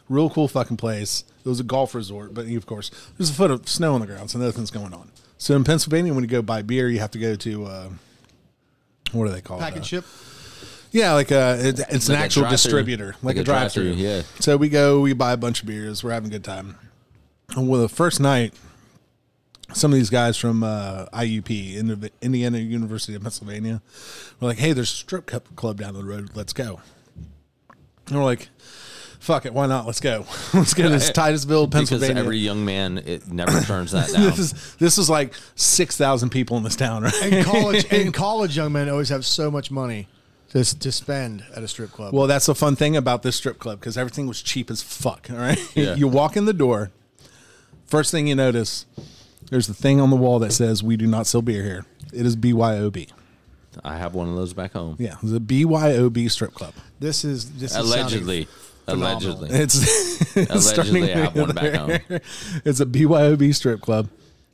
Real 0.09 0.29
cool 0.29 0.47
fucking 0.49 0.77
place. 0.77 1.23
It 1.43 1.47
was 1.49 1.59
a 1.59 1.63
golf 1.63 1.95
resort, 1.95 2.33
but 2.33 2.45
of 2.47 2.65
course, 2.65 2.91
there's 3.17 3.29
a 3.29 3.33
foot 3.33 3.49
of 3.49 3.67
snow 3.69 3.93
on 3.95 4.01
the 4.01 4.07
ground, 4.07 4.29
so 4.29 4.37
nothing's 4.39 4.69
going 4.71 4.93
on. 4.93 5.09
So 5.37 5.55
in 5.55 5.63
Pennsylvania, 5.63 6.13
when 6.13 6.23
you 6.23 6.27
go 6.29 6.41
buy 6.41 6.61
beer, 6.61 6.89
you 6.89 6.99
have 6.99 7.11
to 7.11 7.19
go 7.19 7.35
to 7.35 7.65
uh, 7.65 7.89
what 9.13 9.25
do 9.27 9.31
they 9.33 9.41
call 9.41 9.57
it? 9.57 9.61
Package 9.61 9.81
Uh, 9.83 9.85
ship. 9.85 10.05
yeah, 10.91 11.13
like 11.13 11.31
a 11.31 11.57
it, 11.67 11.79
it's 11.89 12.07
an 12.09 12.13
Like 12.15 12.21
a 12.21 12.25
actual 12.25 12.41
drive-thru. 12.43 12.49
distributor, 12.51 13.05
like, 13.21 13.23
Like 13.23 13.37
a, 13.37 13.39
a 13.39 13.43
drive-through. 13.43 13.83
drive-thru, 13.95 14.03
yeah. 14.05 14.21
So 14.39 14.57
we 14.57 14.69
go, 14.69 14.99
we 15.01 15.13
buy 15.13 15.31
a 15.31 15.37
bunch 15.37 15.61
of 15.61 15.67
beers, 15.67 16.03
we're 16.03 16.11
having 16.11 16.29
a 16.29 16.31
good 16.33 16.43
time. 16.43 16.75
And 17.55 17.67
well, 17.67 17.81
the 17.81 17.89
first 17.89 18.19
night, 18.19 18.53
some 19.73 19.91
of 19.91 19.97
these 19.97 20.09
guys 20.09 20.37
from 20.37 20.63
uh, 20.63 21.05
IUP, 21.13 21.75
Indi- 21.75 22.11
Indiana 22.21 22.57
University 22.57 23.15
of 23.15 23.21
Pennsylvania, 23.21 23.81
were 24.39 24.47
like, 24.49 24.57
"Hey, 24.57 24.73
there's 24.73 24.91
a 24.91 24.95
strip 24.95 25.25
club 25.27 25.43
club 25.55 25.79
down 25.79 25.93
the 25.93 26.03
road. 26.03 26.31
Let's 26.35 26.53
go." 26.53 26.79
And 28.07 28.17
we're 28.17 28.25
like, 28.25 28.49
fuck 29.19 29.45
it, 29.45 29.53
why 29.53 29.67
not? 29.67 29.85
Let's 29.85 29.99
go. 30.01 30.25
Let's 30.53 30.73
go 30.73 30.83
to 30.83 30.89
this 30.89 31.11
Titusville, 31.11 31.67
Pennsylvania. 31.67 32.15
because 32.15 32.23
every 32.25 32.39
young 32.39 32.65
man 32.65 32.97
it 32.97 33.27
never 33.31 33.61
turns 33.65 33.91
that 33.91 34.11
down. 34.11 34.23
this 34.23 34.39
is 34.39 34.75
this 34.77 34.97
is 34.97 35.09
like 35.09 35.33
six 35.55 35.95
thousand 35.97 36.29
people 36.31 36.57
in 36.57 36.63
this 36.63 36.75
town, 36.75 37.03
right? 37.03 37.21
And 37.23 37.45
college 37.45 37.85
and 37.91 38.13
college 38.25 38.57
young 38.57 38.71
men 38.73 38.89
always 38.89 39.09
have 39.09 39.25
so 39.25 39.49
much 39.51 39.71
money 39.71 40.07
to 40.49 40.63
to 40.79 40.91
spend 40.91 41.45
at 41.55 41.63
a 41.63 41.67
strip 41.67 41.91
club. 41.91 42.13
Well, 42.13 42.27
that's 42.27 42.47
the 42.47 42.55
fun 42.55 42.75
thing 42.75 42.97
about 42.97 43.21
this 43.23 43.35
strip 43.37 43.59
club 43.59 43.79
because 43.79 43.97
everything 43.97 44.27
was 44.27 44.41
cheap 44.41 44.69
as 44.69 44.81
fuck. 44.81 45.27
All 45.31 45.37
right, 45.37 45.59
Yeah. 45.75 45.95
you 45.95 46.07
walk 46.09 46.35
in 46.35 46.45
the 46.45 46.53
door. 46.53 46.91
First 47.85 48.11
thing 48.11 48.27
you 48.27 48.35
notice, 48.35 48.85
there's 49.51 49.67
the 49.67 49.75
thing 49.75 50.01
on 50.01 50.09
the 50.09 50.15
wall 50.15 50.39
that 50.39 50.51
says 50.53 50.81
"We 50.81 50.97
do 50.97 51.05
not 51.05 51.27
sell 51.27 51.43
beer 51.43 51.63
here." 51.63 51.85
It 52.11 52.25
is 52.25 52.35
BYOB. 52.35 53.09
I 53.83 53.97
have 53.97 54.15
one 54.15 54.27
of 54.27 54.35
those 54.35 54.53
back 54.53 54.73
home. 54.73 54.95
Yeah, 54.99 55.15
it's 55.21 55.31
a 55.33 55.39
BYOB 55.39 56.29
strip 56.31 56.53
club. 56.55 56.73
this 56.99 57.23
is 57.23 57.51
this 57.51 57.71
is 57.71 57.77
Allegedly. 57.77 58.47
phenomenal. 58.85 59.33
Allegedly. 59.33 59.49
It's, 59.59 60.35
it's 60.35 60.51
Allegedly, 60.51 60.61
starting 60.61 61.03
I 61.03 61.21
have 61.23 61.35
one 61.35 61.51
back 61.51 61.73
home. 62.09 62.19
It's 62.65 62.79
a 62.79 62.85
BYOB 62.85 63.53
strip 63.53 63.81
club. 63.81 64.09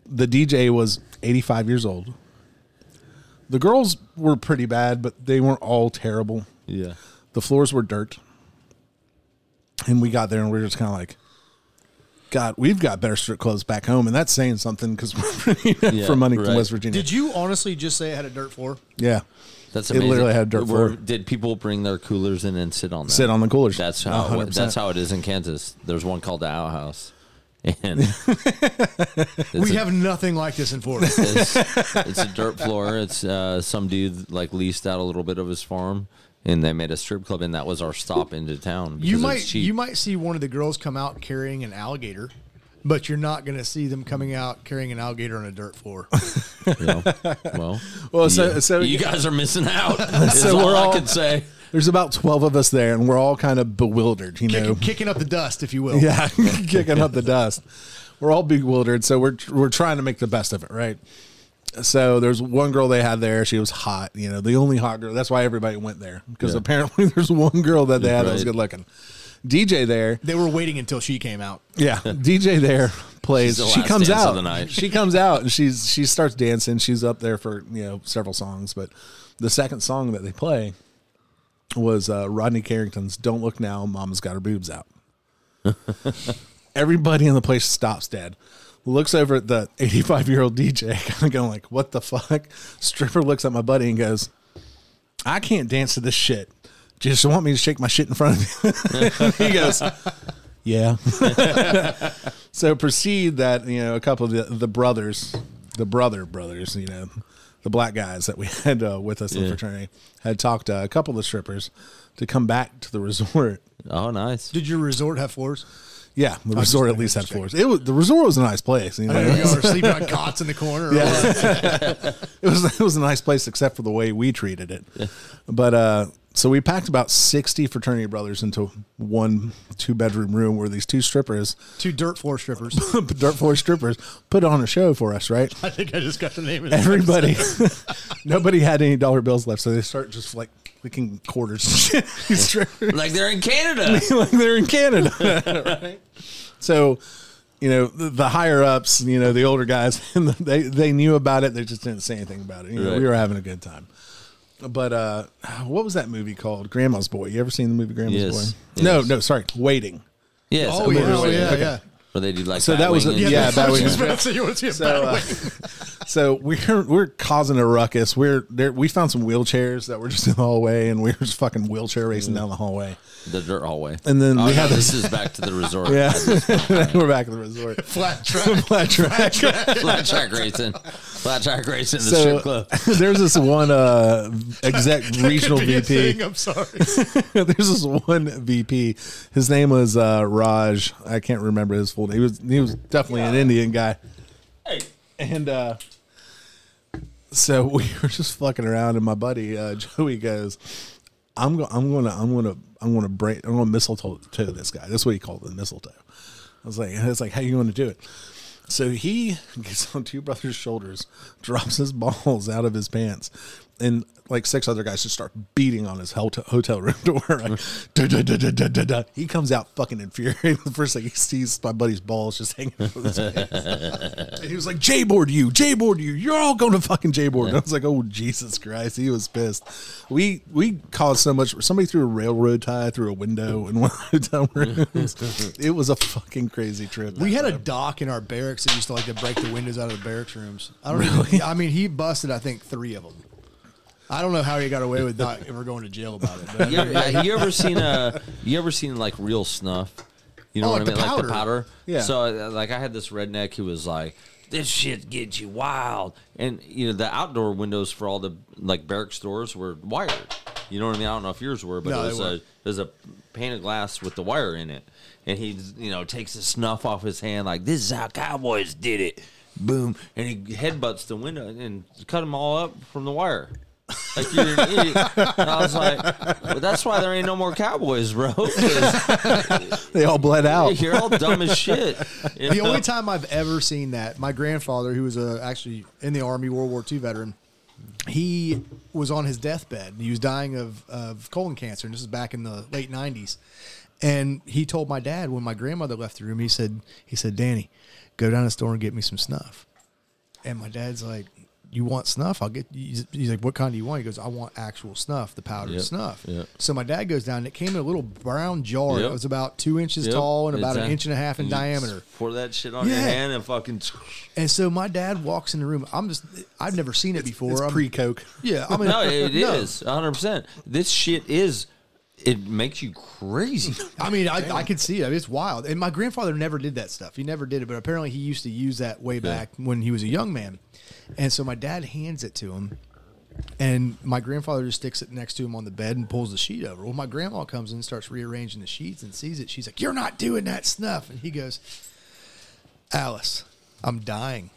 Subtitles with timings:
[0.05, 2.13] The DJ was 85 years old.
[3.49, 6.45] The girls were pretty bad, but they weren't all terrible.
[6.65, 6.93] Yeah.
[7.33, 8.17] The floors were dirt.
[9.87, 11.15] And we got there and we were just kind of like,
[12.29, 14.07] God, we've got better strip clubs back home.
[14.07, 15.55] And that's saying something because we're
[15.91, 16.57] Yeah, from Huntington, right.
[16.57, 17.01] West Virginia.
[17.01, 18.77] Did you honestly just say it had a dirt floor?
[18.97, 19.21] yeah.
[19.73, 20.89] That's It literally had dirt floor.
[20.89, 23.11] Did people bring their coolers in and sit on that?
[23.11, 23.77] Sit on the coolers.
[23.77, 24.27] That's how.
[24.29, 25.75] Oh, it, that's how it is in Kansas.
[25.85, 27.11] There's one called the Outhouse,
[27.83, 27.99] and
[29.53, 31.07] we a, have nothing like this in Florida.
[31.09, 31.55] it's,
[31.95, 32.97] it's a dirt floor.
[32.97, 36.07] It's uh, some dude like leased out a little bit of his farm,
[36.47, 38.99] and they made a strip club, and that was our stop into town.
[39.01, 39.63] you might cheap.
[39.63, 42.29] you might see one of the girls come out carrying an alligator,
[42.83, 45.75] but you're not going to see them coming out carrying an alligator on a dirt
[45.75, 46.07] floor.
[46.79, 47.03] you?
[47.53, 47.81] Well,
[48.11, 49.99] Well, so- you, so- you guys are missing out.
[50.23, 51.43] Is So all we're I all- could say.
[51.73, 54.59] There's about 12 of us there and we're all kind of bewildered, you know.
[54.69, 55.99] Kicking, kicking up the dust, if you will.
[55.99, 56.29] Yeah,
[56.67, 57.61] kicking up the dust.
[58.21, 60.97] We're all bewildered, so we're we're trying to make the best of it, right?
[61.83, 63.45] So there's one girl they had there.
[63.45, 65.13] She was hot, you know, the only hot girl.
[65.13, 66.59] That's why everybody went there because Yeah.
[66.59, 68.85] apparently there's one girl that they had that was good looking.
[69.45, 71.61] DJ there, They were waiting until she came out.
[71.75, 71.97] yeah.
[72.03, 73.57] DJ there plays.
[73.57, 74.33] She's the She last comes dance of out.
[74.33, 74.71] the night.
[74.71, 76.79] She comes out and she's she starts dancing.
[76.79, 78.89] She's up there for you know several songs, but
[79.37, 80.73] the second song that they play
[81.75, 84.87] was uh, Rodney Carrington's "Don't Look Now, Mama's Got Her Boobs Out."
[86.75, 88.35] Everybody in the place stops dead.
[88.87, 92.47] Looks over at the 85 year old DJ, kind of going like, "What the fuck?"
[92.79, 94.29] Stripper looks at my buddy and goes,
[95.25, 96.49] "I can't dance to this shit.
[96.99, 99.81] Just want me to shake my shit in front of you?" he goes,
[100.63, 100.95] "Yeah."
[102.53, 105.35] so proceed that you know a couple of the, the brothers,
[105.77, 107.09] the brother brothers, you know,
[107.63, 109.51] the black guys that we had uh, with us in the Yeah.
[109.51, 109.89] fraternity
[110.21, 111.71] had talked to a couple of the strippers
[112.15, 113.61] to come back to the resort.
[113.89, 114.49] Oh, nice.
[114.49, 115.65] Did your resort have floors?
[116.17, 117.53] Yeah, the just resort at least had floors.
[117.53, 118.97] It was the resort was a nice place.
[118.97, 119.13] You know?
[119.13, 119.53] There you go.
[119.53, 120.87] Or sleeping on cots in the corner.
[120.87, 122.29] or what?
[122.41, 124.83] it was it was a nice place except for the way we treated it.
[125.47, 130.69] But uh so we packed about 60 fraternity brothers into one two bedroom room where
[130.69, 132.73] these two strippers, Two dirt floor strippers.
[133.07, 133.97] dirt floor strippers,
[134.31, 135.53] put on a show for us, right?
[135.63, 136.75] I think I just got the name of it.
[136.75, 137.35] Everybody,
[138.25, 140.49] nobody had any dollar bills left, so they start just like
[141.27, 141.89] quarters.
[142.27, 143.99] These Like they're in Canada.
[144.15, 145.11] like they're in Canada,
[145.83, 145.99] right?
[146.59, 146.99] So,
[147.59, 151.15] you know, the, the higher ups, you know, the older guys, and they they knew
[151.15, 151.53] about it.
[151.53, 152.71] They just didn't say anything about it.
[152.71, 152.99] You know, Right.
[152.99, 153.87] we were having a good time.
[154.59, 155.23] But uh,
[155.65, 156.69] what was that movie called?
[156.71, 157.27] Grandma's Boy.
[157.27, 158.53] You ever seen the movie Grandma's Yes.
[158.53, 158.83] Boy?
[158.83, 159.07] No, Yes.
[159.09, 160.01] no, sorry, Waiting.
[160.49, 160.69] Yes.
[160.73, 161.01] Oh, yeah.
[161.15, 161.55] Oh, yeah.
[161.55, 161.79] Yeah.
[162.13, 164.15] Where they do like So that was a- yeah, I Batwing was just is- about
[164.17, 165.19] to say, you want to see a So, uh?
[166.07, 168.15] So we're we're causing a ruckus.
[168.17, 168.71] We're there.
[168.71, 171.67] We found some wheelchairs that were just in the hallway, and we were just fucking
[171.67, 172.97] wheelchair racing down the hallway.
[173.29, 173.97] the dirt hallway.
[174.05, 175.89] And then Oh, we no, had this is back to the resort.
[175.91, 176.13] Yeah,
[176.97, 177.83] we're back at the resort.
[177.85, 178.45] Flat track.
[178.65, 179.33] Flat track.
[179.33, 180.73] Flat track racing.
[180.73, 182.69] Flat track racing the So strip club.
[182.97, 184.31] there's this one uh,
[184.63, 186.13] exec regional Could be a VP.
[186.13, 186.67] thing, I'm sorry.
[187.33, 188.95] there's this one VP.
[189.33, 190.93] His name was uh, Raj.
[191.05, 192.17] I can't remember his full name.
[192.17, 193.97] He was he was definitely an Indian guy.
[194.65, 194.79] Hey.
[195.19, 195.77] And uh,
[197.31, 200.57] so we were just fucking around, and my buddy uh, Joey goes,
[201.35, 204.87] "I'm going, I'm gonna, I'm gonna, I'm gonna break, I'm gonna mistletoe to this guy."
[204.87, 205.91] That's what he called it, mistletoe.
[206.63, 207.99] I was like, "It's like, how you going to do it?"
[208.69, 211.05] So he gets on two brothers' shoulders,
[211.41, 213.29] drops his balls out of his pants,
[213.79, 217.21] and like six other guys just start beating on his hotel, hotel room door.
[217.29, 217.87] Right?
[217.93, 219.03] Da, da, da, da, da, da, da.
[219.15, 220.57] He comes out fucking infuriated.
[220.67, 223.51] The first thing he sees my buddy's balls just hanging out of his pants.
[224.41, 227.13] And he was like, J board you, J board you, you're all going to fucking
[227.13, 227.53] J board.
[227.53, 228.97] I was like, oh, Jesus Christ.
[228.97, 229.63] He was pissed.
[230.09, 231.55] We we caused so much.
[231.63, 235.55] Somebody threw a railroad tie through a window in one of the hotel rooms.
[235.59, 237.17] it was a fucking crazy trip.
[237.17, 239.77] We had a doc in our barracks that used to like to break the windows
[239.77, 240.71] out of the barracks rooms.
[240.83, 241.41] I don't really.
[241.41, 243.13] I mean, he busted I think three of them.
[244.09, 246.47] I don't know how he got away with not ever going to jail about it.
[246.57, 248.21] But You ever, uh, you ever seen a?
[248.43, 249.93] You ever seen like real snuff?
[250.53, 251.65] You know Oh, what I like mean, the like the powder.
[251.85, 252.01] Yeah.
[252.01, 254.17] So uh, like I had this redneck who was like,
[254.49, 258.87] "This shit gets you wild," and you know the outdoor windows for all the like
[258.87, 260.11] barrack stores were wired.
[260.69, 261.07] You know what I mean?
[261.07, 262.41] I don't know if yours were, but No, it they was a weren't.
[262.41, 262.89] it was a
[263.33, 264.87] pane of glass with the wire in it,
[265.27, 268.73] and he you know takes the snuff off his hand like this is how cowboys
[268.73, 269.21] did it.
[269.59, 273.49] Boom, and he headbutts the window and cut them all up from the wire.
[274.15, 274.97] Like you're an idiot.
[275.37, 275.99] And I was like,
[276.43, 278.33] well, that's why there ain't no more cowboys, bro.
[278.33, 280.79] 'cause They all bled out.
[280.81, 281.97] You're all dumb as shit.
[282.37, 282.67] you The know?
[282.67, 286.49] only time I've ever seen that, my grandfather, who was a, actually in the Army,
[286.49, 287.33] World War II veteran,
[288.07, 288.61] he
[288.93, 289.93] was on his deathbed.
[289.99, 293.37] He was dying of, of colon cancer, and this is back in the late 90s.
[294.01, 297.35] And he told my dad when my grandmother left the room, he said, he said,
[297.35, 297.69] Danny,
[298.17, 299.65] go down to the store and get me some snuff.
[300.43, 301.25] And my dad's like,
[301.77, 302.41] you want snuff?
[302.41, 302.65] I'll get.
[302.73, 303.99] He's he's like, what kind do you want?
[303.99, 306.25] He goes, I want actual snuff, the powdered Yep, snuff.
[306.27, 306.47] yep.
[306.57, 307.37] So my dad goes down.
[307.39, 308.99] and It came in a little brown jar.
[308.99, 309.09] Yep.
[309.09, 311.39] It was about two inches Yep, tall and about an exact- inch and a half
[311.39, 312.03] in you diameter.
[312.17, 313.81] Pour that shit on your hand and fucking.
[314.35, 315.87] And so my dad walks in the room.
[315.91, 316.23] I'm just,
[316.59, 317.53] I've never seen it before.
[317.53, 318.23] It's I'm- pre Coke.
[318.43, 319.53] Yeah, I mean, No, it no.
[319.53, 320.11] is 100.
[320.13, 321.67] percent This shit is.
[322.25, 323.75] It makes you crazy.
[323.99, 325.05] I mean, I, I could see it.
[325.05, 325.67] I mean, it's wild.
[325.67, 327.15] And my grandfather never did that stuff.
[327.15, 329.91] He never did it, but apparently he used to use that way back when he
[329.91, 330.57] was a young man.
[331.17, 332.77] And so my dad hands it to him,
[333.59, 336.37] and my grandfather just sticks it next to him on the bed and pulls the
[336.37, 336.83] sheet over.
[336.83, 339.49] Well, my grandma comes in and starts rearranging the sheets and sees it.
[339.49, 341.59] She's like, "You're not doing that snuff," and he goes,
[342.91, 343.43] "Alice,
[343.83, 344.49] I'm dying.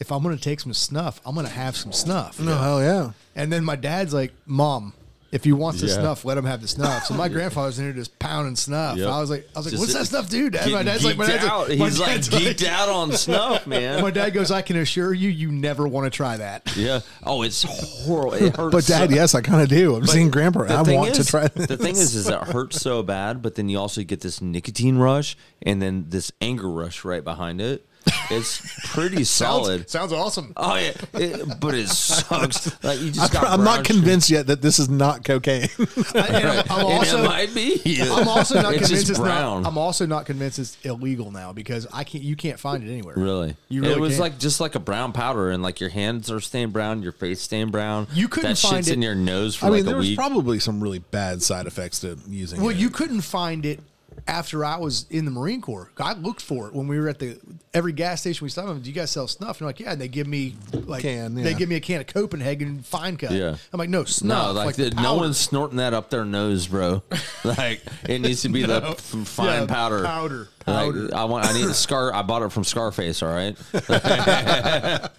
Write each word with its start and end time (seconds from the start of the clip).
If 0.00 0.10
I'm 0.10 0.22
going 0.22 0.36
to 0.36 0.42
take 0.42 0.60
some 0.60 0.74
snuff, 0.74 1.20
I'm 1.24 1.34
going 1.34 1.46
to 1.46 1.52
have 1.52 1.76
some 1.76 1.92
snuff." 1.92 2.40
No, 2.40 2.56
hell 2.56 2.82
yeah. 2.82 3.12
And 3.34 3.52
then 3.52 3.64
my 3.64 3.76
dad's 3.76 4.14
like, 4.14 4.32
"Mom, 4.46 4.94
if 5.34 5.44
he 5.44 5.52
wants 5.52 5.80
the 5.82 5.88
Yeah. 5.88 5.94
snuff, 5.94 6.24
let 6.24 6.38
him 6.38 6.44
have 6.46 6.62
the 6.62 6.68
snuff." 6.68 7.04
So 7.06 7.14
my 7.14 7.28
grandfather's 7.28 7.78
in 7.78 7.84
here 7.84 7.92
just 7.92 8.18
pounding 8.18 8.56
snuff. 8.56 8.96
Yep. 8.96 9.08
I 9.08 9.20
was 9.20 9.28
like, 9.28 9.48
"I 9.54 9.58
was 9.58 9.66
like, 9.66 9.72
Just 9.72 9.80
what's 9.82 9.92
that 9.94 10.06
stuff, 10.06 10.28
do, 10.30 10.48
Dad?" 10.48 10.70
My 10.70 10.82
dad's 10.82 11.04
like, 11.04 11.16
"My 11.18 11.26
dad's 11.26 11.44
out. 11.44 11.68
like, 11.68 11.78
my 11.78 11.84
He's 11.86 11.98
like 11.98 12.08
dad's 12.14 12.28
geeked 12.30 12.66
out 12.66 12.88
on 12.88 13.12
snuff, 13.12 13.66
man. 13.66 14.00
My 14.00 14.10
dad 14.10 14.30
goes, 14.30 14.50
"I 14.50 14.62
can 14.62 14.76
assure 14.76 15.12
you, 15.12 15.28
you 15.28 15.50
never 15.52 15.86
want 15.86 16.06
to 16.06 16.16
try 16.16 16.36
that." 16.36 16.74
Yeah. 16.76 17.00
Oh, 17.24 17.42
it's 17.42 17.62
horrible. 17.64 18.34
It 18.34 18.56
hurts. 18.56 18.72
But 18.72 18.86
dad, 18.86 19.10
so- 19.10 19.14
yes, 19.16 19.34
I 19.34 19.40
kind 19.40 19.60
of 19.62 19.68
do. 19.68 19.94
I'm 19.96 20.00
But 20.02 20.10
seeing 20.10 20.30
grandpa. 20.30 20.62
I 20.64 20.82
want 20.82 21.14
to 21.16 21.24
try 21.24 21.48
this. 21.48 21.66
The 21.66 21.76
thing 21.76 21.96
is, 21.96 22.14
is 22.14 22.28
it 22.28 22.38
hurts 22.40 22.80
so 22.80 23.02
bad, 23.02 23.42
but 23.42 23.56
then 23.56 23.68
you 23.68 23.78
also 23.78 24.02
get 24.04 24.20
this 24.20 24.40
nicotine 24.40 24.96
rush 24.98 25.36
and 25.62 25.82
then 25.82 26.06
this 26.08 26.30
anger 26.40 26.70
rush 26.70 27.04
right 27.04 27.24
behind 27.24 27.60
it. 27.60 27.84
It's 28.30 28.60
pretty 28.92 29.24
solid. 29.24 29.88
Sounds, 29.90 30.10
sounds 30.10 30.12
awesome. 30.12 30.52
Oh 30.56 30.76
yeah, 30.76 30.92
it, 31.14 31.60
but 31.60 31.74
it 31.74 31.88
sucks. 31.88 32.82
Like 32.84 33.00
you 33.00 33.10
just 33.10 33.32
got. 33.32 33.44
I'm 33.46 33.64
not 33.64 33.86
sugar. 33.86 33.98
convinced 33.98 34.30
yet 34.30 34.46
that 34.48 34.62
this 34.62 34.78
is 34.78 34.88
not 34.88 35.24
cocaine. 35.24 35.68
And 36.14 36.48
I'm, 36.48 36.64
I'm 36.70 36.86
also, 36.86 37.22
it 37.22 37.26
might 37.26 37.54
be. 37.54 38.00
I'm 38.02 38.28
also 38.28 38.60
not 38.62 38.72
It's 38.74 38.86
convinced 38.86 39.10
it's 39.10 39.18
brown. 39.18 39.62
not. 39.62 39.68
I'm 39.68 39.78
also 39.78 40.06
not 40.06 40.26
convinced 40.26 40.58
it's 40.58 40.76
illegal 40.84 41.30
now 41.30 41.52
because 41.52 41.86
I 41.92 42.04
can't. 42.04 42.22
You 42.24 42.36
can't 42.36 42.58
find 42.58 42.82
it 42.84 42.90
anywhere. 42.90 43.14
Really? 43.16 43.56
You 43.68 43.82
really 43.82 43.94
it 43.94 44.00
was 44.00 44.12
can't. 44.12 44.20
like 44.20 44.38
just 44.38 44.60
like 44.60 44.74
a 44.74 44.80
brown 44.80 45.12
powder, 45.12 45.50
and 45.50 45.62
like 45.62 45.80
your 45.80 45.90
hands 45.90 46.30
are 46.30 46.40
stained 46.40 46.72
brown, 46.72 47.02
your 47.02 47.12
face 47.12 47.40
stained 47.40 47.72
brown. 47.72 48.06
You 48.12 48.28
couldn't 48.28 48.50
that 48.50 48.58
find 48.58 48.76
shit's 48.76 48.88
it- 48.88 48.94
in 48.94 49.02
your 49.02 49.14
nose 49.14 49.54
for 49.56 49.66
I 49.66 49.68
mean, 49.70 49.78
like 49.78 49.84
there 49.86 49.94
a 49.96 49.98
was 49.98 50.08
week. 50.08 50.18
probably 50.18 50.58
some 50.60 50.80
really 50.82 51.00
bad 51.00 51.42
side 51.42 51.66
effects 51.66 52.00
to 52.00 52.16
using 52.28 52.60
Well, 52.60 52.70
it. 52.70 52.76
you 52.76 52.90
couldn't 52.90 53.22
find 53.22 53.66
it 53.66 53.80
after 54.26 54.64
I 54.64 54.78
was 54.78 55.06
in 55.10 55.24
the 55.26 55.30
Marine 55.30 55.60
Corps. 55.60 55.90
I 55.98 56.14
looked 56.14 56.40
for 56.40 56.66
it 56.68 56.74
when 56.74 56.88
we 56.88 56.98
were 56.98 57.08
at 57.08 57.18
the 57.18 57.38
every 57.74 57.92
gas 57.92 58.20
station 58.22 58.44
we 58.44 58.48
stopped. 58.48 58.68
at, 58.70 58.82
Do 58.82 58.88
you 58.88 58.94
guys 58.94 59.10
sell 59.10 59.28
snuff? 59.28 59.58
And 59.60 59.60
they're 59.60 59.68
like, 59.68 59.80
yeah. 59.80 59.92
And 59.92 60.00
they 60.00 60.08
give 60.08 60.26
me 60.26 60.54
like 60.72 61.02
Can, 61.02 61.34
they 61.34 61.52
give 61.54 61.68
me 61.68 61.74
a 61.76 61.80
can 61.80 62.00
of 62.00 62.06
Copenhagen 62.06 62.82
Fine 62.82 63.18
Cut. 63.18 63.32
Yeah. 63.32 63.56
I'm 63.72 63.78
like, 63.78 63.90
no 63.90 64.04
snuff. 64.04 64.54
no, 64.54 64.64
like, 64.64 64.76
the 64.76 64.90
the, 64.90 65.02
no 65.02 65.14
one's 65.16 65.36
snorting 65.36 65.76
that 65.76 65.92
up 65.92 66.08
their 66.10 66.24
nose, 66.24 66.66
bro. 66.68 67.02
like 67.44 67.82
it 68.08 68.20
needs 68.20 68.42
to 68.42 68.48
be 68.48 68.62
the 68.62 68.80
No. 68.80 68.86
f- 68.92 69.00
fine 69.02 69.46
Yeah, 69.62 69.66
powder. 69.66 70.02
powder, 70.04 70.48
Like, 70.66 70.76
powder. 70.86 71.10
I 71.14 71.24
want. 71.24 71.46
I 71.46 71.52
need 71.52 71.66
a 71.66 71.74
scar. 71.74 72.12
I 72.14 72.22
bought 72.22 72.42
it 72.42 72.50
from 72.52 72.64
Scarface. 72.64 73.22
All 73.22 73.28
right. 73.34 73.56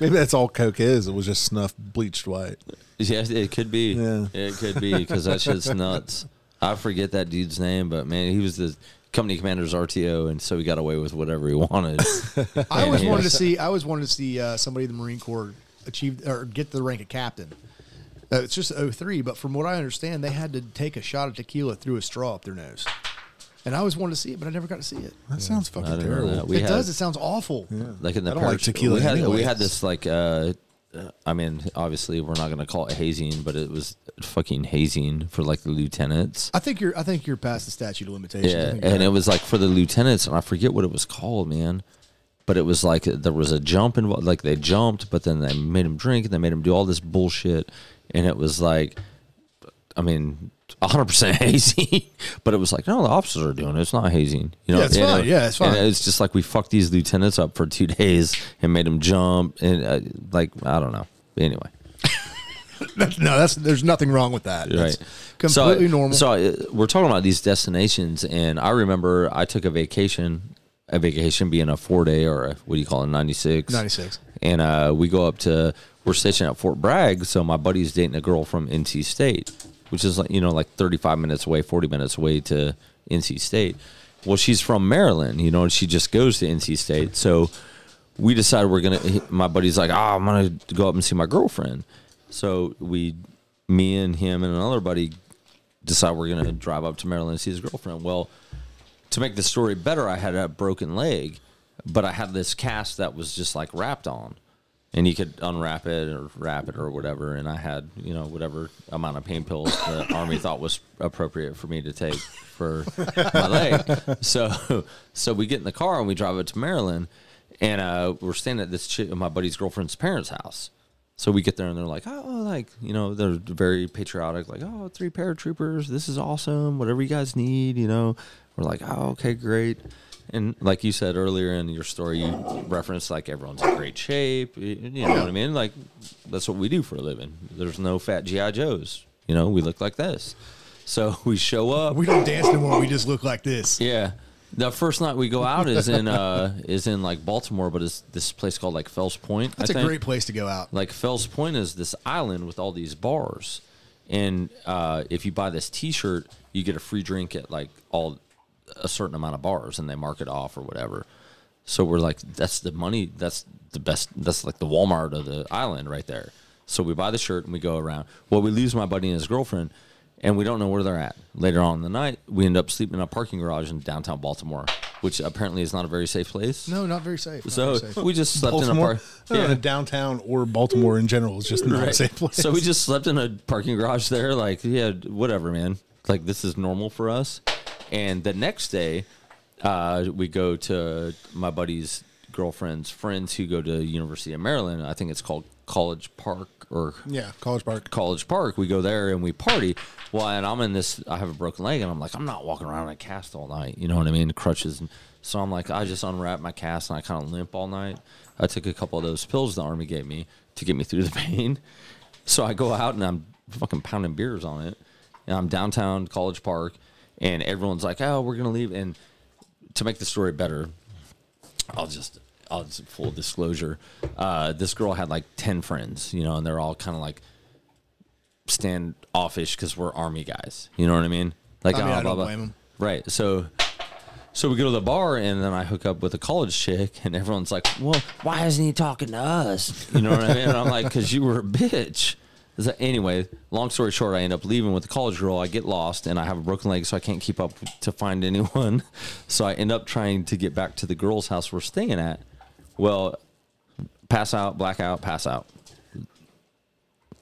Maybe 0.00 0.14
that's 0.14 0.34
all 0.34 0.48
Coke 0.48 0.80
is. 0.80 1.06
It 1.08 1.12
was 1.12 1.26
just 1.26 1.42
snuff 1.44 1.74
bleached 1.78 2.26
white. 2.26 2.56
Yes, 2.98 3.30
it 3.30 3.50
could 3.52 3.70
be. 3.70 3.92
Yeah. 3.94 4.26
It 4.32 4.54
could 4.54 4.80
be 4.80 4.94
because 4.94 5.24
that 5.24 5.40
shit's 5.40 5.72
nuts. 5.72 6.26
I 6.60 6.74
forget 6.74 7.12
that 7.12 7.30
dude's 7.30 7.60
name, 7.60 7.88
but 7.88 8.06
man, 8.06 8.32
he 8.32 8.38
was 8.38 8.56
the 8.56 8.76
company 9.12 9.36
commander's 9.36 9.74
RTO, 9.74 10.30
and 10.30 10.40
so 10.42 10.58
he 10.58 10.64
got 10.64 10.78
away 10.78 10.96
with 10.96 11.14
whatever 11.14 11.48
he 11.48 11.54
wanted. 11.70 12.00
I 12.70 12.84
always 12.84 13.04
wanted 13.04 13.22
to 13.22 13.30
see. 13.30 13.58
I 13.58 13.66
always 13.66 13.84
wanted 13.84 14.02
to 14.02 14.12
see 14.12 14.40
uh, 14.40 14.56
somebody 14.56 14.84
in 14.84 14.92
the 14.92 14.96
Marine 14.96 15.20
Corps 15.20 15.54
achieve 15.86 16.26
or 16.26 16.44
get 16.44 16.70
the 16.70 16.82
rank 16.82 17.00
of 17.00 17.08
captain. 17.08 17.52
Uh, 18.30 18.40
it's 18.42 18.54
just 18.54 18.72
03, 18.72 19.22
but 19.22 19.38
from 19.38 19.54
what 19.54 19.64
I 19.64 19.76
understand, 19.76 20.22
they 20.22 20.30
had 20.30 20.52
to 20.52 20.60
take 20.60 20.96
a 20.96 21.02
shot 21.02 21.28
of 21.28 21.36
tequila 21.36 21.76
through 21.76 21.96
a 21.96 22.02
straw 22.02 22.34
up 22.34 22.44
their 22.44 22.54
nose. 22.54 22.86
And 23.64 23.74
I 23.74 23.78
always 23.78 23.96
wanted 23.96 24.10
to 24.10 24.16
see 24.16 24.32
it, 24.32 24.38
but 24.38 24.46
I 24.46 24.50
never 24.50 24.66
got 24.66 24.76
to 24.76 24.82
see 24.82 24.96
it. 24.96 25.14
That 25.30 25.40
sounds 25.40 25.68
fucking 25.70 26.00
terrible. 26.00 26.30
that. 26.32 26.46
We 26.46 26.56
it 26.56 26.62
had, 26.62 26.68
does. 26.68 26.88
It 26.88 26.94
sounds 26.94 27.16
awful. 27.18 27.66
like 28.00 28.16
in 28.16 28.24
the 28.24 28.32
I 28.32 28.34
don't 28.34 28.42
like 28.42 28.60
tequila 28.60 28.96
We 28.96 29.00
had, 29.00 29.26
we 29.26 29.42
had 29.42 29.58
this 29.58 29.82
like. 29.82 30.06
uh, 30.06 30.52
I 31.26 31.34
mean, 31.34 31.62
obviously, 31.74 32.20
we're 32.20 32.34
not 32.34 32.48
going 32.48 32.58
to 32.58 32.66
call 32.66 32.86
it 32.86 32.94
hazing, 32.94 33.42
but 33.42 33.54
it 33.54 33.70
was 33.70 33.96
fucking 34.22 34.64
hazing 34.64 35.28
for 35.28 35.42
like 35.42 35.60
the 35.60 35.70
lieutenants. 35.70 36.50
I 36.54 36.60
think 36.60 36.80
you're. 36.80 36.96
I 36.98 37.02
think 37.02 37.26
you're 37.26 37.36
past 37.36 37.66
the 37.66 37.70
statute 37.70 38.08
of 38.08 38.14
limitations. 38.14 38.52
Yeah, 38.52 38.74
and 38.82 39.02
it 39.02 39.08
was 39.08 39.28
like 39.28 39.40
for 39.40 39.58
the 39.58 39.66
lieutenants, 39.66 40.26
and 40.26 40.34
I 40.34 40.40
forget 40.40 40.72
what 40.72 40.84
it 40.84 40.90
was 40.90 41.04
called, 41.04 41.48
man. 41.48 41.82
But 42.46 42.56
it 42.56 42.62
was 42.62 42.82
like 42.82 43.02
there 43.02 43.32
was 43.32 43.52
a 43.52 43.60
jump 43.60 43.98
involved. 43.98 44.24
Like 44.24 44.40
they 44.40 44.56
jumped, 44.56 45.10
but 45.10 45.24
then 45.24 45.40
they 45.40 45.52
made 45.52 45.84
him 45.84 45.98
drink, 45.98 46.24
and 46.24 46.32
they 46.32 46.38
made 46.38 46.52
him 46.52 46.62
do 46.62 46.72
all 46.72 46.86
this 46.86 47.00
bullshit, 47.00 47.70
and 48.12 48.26
it 48.26 48.38
was 48.38 48.58
like, 48.58 48.98
I 49.94 50.00
mean, 50.00 50.50
100 50.80 51.04
percent 51.06 51.36
hazing. 51.42 52.02
but 52.44 52.54
it 52.54 52.58
was 52.58 52.72
like, 52.72 52.86
no, 52.86 53.02
the 53.02 53.08
officers 53.08 53.42
are 53.42 53.52
doing 53.52 53.76
it. 53.76 53.80
It's 53.80 53.92
not 53.92 54.10
hazing. 54.12 54.52
You 54.66 54.74
know, 54.74 54.80
Yeah, 54.80 54.86
it's 54.86 54.96
and 54.96 55.06
fine. 55.06 55.24
Yeah, 55.24 55.46
it's 55.48 55.60
and 55.60 55.76
it's 55.76 56.04
just 56.04 56.20
like 56.20 56.34
we 56.34 56.42
fucked 56.42 56.70
these 56.70 56.92
lieutenants 56.92 57.38
up 57.38 57.54
for 57.56 57.66
two 57.66 57.86
days 57.98 58.36
and 58.62 58.72
made 58.72 58.86
them 58.86 59.00
jump, 59.00 59.58
and 59.60 59.84
uh, 59.84 60.00
like 60.32 60.50
I 60.64 60.78
don't 60.80 60.92
know. 60.92 61.06
But 61.34 61.44
anyway. 61.44 61.70
That's, 62.96 63.18
no, 63.18 63.36
that's 63.36 63.56
there's 63.56 63.82
nothing 63.82 64.08
wrong 64.12 64.30
with 64.30 64.44
that. 64.44 64.68
right 64.68 64.76
That's 64.76 64.98
completely 65.38 65.88
so, 65.88 65.90
normal. 65.90 66.16
so 66.16 66.30
uh, 66.32 66.52
we're 66.72 66.86
talking 66.86 67.10
about 67.10 67.24
these 67.24 67.40
destinations 67.40 68.22
and 68.24 68.60
i 68.60 68.70
remember 68.70 69.28
i 69.32 69.44
took 69.44 69.64
a 69.64 69.70
vacation 69.70 70.54
a 70.88 70.98
vacation 71.00 71.50
being 71.50 71.68
a 71.68 71.76
four 71.76 72.04
day 72.04 72.24
or 72.24 72.44
a, 72.44 72.54
what 72.66 72.76
do 72.76 72.80
you 72.80 72.86
call 72.86 73.02
it 73.02 73.08
96 73.08 73.72
96. 73.72 74.20
and 74.42 74.60
uh, 74.60 74.92
we 74.94 75.08
go 75.08 75.26
up 75.26 75.38
to 75.38 75.74
we're 76.04 76.14
stationed 76.14 76.50
at 76.50 76.56
fort 76.56 76.80
bragg 76.80 77.24
so 77.24 77.42
my 77.42 77.56
buddy's 77.56 77.92
dating 77.92 78.14
a 78.14 78.20
girl 78.20 78.44
from 78.44 78.68
nc 78.68 79.04
state 79.04 79.50
which 79.90 80.04
is 80.04 80.18
like 80.18 80.30
you 80.30 80.40
know 80.40 80.50
like 80.50 80.68
35 80.74 81.18
minutes 81.18 81.46
away 81.46 81.62
40 81.62 81.88
minutes 81.88 82.16
away 82.18 82.40
to 82.40 82.74
nc 83.10 83.40
state. 83.40 83.76
Well 84.24 84.36
she's 84.36 84.60
from 84.60 84.88
maryland 84.88 85.40
you 85.40 85.50
know 85.50 85.62
and 85.62 85.72
she 85.72 85.86
just 85.86 86.12
goes 86.12 86.38
to 86.38 86.46
nc 86.46 86.76
state. 86.78 87.16
So 87.16 87.50
we 88.18 88.34
decided 88.34 88.68
we're 88.68 88.80
gonna 88.80 89.00
my 89.30 89.48
buddy's 89.48 89.78
like 89.78 89.90
oh 89.90 89.94
i'm 89.94 90.24
gonna 90.24 90.50
go 90.74 90.88
up 90.88 90.94
and 90.94 91.04
see 91.04 91.14
my 91.14 91.26
girlfriend. 91.26 91.84
So 92.30 92.74
we 92.78 93.14
me 93.68 93.96
and 93.98 94.16
him 94.16 94.42
and 94.42 94.54
another 94.54 94.80
buddy 94.80 95.12
decide 95.84 96.12
we're 96.12 96.28
gonna 96.28 96.52
drive 96.52 96.84
up 96.84 96.96
to 96.98 97.06
maryland 97.06 97.32
and 97.32 97.40
see 97.40 97.50
his 97.50 97.60
girlfriend. 97.60 98.02
Well 98.02 98.28
to 99.10 99.20
make 99.20 99.36
the 99.36 99.42
story 99.42 99.74
better 99.74 100.06
i 100.08 100.16
had 100.16 100.34
a 100.34 100.48
broken 100.48 100.94
leg 100.94 101.38
but 101.86 102.04
i 102.04 102.12
had 102.12 102.34
this 102.34 102.52
cast 102.54 102.98
that 102.98 103.14
was 103.14 103.34
just 103.34 103.54
like 103.54 103.70
wrapped 103.72 104.06
on 104.06 104.34
and 104.94 105.06
you 105.06 105.14
could 105.14 105.34
unwrap 105.42 105.86
it 105.86 106.08
or 106.08 106.30
wrap 106.36 106.68
it 106.68 106.76
or 106.76 106.90
whatever. 106.90 107.34
And 107.34 107.48
i 107.48 107.56
had 107.56 107.90
you 107.96 108.14
know 108.14 108.24
whatever 108.24 108.70
amount 108.90 109.16
of 109.16 109.24
pain 109.24 109.44
pills 109.44 109.70
the 109.86 110.06
army 110.14 110.38
thought 110.38 110.60
was 110.60 110.80
appropriate 110.98 111.56
for 111.56 111.66
me 111.66 111.82
to 111.82 111.92
take 111.92 112.14
for 112.16 112.84
my 113.16 113.46
leg. 113.46 114.00
So 114.20 114.84
so 115.12 115.32
we 115.32 115.46
get 115.46 115.58
in 115.58 115.64
the 115.64 115.72
car 115.72 115.98
and 115.98 116.08
we 116.08 116.14
drive 116.14 116.36
up 116.38 116.46
to 116.46 116.58
maryland. 116.58 117.08
And 117.60 117.80
uh, 117.80 118.14
we're 118.20 118.34
staying 118.34 118.60
at 118.60 118.70
this 118.70 118.86
chick, 118.86 119.10
my 119.10 119.28
buddy's 119.28 119.56
girlfriend's 119.56 119.96
parents 119.96 120.28
house. 120.28 120.70
So 121.16 121.32
we 121.32 121.42
get 121.42 121.56
there 121.56 121.66
and 121.66 121.76
they're 121.76 121.84
like, 121.84 122.06
oh, 122.06 122.42
like, 122.44 122.68
you 122.80 122.92
know, 122.92 123.12
they're 123.12 123.32
very 123.32 123.88
patriotic, 123.88 124.46
like, 124.46 124.62
oh, 124.62 124.88
three 124.88 125.10
paratroopers, 125.10 125.88
this 125.88 126.08
is 126.08 126.16
awesome, 126.16 126.78
whatever 126.78 127.02
you 127.02 127.08
guys 127.08 127.34
need, 127.34 127.76
you 127.76 127.88
know. 127.88 128.14
We're 128.54 128.62
like, 128.62 128.82
oh, 128.84 129.10
okay, 129.10 129.34
great. 129.34 129.80
And 130.30 130.54
like 130.60 130.84
you 130.84 130.92
said 130.92 131.16
earlier 131.16 131.54
in 131.54 131.68
your 131.68 131.84
story, 131.84 132.18
you 132.18 132.64
referenced 132.68 133.10
like 133.10 133.28
everyone's 133.28 133.62
in 133.62 133.76
great 133.76 133.96
shape. 133.96 134.56
You 134.56 134.90
know 134.90 135.08
what 135.08 135.28
I 135.28 135.30
mean? 135.30 135.54
Like, 135.54 135.72
that's 136.28 136.48
what 136.48 136.58
we 136.58 136.68
do 136.68 136.82
for 136.82 136.96
a 136.96 137.00
living. 137.00 137.32
There's 137.50 137.78
no 137.78 137.98
fat 137.98 138.24
G.I. 138.24 138.50
Joes. 138.50 139.06
You 139.26 139.34
know, 139.34 139.48
we 139.48 139.62
look 139.62 139.80
like 139.80 139.96
this. 139.96 140.34
So 140.84 141.16
we 141.24 141.36
show 141.36 141.70
up. 141.70 141.96
We 141.96 142.06
don't 142.06 142.24
dance 142.24 142.46
no 142.46 142.60
more. 142.60 142.80
We 142.80 142.88
just 142.88 143.06
look 143.06 143.24
like 143.24 143.42
this. 143.42 143.80
Yeah. 143.80 144.12
The 144.54 144.72
first 144.72 145.02
night 145.02 145.16
we 145.16 145.28
go 145.28 145.44
out 145.44 145.68
is 145.68 145.88
in 145.88 146.08
uh 146.08 146.58
is 146.64 146.86
in 146.86 147.02
like 147.02 147.24
Baltimore, 147.24 147.70
but 147.70 147.82
it's 147.82 148.00
this 148.12 148.32
place 148.32 148.56
called 148.56 148.72
like 148.72 148.88
Fells 148.88 149.16
Point. 149.16 149.54
That's 149.56 149.70
a 149.70 149.84
great 149.84 150.00
place 150.00 150.24
to 150.26 150.32
go 150.32 150.48
out. 150.48 150.72
Like 150.72 150.90
Fells 150.90 151.26
Point 151.26 151.56
is 151.56 151.74
this 151.74 151.94
island 152.06 152.46
with 152.46 152.58
all 152.58 152.72
these 152.72 152.94
bars, 152.94 153.60
and 154.08 154.48
uh, 154.64 155.04
if 155.10 155.26
you 155.26 155.32
buy 155.32 155.50
this 155.50 155.68
T-shirt, 155.68 156.28
you 156.54 156.64
get 156.64 156.76
a 156.76 156.80
free 156.80 157.02
drink 157.02 157.36
at 157.36 157.50
like 157.50 157.68
all 157.90 158.18
a 158.76 158.88
certain 158.88 159.14
amount 159.14 159.34
of 159.34 159.42
bars, 159.42 159.78
and 159.78 159.88
they 159.88 159.94
mark 159.94 160.20
it 160.20 160.28
off 160.28 160.56
or 160.56 160.62
whatever. 160.62 161.06
So 161.64 161.84
we're 161.84 161.98
like, 162.00 162.20
that's 162.20 162.60
the 162.60 162.72
money. 162.72 163.10
That's 163.16 163.44
the 163.72 163.80
best. 163.80 164.08
That's 164.16 164.44
like 164.44 164.58
the 164.58 164.66
Walmart 164.66 165.12
of 165.12 165.24
the 165.26 165.46
island 165.50 165.90
right 165.90 166.06
there. 166.06 166.30
So 166.66 166.82
we 166.82 166.94
buy 166.94 167.10
the 167.10 167.18
shirt 167.18 167.44
and 167.44 167.52
we 167.52 167.58
go 167.58 167.76
around. 167.78 168.06
Well, 168.30 168.42
we 168.42 168.50
lose 168.50 168.74
my 168.74 168.86
buddy 168.86 169.08
and 169.08 169.14
his 169.14 169.26
girlfriend, 169.26 169.70
and 170.20 170.36
we 170.36 170.44
don't 170.44 170.58
know 170.58 170.68
where 170.68 170.82
they're 170.82 170.98
at. 170.98 171.16
Later 171.34 171.60
on 171.60 171.76
in 171.76 171.82
the 171.82 171.88
night, 171.88 172.18
we 172.28 172.44
end 172.46 172.56
up 172.56 172.70
sleeping 172.70 172.94
in 172.94 173.00
a 173.00 173.06
parking 173.06 173.38
garage 173.38 173.70
in 173.70 173.80
downtown 173.80 174.18
Baltimore, 174.20 174.64
which 175.02 175.20
apparently 175.20 175.62
is 175.62 175.72
not 175.72 175.84
a 175.84 175.88
very 175.88 176.06
safe 176.06 176.28
place. 176.28 176.68
No, 176.68 176.84
not 176.86 177.02
very 177.02 177.18
safe. 177.18 177.44
not 177.44 177.52
So 177.52 177.78
very 177.78 177.92
safe. 177.92 178.04
we 178.04 178.12
just 178.12 178.38
slept 178.40 178.52
Baltimore, 178.52 178.92
in 178.92 178.96
a 178.96 179.00
park. 179.00 179.06
yeah. 179.30 179.38
Uh, 179.44 179.54
downtown 179.54 180.20
or 180.26 180.44
Baltimore 180.46 180.98
in 180.98 181.06
general 181.06 181.38
is 181.38 181.48
just 181.48 181.66
not 181.66 181.86
a 181.88 181.92
safe 181.92 182.14
place. 182.16 182.36
So 182.36 182.50
we 182.50 182.60
just 182.62 182.82
slept 182.82 183.06
in 183.06 183.16
a 183.18 183.28
parking 183.46 183.76
garage 183.76 184.08
there, 184.08 184.34
like, 184.34 184.62
yeah, 184.64 184.90
whatever, 184.90 185.50
man. 185.52 185.78
Like 186.08 186.24
this 186.24 186.44
is 186.44 186.56
normal 186.56 186.90
for 186.90 187.10
us. 187.10 187.40
And 187.90 188.24
the 188.24 188.34
next 188.34 188.68
day, 188.68 189.04
uh, 189.62 190.06
we 190.14 190.28
go 190.28 190.56
to 190.56 191.14
my 191.32 191.50
buddy's 191.50 192.04
girlfriend's 192.32 192.90
friends 192.90 193.34
who 193.34 193.46
go 193.46 193.62
to 193.62 193.84
University 193.84 194.32
of 194.32 194.40
Maryland. 194.40 194.86
I 194.86 194.94
think 194.94 195.10
it's 195.10 195.22
called 195.22 195.44
College 195.66 196.14
Park 196.16 196.48
or 196.70 196.94
yeah, 197.06 197.32
College 197.40 197.64
Park. 197.64 197.90
College 197.90 198.28
Park. 198.28 198.58
We 198.58 198.66
go 198.66 198.80
there 198.80 199.10
and 199.10 199.22
we 199.22 199.32
party. 199.32 199.76
Well, 200.12 200.28
and 200.28 200.46
I'm 200.46 200.60
in 200.60 200.72
this. 200.72 201.02
I 201.06 201.18
have 201.18 201.30
a 201.30 201.34
broken 201.34 201.64
leg, 201.64 201.80
and 201.82 201.90
I'm 201.90 202.00
like, 202.00 202.14
I'm 202.14 202.24
not 202.24 202.44
walking 202.44 202.66
around 202.66 202.84
in 202.84 202.92
a 202.92 202.96
cast 202.96 203.34
all 203.34 203.48
night. 203.48 203.76
You 203.78 203.88
know 203.88 203.96
what 203.96 204.06
I 204.06 204.10
mean? 204.10 204.30
Crutches. 204.30 204.80
And 204.80 204.88
so 205.22 205.40
I'm 205.40 205.50
like, 205.50 205.70
I 205.70 205.84
just 205.84 206.04
unwrap 206.04 206.40
my 206.40 206.52
cast 206.52 206.90
and 206.90 206.98
I 206.98 207.02
kind 207.02 207.22
of 207.22 207.30
limp 207.30 207.54
all 207.54 207.68
night. 207.68 207.98
I 208.38 208.46
took 208.46 208.66
a 208.66 208.74
couple 208.74 208.98
of 208.98 209.04
those 209.04 209.24
pills 209.24 209.56
the 209.56 209.62
army 209.62 209.84
gave 209.84 210.06
me 210.06 210.26
to 210.54 210.64
get 210.64 210.76
me 210.76 210.84
through 210.84 211.02
the 211.02 211.10
pain. 211.18 211.58
So 212.24 212.44
I 212.44 212.54
go 212.54 212.72
out 212.72 212.94
and 212.94 213.04
I'm 213.04 213.26
fucking 213.50 213.80
pounding 213.82 214.14
beers 214.14 214.44
on 214.44 214.66
it, 214.66 214.78
and 215.28 215.36
I'm 215.36 215.46
downtown 215.46 216.08
College 216.08 216.42
Park, 216.42 216.74
and 217.18 217.42
everyone's 217.42 217.84
like, 217.84 218.00
"Oh, 218.00 218.22
we're 218.22 218.36
gonna 218.36 218.48
leave." 218.50 218.72
And 218.72 218.96
to 219.74 219.84
make 219.84 219.98
the 219.98 220.04
story 220.06 220.32
better, 220.32 220.70
I'll 221.76 221.86
just 221.86 222.18
I'll 222.50 222.64
just 222.64 222.86
full 222.86 223.10
disclosure. 223.10 223.78
Uh, 224.16 224.52
this 224.52 224.72
girl 224.74 224.94
had 224.94 225.10
like 225.10 225.24
ten 225.36 225.60
friends, 225.60 226.14
you 226.14 226.24
know, 226.24 226.36
and 226.36 226.46
they're 226.46 226.58
all 226.58 226.74
kind 226.74 226.96
of 226.96 227.02
like 227.02 227.20
standoffish 228.46 229.54
because 229.54 229.76
we're 229.76 229.92
army 229.92 230.24
guys. 230.24 230.70
You 230.76 230.86
know 230.86 230.94
what 230.94 231.04
I 231.04 231.08
mean? 231.08 231.34
Like, 231.62 231.76
I 231.76 231.80
mean, 231.80 231.88
oh, 231.88 231.92
I 231.92 232.02
blah, 232.02 232.14
don't 232.14 232.24
blame 232.24 232.40
'em. 232.40 232.54
Right. 232.78 233.10
So, 233.10 233.46
so 234.32 234.48
we 234.48 234.56
go 234.56 234.64
to 234.64 234.70
the 234.70 234.80
bar, 234.80 235.16
and 235.16 235.42
then 235.42 235.52
I 235.52 235.64
hook 235.64 235.84
up 235.84 236.00
with 236.00 236.14
a 236.14 236.18
college 236.18 236.56
chick, 236.58 237.04
and 237.04 237.14
everyone's 237.14 237.52
like, 237.52 237.66
"Well, 237.80 238.00
why 238.22 238.46
isn't 238.46 238.64
he 238.64 238.72
talking 238.72 239.08
to 239.08 239.18
us?" 239.18 239.92
You 239.92 240.00
know 240.00 240.10
what 240.10 240.24
I 240.24 240.28
mean? 240.28 240.48
And 240.48 240.56
I'm 240.56 240.68
like, 240.68 240.90
"Cause 240.90 241.12
you 241.12 241.22
were 241.22 241.40
a 241.40 241.42
bitch." 241.42 242.14
Anyway, 242.80 243.28
long 243.50 243.70
story 243.70 243.92
short, 243.92 244.16
I 244.16 244.22
end 244.22 244.32
up 244.32 244.44
leaving 244.44 244.72
with 244.72 244.82
the 244.82 244.88
college 244.88 245.20
girl. 245.20 245.38
I 245.38 245.46
get 245.46 245.64
lost, 245.64 246.06
and 246.06 246.18
I 246.18 246.24
have 246.24 246.38
a 246.38 246.40
broken 246.40 246.70
leg, 246.70 246.86
so 246.86 246.96
I 246.96 247.00
can't 247.00 247.20
keep 247.20 247.38
up 247.38 247.52
to 247.80 247.92
find 247.92 248.24
anyone. 248.24 248.82
So 249.28 249.44
I 249.44 249.54
end 249.54 249.70
up 249.70 249.86
trying 249.86 250.24
to 250.24 250.36
get 250.36 250.54
back 250.54 250.74
to 250.76 250.86
the 250.86 250.94
girl's 250.94 251.28
house 251.28 251.52
we're 251.52 251.60
staying 251.60 251.92
at. 251.92 252.20
Well, 252.76 253.16
pass 254.08 254.34
out, 254.34 254.58
blackout, 254.58 255.02
pass 255.02 255.26
out. 255.26 255.46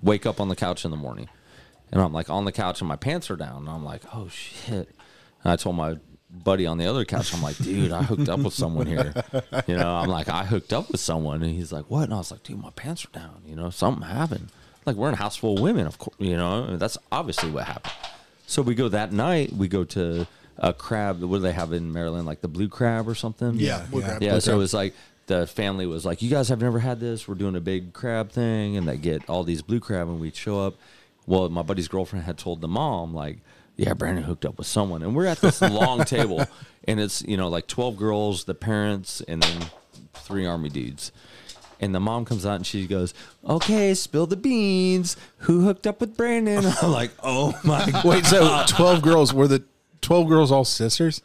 Wake 0.03 0.27
up 0.27 0.41
on 0.41 0.49
the 0.49 0.57
couch 0.57 0.85
in 0.85 0.91
the 0.91 0.97
morning. 0.97 1.29
And 1.93 2.01
I'm 2.01 2.13
like 2.13 2.29
on 2.31 2.45
the 2.45 2.53
couch 2.53 2.81
and 2.81 2.89
my 2.89 2.97
pants 2.97 3.31
are 3.31 3.37
down. 3.37 3.59
And 3.59 3.69
I'm 3.69 3.85
like, 3.85 4.03
oh 4.15 4.29
shit. 4.29 4.89
And 5.43 5.53
I 5.53 5.57
told 5.57 5.77
my 5.77 5.97
buddy 6.31 6.67
on 6.67 6.79
the 6.79 6.87
other 6.87 7.05
couch, 7.05 7.33
I'm 7.33 7.43
like, 7.43 7.57
dude, 7.59 7.93
I 7.93 8.03
hooked 8.03 8.29
up 8.29 8.41
with 8.41 8.55
someone 8.55 8.87
here. 8.87 9.15
You 9.67 9.77
know, 9.77 9.95
I'm 9.95 10.09
like, 10.09 10.29
I 10.29 10.45
hooked 10.45 10.73
up 10.73 10.91
with 10.91 11.01
someone. 11.01 11.43
And 11.43 11.53
he's 11.53 11.73
like, 11.73 11.85
what? 11.89 12.05
And 12.05 12.15
I 12.15 12.19
was 12.19 12.31
like, 12.31 12.43
dude, 12.43 12.61
my 12.61 12.71
pants 12.71 13.05
are 13.05 13.19
down. 13.19 13.43
You 13.47 13.57
know, 13.57 13.71
something 13.71 14.07
happened. 14.07 14.51
Like, 14.87 14.97
we're 14.97 15.09
in 15.09 15.15
a 15.15 15.19
house 15.19 15.37
full 15.37 15.57
of 15.57 15.61
women, 15.63 15.87
of 15.87 15.99
course. 15.99 16.17
You 16.19 16.37
know, 16.37 16.77
that's 16.77 16.97
obviously 17.13 17.51
what 17.51 17.65
happened. 17.65 17.93
So 18.47 18.63
we 18.63 18.75
go 18.75 18.89
that 18.89 19.13
night, 19.13 19.53
we 19.53 19.67
go 19.69 19.83
to 19.85 20.27
a 20.59 20.73
crab. 20.73 21.21
What 21.23 21.39
do 21.39 21.43
they 21.43 21.53
have 21.53 21.73
in 21.73 21.93
Maryland? 21.93 22.27
Like 22.27 22.41
the 22.41 22.49
blue 22.49 22.69
crab 22.69 23.09
or 23.09 23.15
something? 23.17 23.55
Yeah, 23.57 23.85
blue 23.91 24.03
crab. 24.03 24.23
Yeah, 24.23 24.31
Blue 24.33 24.41
so 24.41 24.51
crab. 24.53 24.55
it 24.55 24.59
was 24.59 24.75
like 24.75 24.95
the 25.27 25.47
family 25.49 25.87
was 25.87 26.07
like, 26.07 26.23
"You 26.23 26.31
guys 26.31 26.49
have 26.49 26.61
never 26.61 26.79
had 26.79 27.01
this? 27.01 27.27
We're 27.27 27.35
doing 27.35 27.57
a 27.57 27.61
big 27.61 27.93
crab 27.93 28.31
thing," 28.31 28.77
and 28.77 28.87
they 28.87 28.97
get 28.97 29.29
all 29.29 29.43
these 29.43 29.63
blue 29.63 29.81
crab, 29.81 30.09
and 30.09 30.21
we'd 30.21 30.37
show 30.37 30.61
up. 30.61 30.75
Well, 31.27 31.49
my 31.49 31.63
buddy's 31.63 31.89
girlfriend 31.89 32.25
had 32.25 32.39
told 32.39 32.61
the 32.61 32.69
mom 32.69 33.13
like, 33.13 33.39
"Yeah, 33.77 33.95
Brandon 33.95 34.23
hooked 34.23 34.45
up 34.47 34.57
with 34.59 34.69
someone," 34.69 35.03
and 35.03 35.17
we're 35.17 35.27
at 35.27 35.41
this 35.41 35.61
long 35.81 36.05
table, 36.05 36.45
and 36.85 37.01
it's 37.01 37.23
you 37.23 37.37
know 37.37 37.49
like 37.49 37.67
twelve 37.67 37.97
girls, 37.97 38.45
the 38.45 38.55
parents, 38.55 39.21
and 39.27 39.43
then 39.43 39.67
three 40.15 40.47
army 40.47 40.69
dudes. 40.69 41.11
And 41.81 41.95
the 41.95 42.01
mom 42.01 42.25
comes 42.25 42.47
out 42.47 42.55
and 42.57 42.67
she 42.67 42.87
goes, 42.87 43.13
"Okay, 43.47 43.93
spill 43.95 44.27
the 44.27 44.37
beans. 44.37 45.17
Who 45.41 45.61
hooked 45.65 45.87
up 45.87 46.01
with 46.01 46.17
Brandon?" 46.17 46.65
I'm 46.83 46.91
like, 46.91 47.11
"Oh 47.23 47.59
my 47.65 47.91
god!" 47.91 48.05
Wait, 48.05 48.25
so 48.27 48.65
twelve 48.67 49.03
girls 49.03 49.35
were 49.35 49.47
the 49.49 49.63
twelve 50.01 50.29
girls 50.29 50.51
all 50.51 50.65
sisters? 50.65 51.21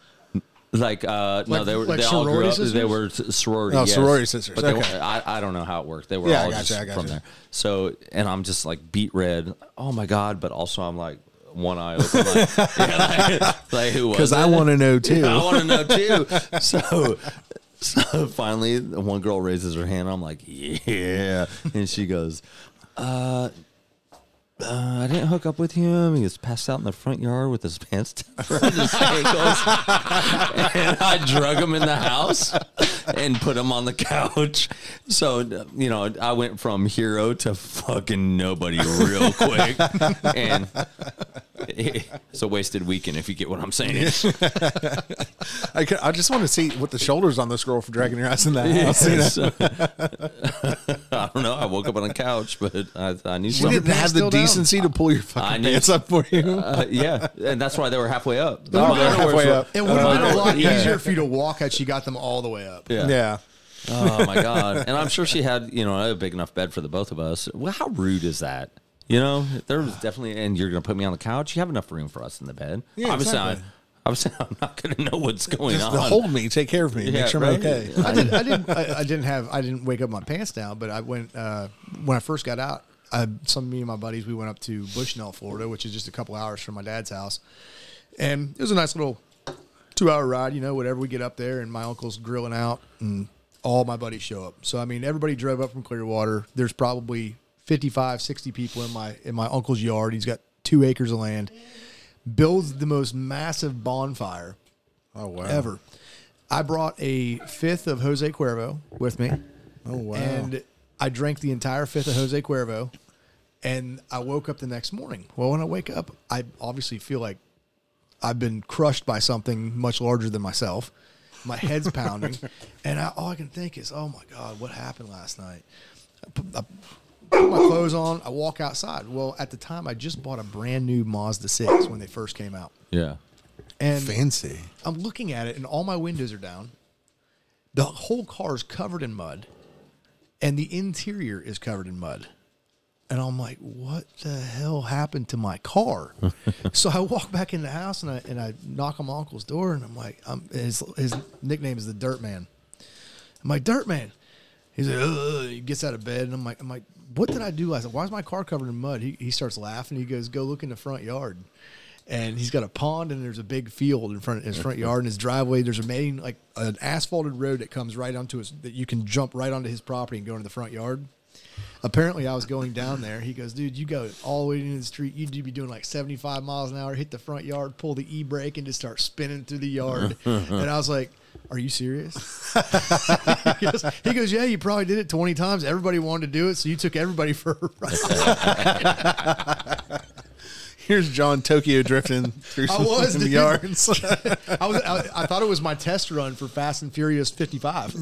Like, 0.74 1.04
uh, 1.04 1.44
no, 1.48 1.58
Like- 1.58 1.66
they 1.66 1.76
were 1.76 1.84
like 1.86 2.00
they 2.00 2.06
all 2.06 2.24
grew 2.24 2.32
sorority 2.34 2.50
up. 2.50 2.56
They 2.58 2.64
sisters? 2.64 2.90
were 2.90 3.06
s- 3.30 3.36
sorority. 3.36 3.78
Oh, 3.78 3.82
yes. 3.82 3.94
sorority 3.94 4.26
sisters, 4.26 4.56
But 4.56 4.62
they 4.62 4.74
okay. 4.74 4.98
were, 4.98 5.04
I, 5.04 5.22
I 5.26 5.42
don't 5.42 5.52
know 5.54 5.66
how 5.66 5.82
it 5.82 5.86
worked. 5.88 6.08
They 6.08 6.16
were 6.18 6.30
Yeah, 6.30 6.42
I 6.42 6.46
all 6.46 6.52
gotcha, 6.52 6.64
just 6.66 6.80
gotcha. 6.88 6.94
from 6.94 7.08
there. 7.08 7.22
So, 7.50 7.96
and 8.14 8.26
I'm 8.28 8.44
just 8.44 8.66
like 8.66 8.90
beat 8.90 9.14
red. 9.14 9.54
Oh 9.78 9.92
my 9.92 10.06
god! 10.06 10.40
But 10.40 10.54
also 10.54 10.82
I'm 10.82 10.96
like 10.96 11.20
one 11.52 11.78
eye 11.78 11.96
open, 11.96 12.20
like, 12.26 12.58
yeah, 12.78 13.38
like, 13.38 13.74
like 13.74 13.92
who 13.92 14.08
was? 14.08 14.16
Because 14.18 14.32
I 14.32 14.48
it? 14.48 14.52
want 14.52 14.68
to 14.70 14.78
know 14.78 14.98
too. 15.00 15.26
I 15.26 15.36
want 15.44 15.58
to 15.58 15.64
know 15.66 15.84
too. 15.84 16.60
So, 16.62 17.18
so 17.86 18.28
finally, 18.28 18.80
one 18.80 19.22
girl 19.22 19.42
raises 19.42 19.76
her 19.76 19.88
hand. 19.88 20.08
I'm 20.08 20.22
like, 20.22 20.42
yeah, 20.46 21.48
and 21.74 21.90
she 21.90 22.06
goes, 22.06 22.42
uh. 22.96 23.50
Uh, 24.64 25.00
I 25.02 25.08
didn't 25.08 25.26
hook 25.26 25.48
up 25.48 25.58
with 25.58 25.72
him. 25.72 26.16
He 26.16 26.22
was 26.22 26.38
passed 26.38 26.70
out 26.70 26.78
in 26.78 26.86
the 26.86 26.92
front 26.92 27.20
yard 27.20 27.50
with 27.50 27.64
his 27.64 27.80
pants 27.80 28.14
down 28.14 28.46
around 28.52 28.74
his 28.74 28.94
ankles. 28.94 29.60
and 30.76 30.98
I 31.02 31.20
drug 31.26 31.58
him 31.58 31.74
in 31.74 31.82
the 31.82 31.96
house 31.96 32.56
and 33.16 33.42
put 33.42 33.58
him 33.58 33.72
on 33.72 33.86
the 33.86 33.94
couch. 33.94 34.70
So, 35.08 35.40
you 35.76 35.90
know, 35.90 36.14
I 36.22 36.34
went 36.34 36.60
from 36.60 36.86
hero 36.86 37.34
to 37.34 37.56
fucking 37.56 38.38
nobody 38.38 38.78
real 38.78 39.34
quick. 39.34 39.78
And 40.36 40.68
it's 42.32 42.42
a 42.42 42.48
wasted 42.48 42.86
weekend 42.88 43.18
if 43.18 43.28
you 43.30 43.36
get 43.36 43.50
what 43.50 43.60
I'm 43.60 43.72
saying. 43.72 43.98
I, 45.76 45.86
ca- 45.86 46.00
I 46.02 46.12
just 46.12 46.30
want 46.30 46.42
to 46.42 46.48
see 46.48 46.70
what 46.72 46.92
the 46.92 47.00
shoulders 47.00 47.40
on 47.40 47.50
this 47.50 47.64
girl 47.64 47.82
for 47.82 47.92
dragging 47.92 48.18
your 48.18 48.28
ass 48.28 48.46
in 48.46 48.54
that 48.54 48.70
house. 48.72 49.06
you 49.08 49.18
know? 49.18 49.52
I 51.12 51.30
don't 51.34 51.44
know. 51.44 51.56
I 51.56 51.66
woke 51.66 51.88
up 51.88 51.96
on 51.96 52.10
a 52.10 52.14
couch, 52.14 52.60
but 52.60 52.74
I, 52.96 53.16
I 53.26 53.38
knew 53.38 53.52
She 53.52 53.62
something. 53.64 53.82
didn't 53.82 53.94
have 53.96 54.14
the 54.14 54.20
still 54.20 54.30
down? 54.30 54.42
decency 54.42 54.82
to 54.82 54.90
pull 54.90 55.12
your 55.12 55.22
I 55.22 55.24
fucking 55.24 55.62
knew- 55.64 55.72
pants 55.72 55.90
up 55.90 56.08
for 56.08 56.26
you. 56.32 56.42
Uh, 56.60 56.86
yeah, 56.90 57.28
and 57.44 57.62
that's 57.62 57.78
why 57.78 57.90
they 57.90 57.98
were 57.98 58.08
halfway 58.08 58.40
up. 58.40 58.68
They're 58.70 58.82
underwears 58.82 59.16
halfway 59.16 59.52
up. 59.52 59.68
It 59.74 59.82
would 59.82 59.92
have 59.98 60.22
been 60.22 60.32
a 60.32 60.36
lot 60.36 60.58
Yeah. 60.58 60.78
easier 60.80 61.00
for 61.00 61.10
you 61.10 61.16
to 61.18 61.26
walk 61.26 61.60
had 61.60 61.74
she 61.74 61.86
got 61.86 62.06
them 62.06 62.16
all 62.18 62.42
the 62.42 62.50
way 62.50 62.68
up. 62.68 62.90
Yeah. 62.90 63.08
yeah. 63.08 63.38
Oh 63.90 64.24
my 64.26 64.36
god! 64.36 64.78
And 64.88 64.92
I'm 64.96 65.08
sure 65.08 65.26
she 65.26 65.42
had, 65.42 65.72
you 65.74 65.84
know, 65.86 66.12
a 66.12 66.14
big 66.14 66.36
enough 66.36 66.54
bed 66.54 66.72
for 66.72 66.82
the 66.82 66.88
both 66.88 67.12
of 67.12 67.20
us. 67.20 67.50
Well, 67.54 67.74
how 67.74 67.88
rude 67.88 68.24
is 68.24 68.38
that? 68.40 68.70
You 69.12 69.20
know, 69.20 69.46
there 69.68 69.82
was 69.82 69.94
definitely, 69.96 70.38
and 70.42 70.58
you're 70.58 70.70
gonna 70.70 70.82
put 70.82 70.96
me 70.96 71.04
on 71.04 71.12
the 71.12 71.18
couch. 71.18 71.56
You 71.56 71.60
have 71.60 71.70
enough 71.70 71.92
room 71.92 72.08
for 72.08 72.24
us 72.24 72.40
in 72.40 72.48
the 72.48 72.54
bed. 72.54 72.82
Yeah, 72.96 73.10
obviously, 73.10 73.38
exactly. 73.38 73.64
I, 73.64 74.10
obviously, 74.10 74.32
I'm 74.40 74.58
not 74.62 74.82
gonna 74.82 75.10
know 75.12 75.18
what's 75.18 75.48
going 75.48 75.78
Just 75.78 75.92
on. 75.92 76.10
hold 76.10 76.32
me, 76.32 76.48
take 76.48 76.70
care 76.70 76.86
of 76.86 76.96
me, 76.96 77.06
Yeah, 77.06 77.12
make 77.22 77.28
sure 77.28 77.42
right? 77.42 77.54
I'm 77.56 77.60
okay. 77.60 77.94
I 78.06 78.14
didn't. 78.14 78.34
I 78.34 78.44
didn't. 78.44 78.70
I, 78.70 79.00
I 79.00 79.04
didn't 79.04 79.24
have. 79.24 79.50
I 79.52 79.60
didn't 79.62 79.84
wake 79.84 80.02
up 80.02 80.10
my 80.10 80.22
pants 80.22 80.52
down. 80.54 80.80
But 80.80 80.92
I 80.92 81.02
went 81.02 81.36
uh, 81.36 81.68
when 82.06 82.16
I 82.16 82.22
first 82.22 82.46
got 82.46 82.58
out. 82.58 82.86
I, 83.12 83.28
some 83.46 83.66
of 83.66 83.70
me 83.70 83.80
and 83.80 83.88
my 83.88 83.98
buddies 83.98 84.26
we 84.26 84.34
went 84.34 84.50
up 84.50 84.60
to 84.60 84.86
Bushnell, 84.96 85.34
Florida, 85.34 85.68
which 85.68 85.86
is 85.86 85.92
just 85.92 86.08
a 86.08 86.12
couple 86.12 86.34
hours 86.34 86.62
from 86.62 86.76
my 86.76 86.82
dad's 86.82 87.10
house, 87.10 87.42
and 88.18 88.56
it 88.58 88.62
was 88.62 88.72
a 88.72 88.76
nice 88.76 88.96
little 88.96 89.20
two-hour 89.96 90.26
ride. 90.26 90.54
You 90.54 90.62
know, 90.62 90.74
whatever. 90.74 90.98
We 91.02 91.10
get 91.10 91.22
up 91.22 91.36
there, 91.36 91.60
and 91.60 91.70
my 91.70 91.84
uncle's 91.84 92.18
grilling 92.18 92.54
out, 92.54 92.80
and 93.02 93.28
all 93.62 93.84
my 93.84 93.98
buddies 93.98 94.22
show 94.22 94.46
up. 94.46 94.66
So 94.66 94.80
I 94.80 94.86
mean, 94.86 95.04
everybody 95.04 95.36
drove 95.36 95.60
up 95.60 95.74
from 95.74 95.84
Clearwater. 95.84 96.46
There's 96.56 96.72
probably 96.72 97.36
55, 97.72 98.22
60 98.22 98.52
people 98.52 98.84
in 98.84 98.92
my 98.92 99.16
in 99.24 99.34
my 99.34 99.46
uncle's 99.48 99.82
yard. 99.82 100.14
He's 100.14 100.26
got 100.26 100.42
two 100.62 100.84
acres 100.84 101.10
of 101.10 101.20
land. 101.20 101.52
Builds 102.36 102.74
the 102.74 102.86
most 102.86 103.16
massive 103.16 103.82
bonfire 103.82 104.58
Oh 105.16 105.28
wow. 105.28 105.44
ever. 105.46 105.80
I 106.50 106.64
brought 106.64 106.96
a 107.00 107.38
fifth 107.48 107.88
of 107.88 108.02
Jose 108.02 108.30
Cuervo 108.32 108.80
with 109.00 109.20
me. 109.20 109.32
Oh 109.86 109.96
wow. 109.96 110.16
And 110.16 110.62
I 111.00 111.08
drank 111.08 111.40
the 111.40 111.52
entire 111.54 111.86
fifth 111.86 112.08
of 112.08 112.16
Jose 112.16 112.42
Cuervo. 112.42 112.94
And 113.64 114.02
I 114.12 114.20
woke 114.20 114.50
up 114.50 114.58
the 114.58 114.68
next 114.68 114.92
morning. 114.92 115.28
Well, 115.38 115.52
when 115.52 115.62
I 115.62 115.66
wake 115.66 115.90
up, 115.90 116.12
I 116.30 116.44
obviously 116.60 116.98
feel 116.98 117.22
like 117.22 117.38
I've 118.22 118.38
been 118.38 118.64
crushed 118.64 119.06
by 119.06 119.20
something 119.20 119.78
much 119.80 120.02
larger 120.02 120.30
than 120.30 120.42
myself. 120.42 120.92
My 121.46 121.56
head's 121.56 121.90
pounding. 121.94 122.38
And 122.84 123.00
I, 123.00 123.14
all 123.16 123.30
I 123.30 123.36
can 123.36 123.48
think 123.48 123.78
is, 123.78 123.94
oh 123.96 124.10
my 124.10 124.24
God, 124.30 124.60
what 124.60 124.72
happened 124.72 125.08
last 125.08 125.40
night? 125.40 125.64
I 126.56 126.60
I 126.60 126.64
put 127.32 127.50
my 127.50 127.58
clothes 127.58 127.94
on. 127.94 128.22
I 128.26 128.30
walk 128.30 128.62
outside. 128.62 129.08
Well, 129.08 129.36
at 129.40 129.52
the 129.52 129.58
time, 129.58 129.88
I 129.88 129.94
just 129.94 130.22
bought 130.22 130.40
a 130.40 130.44
brand 130.44 130.86
new 130.86 131.04
Mazda 131.04 131.48
six 131.48 131.88
when 131.88 132.00
they 132.00 132.08
first 132.08 132.36
came 132.36 132.54
out, 132.56 132.72
Yeah. 132.92 133.16
and 133.80 134.04
Fancy. 134.04 134.60
I'm 134.86 134.96
looking 134.96 135.32
at 135.32 135.48
it, 135.48 135.56
and 135.56 135.66
all 135.66 135.84
my 135.84 135.96
windows 135.96 136.34
are 136.34 136.38
down. 136.38 136.72
The 137.74 137.86
whole 137.86 138.26
car 138.26 138.56
is 138.56 138.64
covered 138.64 139.02
in 139.02 139.14
mud, 139.14 139.48
and 140.42 140.58
the 140.60 140.76
interior 140.78 141.40
is 141.42 141.58
covered 141.58 141.88
in 141.88 141.98
mud. 142.00 142.28
And 143.10 143.20
I'm 143.20 143.38
like, 143.38 143.58
what 143.60 144.06
the 144.20 144.40
hell 144.40 144.84
happened 144.84 145.28
to 145.30 145.38
my 145.38 145.58
car? 145.58 146.16
so 146.74 146.90
I 146.94 147.00
walk 147.02 147.30
back 147.32 147.54
in 147.54 147.62
the 147.62 147.70
house 147.70 148.04
and 148.04 148.12
I 148.12 148.22
and 148.26 148.40
I 148.40 148.54
knock 148.66 149.02
on 149.02 149.06
my 149.08 149.18
uncle's 149.18 149.44
door, 149.44 149.74
and 149.74 149.84
I'm 149.84 149.96
like, 149.98 150.22
um, 150.26 150.48
his 150.52 150.82
his 150.98 151.14
nickname 151.42 151.78
is 151.78 151.86
the 151.86 151.94
Dirt 151.94 152.22
Man. 152.22 152.48
I'm 153.44 153.50
like, 153.50 153.64
Dirt 153.66 153.86
Man. 153.88 154.12
He's 154.86 154.90
like, 154.90 155.00
Ugh. 155.00 155.50
he 155.50 155.60
gets 155.60 155.84
out 155.84 155.94
of 155.94 156.04
bed, 156.04 156.24
and 156.24 156.34
I'm 156.34 156.44
like, 156.44 156.62
I'm 156.62 156.70
like, 156.70 156.84
what 157.16 157.30
did 157.30 157.42
I 157.42 157.52
do? 157.52 157.74
I 157.74 157.80
said, 157.80 157.94
why 157.94 158.04
is 158.04 158.12
my 158.12 158.22
car 158.22 158.44
covered 158.44 158.70
in 158.70 158.78
mud? 158.78 159.02
He, 159.02 159.18
he 159.20 159.32
starts 159.32 159.58
laughing. 159.58 159.98
He 159.98 160.06
goes, 160.06 160.30
go 160.30 160.44
look 160.44 160.64
in 160.64 160.70
the 160.70 160.76
front 160.76 161.04
yard, 161.04 161.38
and 162.08 162.38
he's 162.38 162.50
got 162.52 162.64
a 162.64 162.70
pond, 162.70 163.12
and 163.12 163.24
there's 163.24 163.38
a 163.38 163.44
big 163.44 163.70
field 163.70 164.12
in 164.12 164.20
front 164.20 164.40
of 164.40 164.46
his 164.46 164.58
front 164.58 164.78
yard, 164.78 165.00
and 165.00 165.06
his 165.06 165.18
driveway. 165.18 165.62
There's 165.62 165.80
a 165.80 165.84
main 165.86 166.18
like 166.18 166.38
an 166.56 166.78
asphalted 166.82 167.36
road 167.36 167.60
that 167.60 167.72
comes 167.72 167.96
right 167.98 168.16
onto 168.16 168.38
his 168.38 168.52
that 168.62 168.74
you 168.74 168.86
can 168.86 169.06
jump 169.06 169.36
right 169.36 169.52
onto 169.52 169.70
his 169.70 169.82
property 169.82 170.18
and 170.18 170.26
go 170.26 170.34
into 170.34 170.44
the 170.44 170.50
front 170.50 170.72
yard. 170.72 171.06
Apparently, 171.84 172.28
I 172.28 172.36
was 172.36 172.46
going 172.46 172.74
down 172.74 173.02
there. 173.02 173.20
He 173.20 173.34
goes, 173.34 173.54
dude, 173.54 173.76
you 173.76 173.88
go 173.88 174.08
all 174.24 174.44
the 174.44 174.50
way 174.52 174.62
into 174.62 174.78
the 174.78 174.84
street. 174.84 175.16
You'd 175.16 175.32
be 175.44 175.50
doing 175.50 175.70
like 175.70 175.84
75 175.84 176.44
miles 176.44 176.72
an 176.72 176.78
hour, 176.78 176.94
hit 176.94 177.10
the 177.10 177.18
front 177.18 177.44
yard, 177.44 177.76
pull 177.78 177.96
the 177.96 178.06
e 178.16 178.22
brake, 178.24 178.58
and 178.58 178.68
just 178.68 178.80
start 178.80 179.00
spinning 179.02 179.46
through 179.46 179.58
the 179.60 179.70
yard. 179.70 180.16
and 180.26 180.70
I 180.70 180.78
was 180.78 180.90
like, 180.90 181.10
are 181.50 181.58
you 181.58 181.70
serious? 181.70 182.54
he, 183.60 183.66
goes, 183.66 183.84
he 184.04 184.14
goes, 184.14 184.32
yeah, 184.32 184.44
you 184.44 184.60
probably 184.60 184.86
did 184.86 185.00
it 185.00 185.10
20 185.10 185.34
times. 185.34 185.64
Everybody 185.64 185.98
wanted 185.98 186.28
to 186.28 186.32
do 186.32 186.50
it, 186.50 186.56
so 186.56 186.70
you 186.70 186.76
took 186.76 186.96
everybody 186.96 187.34
for 187.34 187.58
a 187.62 187.70
ride. 187.80 187.98
Here's 190.78 191.10
John 191.10 191.42
Tokyo 191.42 191.82
drifting 191.84 192.32
through 192.32 192.66
I 192.66 192.68
some 192.68 192.86
was, 192.86 193.16
dude. 193.16 193.32
yards. 193.32 193.90
I, 193.90 194.68
was, 194.68 194.82
I, 194.82 195.24
I 195.24 195.26
thought 195.26 195.42
it 195.42 195.48
was 195.48 195.62
my 195.62 195.74
test 195.74 196.12
run 196.12 196.36
for 196.36 196.48
Fast 196.48 196.82
and 196.82 196.94
Furious 196.94 197.30
55. 197.30 197.96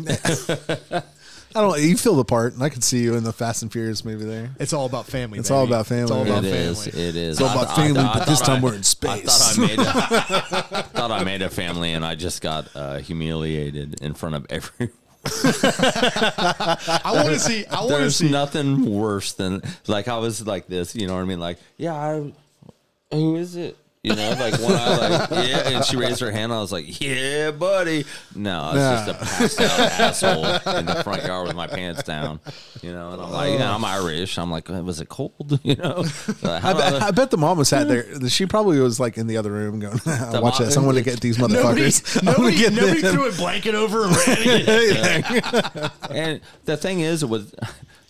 I 1.56 1.62
don't. 1.62 1.80
You 1.82 1.98
feel 1.98 2.16
the 2.16 2.24
part. 2.26 2.54
and 2.54 2.62
I 2.62 2.70
could 2.70 2.84
see 2.84 3.00
you 3.00 3.16
in 3.16 3.24
the 3.24 3.34
Fast 3.34 3.64
and 3.64 3.72
Furious 3.72 4.06
movie 4.06 4.26
there. 4.26 4.52
It's 4.60 4.72
all 4.74 4.86
about 4.86 5.08
family. 5.08 5.40
It's 5.40 5.50
baby. 5.50 5.58
all 5.58 5.66
about 5.66 5.88
family. 5.88 6.04
It's 6.04 6.12
all 6.12 6.22
about 6.22 6.44
it 6.46 6.52
family. 6.52 6.70
Is, 6.70 6.88
it 6.88 7.16
is. 7.16 7.40
It's 7.40 7.42
all 7.50 7.58
about 7.64 7.76
family, 7.76 7.94
but 8.04 8.26
this 8.26 8.40
time 8.42 8.60
I- 8.60 8.64
we're 8.64 8.74
in 8.76 8.80
I 8.80 8.82
space. 8.84 9.24
thought 9.26 9.58
I 9.58 9.68
made 9.68 9.80
a, 9.80 10.84
thought 10.84 11.12
I 11.12 11.24
made 11.24 11.42
a 11.42 11.50
family, 11.50 11.94
and 11.94 12.06
I 12.06 12.14
just 12.16 12.42
got 12.42 12.68
uh, 12.76 12.98
humiliated 13.00 14.02
in 14.02 14.14
front 14.14 14.36
of 14.36 14.46
everyone. 14.50 14.94
I 15.26 17.12
want 17.14 17.30
to 17.30 17.40
see. 17.40 17.66
I 17.66 17.76
want 17.80 17.90
to 17.90 17.98
There's 17.98 18.16
see. 18.18 18.30
nothing 18.30 18.86
worse 18.86 19.34
than 19.34 19.62
like 19.88 20.08
I 20.08 20.18
was 20.18 20.46
like 20.46 20.68
this. 20.68 20.96
You 20.96 21.08
know 21.08 21.16
what 21.16 21.22
I 21.22 21.26
mean? 21.26 21.40
Like, 21.40 21.58
yeah, 21.78 21.94
I, 21.96 22.32
who 23.12 23.36
is 23.36 23.56
it? 23.56 23.76
You 24.02 24.16
know, 24.16 24.30
like 24.40 24.54
when 24.60 24.72
I 24.72 25.10
like, 25.10 25.30
yeah, 25.50 25.70
and 25.72 25.84
she 25.84 25.98
raised 25.98 26.22
her 26.22 26.32
hand. 26.32 26.54
I 26.54 26.62
was 26.62 26.72
like, 26.72 27.02
yeah, 27.02 27.52
buddy. 27.52 28.06
No, 28.34 28.72
it's 28.74 29.10
just 29.10 29.10
a 29.10 29.26
passed 29.26 29.60
out 29.60 29.80
asshole 30.00 30.76
in 30.78 30.86
the 30.86 31.04
front 31.04 31.26
yard 31.26 31.48
with 31.48 31.56
my 31.58 31.68
pants 31.68 32.04
down. 32.04 32.40
You 32.82 32.94
know, 32.94 33.12
and 33.12 33.22
I'm 33.22 33.30
like, 33.30 33.60
yeah, 33.60 33.76
I'm 33.76 33.84
Irish. 33.84 34.38
I'm 34.40 34.50
like, 34.50 34.70
was 34.70 35.02
it 35.02 35.10
cold? 35.10 35.60
You 35.70 35.76
know, 35.76 36.06
I 36.44 36.74
bet, 36.74 37.04
I 37.04 37.12
bet 37.12 37.30
the 37.32 37.38
mom 37.38 37.58
was 37.58 37.68
sat 37.68 37.90
there. 37.90 38.06
She 38.30 38.46
probably 38.46 38.80
was 38.80 39.00
like 39.00 39.18
in 39.18 39.28
the 39.28 39.36
other 39.36 39.52
room 39.52 39.80
going, 39.80 40.00
"Watch 40.06 40.34
mom- 40.34 40.54
this! 40.60 40.78
I'm 40.78 40.84
going 40.84 40.96
to 40.96 41.02
get 41.02 41.20
these 41.20 41.38
motherfuckers. 41.38 42.18
I'm 42.20 42.26
nobody, 42.26 42.58
get 42.58 42.74
nobody 42.74 43.02
threw 43.02 43.28
a 43.28 43.32
blanket 43.34 43.76
over 43.76 44.06
and 44.06 44.16
ran 44.16 44.38
it. 44.40 45.92
and 46.10 46.42
the 46.64 46.78
thing 46.78 47.02
is, 47.02 47.26
with 47.26 47.54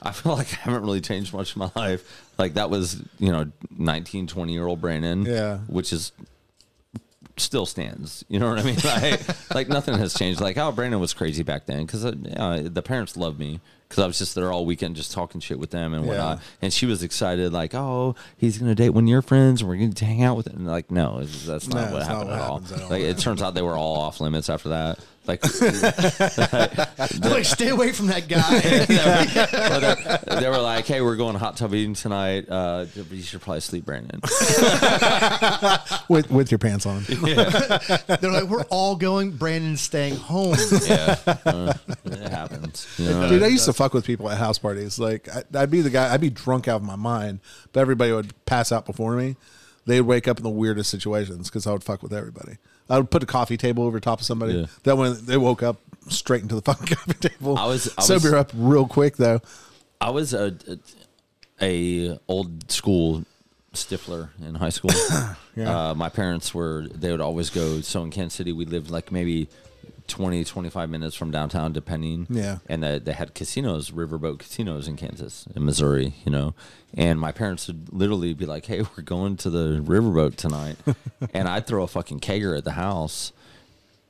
I 0.01 0.11
feel 0.11 0.35
like 0.35 0.51
I 0.53 0.57
haven't 0.61 0.81
really 0.83 1.01
changed 1.01 1.33
much 1.33 1.55
in 1.55 1.59
my 1.59 1.71
life. 1.75 2.25
Like 2.37 2.53
that 2.55 2.69
was, 2.69 3.01
you 3.19 3.31
know, 3.31 3.51
19, 3.77 4.27
20 4.27 4.53
year 4.53 4.65
old 4.65 4.79
Brandon. 4.81 5.25
Yeah. 5.25 5.57
Which 5.67 5.91
is 5.93 6.11
still 7.37 7.65
stands. 7.65 8.23
You 8.27 8.39
know 8.39 8.49
what 8.49 8.59
I 8.59 8.63
mean? 8.63 8.77
Like, 8.83 9.53
like 9.55 9.67
nothing 9.69 9.97
has 9.97 10.13
changed. 10.13 10.41
Like, 10.41 10.57
oh, 10.57 10.71
Brandon 10.71 10.99
was 10.99 11.13
crazy 11.13 11.43
back 11.43 11.65
then 11.65 11.85
because 11.85 12.05
uh, 12.05 12.61
the 12.65 12.81
parents 12.81 13.15
loved 13.17 13.39
me 13.39 13.59
because 13.87 14.03
I 14.03 14.07
was 14.07 14.17
just 14.19 14.35
there 14.35 14.51
all 14.51 14.65
weekend 14.65 14.95
just 14.95 15.11
talking 15.11 15.41
shit 15.41 15.57
with 15.59 15.71
them 15.71 15.93
and 15.93 16.05
whatnot. 16.05 16.37
Yeah. 16.37 16.43
And 16.61 16.73
she 16.73 16.85
was 16.85 17.01
excited, 17.01 17.51
like, 17.53 17.73
oh, 17.73 18.15
he's 18.37 18.57
gonna 18.57 18.75
date 18.75 18.89
one 18.89 19.05
of 19.05 19.09
your 19.09 19.21
friends 19.21 19.61
and 19.61 19.69
we're 19.69 19.77
gonna 19.77 19.93
hang 19.99 20.21
out 20.21 20.37
with 20.37 20.47
it. 20.47 20.53
And 20.53 20.67
like, 20.67 20.91
no, 20.91 21.23
that's 21.23 21.67
not 21.67 21.87
No, 21.89 21.93
what 21.93 22.01
it's 22.01 22.09
not 22.09 22.27
happened 22.27 22.29
what 22.29 22.37
at 22.39 22.41
all. 22.41 22.57
at 22.73 22.81
all. 22.83 22.89
Like, 22.89 23.01
it 23.03 23.17
turns 23.17 23.41
out 23.41 23.53
they 23.53 23.61
were 23.61 23.77
all 23.77 23.97
off 23.97 24.19
limits 24.21 24.49
after 24.49 24.69
that. 24.69 24.99
Like, 25.29 25.41
They're 27.19 27.31
like, 27.31 27.45
stay 27.45 27.69
away 27.69 27.91
from 27.91 28.07
that 28.07 28.27
guy. 28.27 28.39
But, 29.69 29.83
uh, 29.83 30.39
they 30.39 30.49
were 30.49 30.57
like, 30.57 30.87
"Hey, 30.87 31.01
we're 31.01 31.15
going 31.15 31.35
hot 31.35 31.55
tub 31.55 31.73
eating 31.73 31.93
tonight. 31.93 32.49
Uh, 32.49 32.85
you 33.11 33.21
should 33.21 33.41
probably 33.41 33.61
sleep, 33.61 33.85
Brandon." 33.85 34.19
with 36.09 36.31
with 36.31 36.51
your 36.51 36.57
pants 36.57 36.85
on. 36.85 37.03
They're 37.03 38.31
like, 38.31 38.45
we're 38.45 38.63
all 38.69 38.95
going. 38.95 39.31
Brandon's 39.31 39.81
staying 39.81 40.15
home. 40.15 40.55
yeah, 40.87 41.17
uh, 41.45 41.73
it 42.05 42.29
happens. 42.29 42.87
You 42.97 43.09
know? 43.09 43.29
Dude, 43.29 43.43
I 43.43 43.47
used 43.47 43.65
to 43.65 43.73
fuck 43.73 43.93
with 43.93 44.05
people 44.05 44.29
at 44.29 44.37
house 44.39 44.57
parties. 44.57 44.97
Like, 44.97 45.29
I, 45.29 45.43
I'd 45.53 45.69
be 45.69 45.81
the 45.81 45.91
guy. 45.91 46.11
I'd 46.11 46.21
be 46.21 46.31
drunk 46.31 46.67
out 46.67 46.77
of 46.77 46.83
my 46.83 46.95
mind, 46.95 47.39
but 47.71 47.81
everybody 47.81 48.11
would 48.11 48.33
pass 48.45 48.71
out 48.71 48.85
before 48.87 49.15
me. 49.15 49.35
They'd 49.85 50.01
wake 50.01 50.27
up 50.27 50.37
in 50.37 50.43
the 50.43 50.49
weirdest 50.49 50.89
situations 50.89 51.49
because 51.49 51.67
I 51.67 51.71
would 51.71 51.83
fuck 51.83 52.01
with 52.01 52.13
everybody. 52.13 52.57
I 52.89 52.97
would 52.97 53.11
put 53.11 53.21
a 53.23 53.25
coffee 53.25 53.57
table 53.57 53.83
over 53.83 53.99
top 53.99 54.19
of 54.19 54.25
somebody. 54.25 54.53
Yeah. 54.53 54.65
That 54.83 54.97
when 54.97 55.23
they 55.25 55.37
woke 55.37 55.61
up 55.63 55.77
straight 56.07 56.41
into 56.41 56.55
the 56.55 56.61
fucking 56.69 56.87
coffee 56.95 57.29
table. 57.29 57.57
I 57.57 57.65
was- 57.67 57.93
I 57.97 58.01
sober 58.01 58.31
was- 58.31 58.33
up 58.33 58.51
real 58.55 58.87
quick 58.87 59.17
though. 59.17 59.41
I 60.01 60.09
was 60.11 60.33
a, 60.33 60.55
a 61.61 62.17
old 62.27 62.71
school 62.71 63.23
stifler 63.73 64.29
in 64.41 64.55
high 64.55 64.69
school. 64.69 64.91
Yeah. 65.55 65.89
uh, 65.89 65.93
my 65.93 66.07
parents 66.07 66.53
were 66.53 66.87
they 66.89 67.11
would 67.11 67.19
always 67.19 67.49
go. 67.49 67.81
So 67.81 68.01
in 68.03 68.11
Kansas 68.11 68.33
City, 68.37 68.53
we 68.53 68.63
lived 68.63 68.89
like 68.89 69.11
maybe 69.11 69.49
20, 70.09 70.43
25 70.43 70.89
minutes 70.89 71.15
from 71.15 71.31
downtown, 71.31 71.71
depending. 71.71 72.27
Yeah. 72.29 72.57
And 72.67 72.83
they, 72.83 72.99
they 72.99 73.13
had 73.13 73.33
casinos, 73.33 73.91
riverboat 73.91 74.39
casinos 74.39 74.87
in 74.87 74.97
Kansas, 74.97 75.45
in 75.55 75.63
Missouri, 75.63 76.13
you 76.25 76.31
know. 76.31 76.53
And 76.95 77.19
my 77.19 77.31
parents 77.31 77.67
would 77.67 77.93
literally 77.93 78.33
be 78.33 78.45
like, 78.45 78.65
"Hey, 78.65 78.81
we're 78.81 79.03
going 79.03 79.37
to 79.37 79.49
the 79.49 79.79
riverboat 79.81 80.35
tonight," 80.35 80.75
and 81.33 81.47
I'd 81.47 81.65
throw 81.67 81.83
a 81.83 81.87
fucking 81.87 82.19
kegger 82.19 82.57
at 82.57 82.63
the 82.65 82.71
house. 82.73 83.31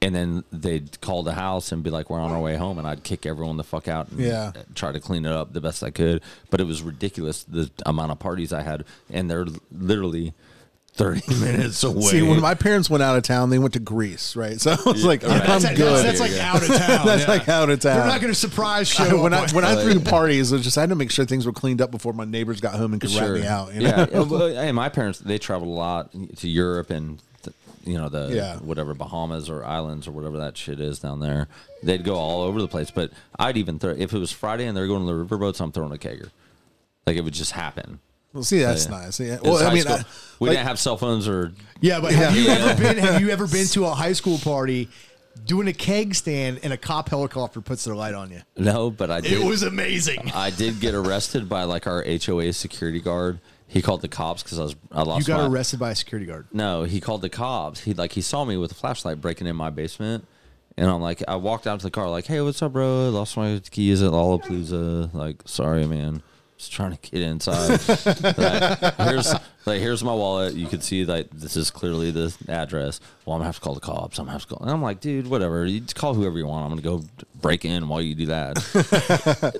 And 0.01 0.15
then 0.15 0.45
they'd 0.49 1.01
call 1.01 1.23
the 1.23 1.33
house 1.33 1.73
and 1.73 1.83
be 1.83 1.89
like, 1.89 2.09
"We're 2.09 2.21
on 2.21 2.31
our 2.31 2.39
way 2.39 2.55
home," 2.55 2.77
and 2.77 2.87
I'd 2.87 3.03
kick 3.03 3.25
everyone 3.25 3.57
the 3.57 3.65
fuck 3.65 3.89
out 3.89 4.09
and 4.09 4.21
Yeah. 4.21 4.53
Uh, 4.55 4.63
try 4.73 4.93
to 4.93 4.99
clean 5.01 5.25
it 5.25 5.31
up 5.33 5.51
the 5.51 5.59
best 5.59 5.83
I 5.83 5.89
could. 5.91 6.21
But 6.49 6.61
it 6.61 6.63
was 6.67 6.81
ridiculous 6.81 7.43
the 7.43 7.69
amount 7.85 8.13
of 8.13 8.19
parties 8.19 8.53
I 8.53 8.61
had, 8.61 8.85
and 9.11 9.29
they're 9.29 9.45
literally 9.71 10.33
thirty 10.89 11.21
minutes 11.39 11.83
away. 11.83 12.01
See, 12.01 12.21
when 12.21 12.41
my 12.41 12.53
parents 12.55 12.89
went 12.89 13.01
out 13.03 13.15
of 13.17 13.23
town, 13.23 13.49
they 13.49 13.59
went 13.59 13.73
to 13.73 13.79
Greece, 13.79 14.35
right? 14.35 14.59
So 14.59 14.71
I 14.85 14.89
was 14.89 15.05
like, 15.05 15.23
I'm 15.23 15.29
That's, 15.29 15.63
that's, 15.63 15.77
good. 15.77 16.05
that's 16.05 16.19
like 16.19 16.31
out 16.33 16.61
of 16.61 16.67
town. 16.77 17.05
That's 17.05 17.21
yeah. 17.23 17.29
like 17.29 17.49
out 17.49 17.69
of 17.69 17.79
town. 17.79 17.97
They're 17.97 18.07
not 18.07 18.21
going 18.21 18.33
to 18.33 18.39
surprise 18.39 18.87
show. 18.87 19.21
when 19.21 19.33
I 19.33 19.47
when 19.51 19.63
I 19.63 19.81
threw 19.81 19.99
parties, 19.99 20.51
I 20.53 20.57
just 20.57 20.77
I 20.77 20.81
had 20.81 20.89
to 20.89 20.95
make 20.95 21.11
sure 21.11 21.25
things 21.25 21.45
were 21.45 21.53
cleaned 21.53 21.81
up 21.81 21.91
before 21.91 22.13
my 22.13 22.25
neighbors 22.25 22.59
got 22.61 22.75
home 22.75 22.93
and 22.93 23.01
could 23.01 23.11
rat 23.11 23.31
me 23.31 23.45
out. 23.47 23.73
You 23.73 23.81
know? 23.81 24.07
Yeah, 24.11 24.19
well, 24.19 24.43
and 24.57 24.75
my 24.75 24.89
parents 24.89 25.19
they 25.19 25.37
traveled 25.37 25.69
a 25.69 25.73
lot 25.73 26.11
to 26.37 26.47
Europe 26.47 26.89
and 26.89 27.21
you 27.85 27.97
know 27.97 28.09
the 28.09 28.29
Yeah. 28.35 28.57
whatever 28.57 28.93
Bahamas 28.93 29.49
or 29.49 29.63
islands 29.63 30.07
or 30.07 30.11
whatever 30.11 30.37
that 30.39 30.57
shit 30.57 30.79
is 30.79 30.99
down 30.99 31.19
there. 31.21 31.47
They'd 31.81 32.03
go 32.03 32.15
all 32.15 32.41
over 32.41 32.61
the 32.61 32.67
place. 32.67 32.91
But 32.91 33.11
I'd 33.37 33.57
even 33.57 33.79
throw 33.79 33.91
if 33.91 34.13
it 34.13 34.19
was 34.19 34.31
Friday 34.31 34.65
and 34.65 34.75
they're 34.75 34.87
going 34.87 35.07
to 35.07 35.13
the 35.13 35.25
riverboats, 35.25 35.61
I'm 35.61 35.71
throwing 35.71 35.93
a 35.93 35.97
kegger. 35.97 36.29
Like 37.07 37.15
it 37.15 37.21
would 37.23 37.33
just 37.33 37.53
happen. 37.53 37.99
Well, 38.33 38.43
see, 38.43 38.59
that's 38.59 38.85
Yeah. 38.85 38.91
nice. 38.91 39.19
Yeah. 39.19 39.37
Well, 39.41 39.57
I 39.65 39.73
mean. 39.73 39.87
I, 39.87 40.03
we 40.39 40.47
like- 40.49 40.57
didn't 40.57 40.67
have 40.67 40.79
cell 40.79 40.97
phones 40.97 41.27
or 41.27 41.51
yeah, 41.81 41.99
but 41.99 42.11
have 42.13 42.35
you 42.35 42.43
Yeah. 42.43 42.53
ever 42.53 42.81
been? 42.81 42.97
Have 42.97 43.21
you 43.21 43.29
ever 43.29 43.47
been 43.47 43.67
to 43.67 43.85
a 43.85 43.91
high 43.91 44.13
school 44.13 44.37
party 44.37 44.89
doing 45.45 45.67
a 45.67 45.73
keg 45.73 46.13
stand 46.15 46.59
and 46.63 46.71
a 46.73 46.77
cop 46.77 47.09
helicopter 47.09 47.59
puts 47.61 47.83
their 47.85 47.95
light 47.95 48.13
on 48.13 48.29
you? 48.31 48.41
no, 48.57 48.89
but 48.91 49.09
I 49.11 49.21
did. 49.21 49.33
It 49.33 49.45
was 49.45 49.63
amazing. 49.63 50.31
I 50.33 50.49
did 50.51 50.79
get 50.79 50.93
arrested 50.93 51.49
by 51.49 51.63
like 51.63 51.87
our 51.87 52.03
HOA 52.05 52.53
security 52.53 52.99
guard. 53.01 53.39
He 53.67 53.81
called 53.81 54.01
the 54.01 54.07
cops 54.07 54.41
because 54.43 54.59
I 54.59 54.63
was 54.63 54.75
I 54.91 55.01
lost. 55.03 55.27
You 55.27 55.33
got 55.33 55.41
my, 55.41 55.47
arrested 55.55 55.79
by 55.79 55.91
a 55.91 55.95
security 55.95 56.25
guard. 56.25 56.47
No, 56.51 56.83
he 56.83 56.99
called 57.01 57.21
the 57.21 57.29
cops. 57.29 57.81
He 57.81 57.93
like 57.93 58.13
he 58.13 58.21
saw 58.21 58.45
me 58.45 58.57
with 58.57 58.71
a 58.71 58.75
flashlight 58.75 59.21
breaking 59.21 59.45
in 59.47 59.55
my 59.55 59.69
basement, 59.69 60.25
and 60.77 60.89
I'm 60.89 61.01
like, 61.01 61.21
I 61.27 61.35
walked 61.35 61.67
out 61.67 61.79
to 61.79 61.85
the 61.85 61.91
car 61.91 62.09
like, 62.09 62.25
"Hey, 62.25 62.41
what's 62.41 62.61
up, 62.61 62.73
bro? 62.73 63.05
I 63.07 63.09
lost 63.09 63.35
my 63.37 63.61
keys 63.69 64.01
at 64.01 64.11
Lollapalooza. 64.11 65.13
Like, 65.13 65.43
sorry, 65.45 65.85
man. 65.85 66.23
Just 66.59 66.73
trying 66.73 66.91
to 66.95 67.09
get 67.09 67.21
inside. 67.21 67.79
like, 68.37 68.95
here's 69.07 69.33
like 69.65 69.79
here's 69.79 70.03
my 70.03 70.13
wallet. 70.13 70.55
You 70.55 70.67
can 70.67 70.81
see 70.81 71.05
like 71.05 71.29
this 71.31 71.55
is 71.55 71.71
clearly 71.71 72.11
the 72.11 72.35
address. 72.49 72.99
Well, 73.25 73.35
I'm 73.35 73.39
gonna 73.39 73.45
have 73.45 73.55
to 73.55 73.61
call 73.61 73.75
the 73.75 73.79
cops. 73.79 74.19
I'm 74.19 74.25
gonna 74.25 74.33
have 74.33 74.41
to 74.41 74.47
call. 74.49 74.63
And 74.63 74.69
I'm 74.69 74.81
like, 74.81 74.99
dude, 74.99 75.27
whatever. 75.27 75.65
You 75.65 75.79
just 75.79 75.95
call 75.95 76.13
whoever 76.15 76.37
you 76.37 76.47
want. 76.47 76.65
I'm 76.65 76.77
gonna 76.77 76.81
go 76.81 77.07
break 77.41 77.63
in 77.63 77.87
while 77.87 78.01
you 78.01 78.13
do 78.13 78.25
that. 78.25 78.55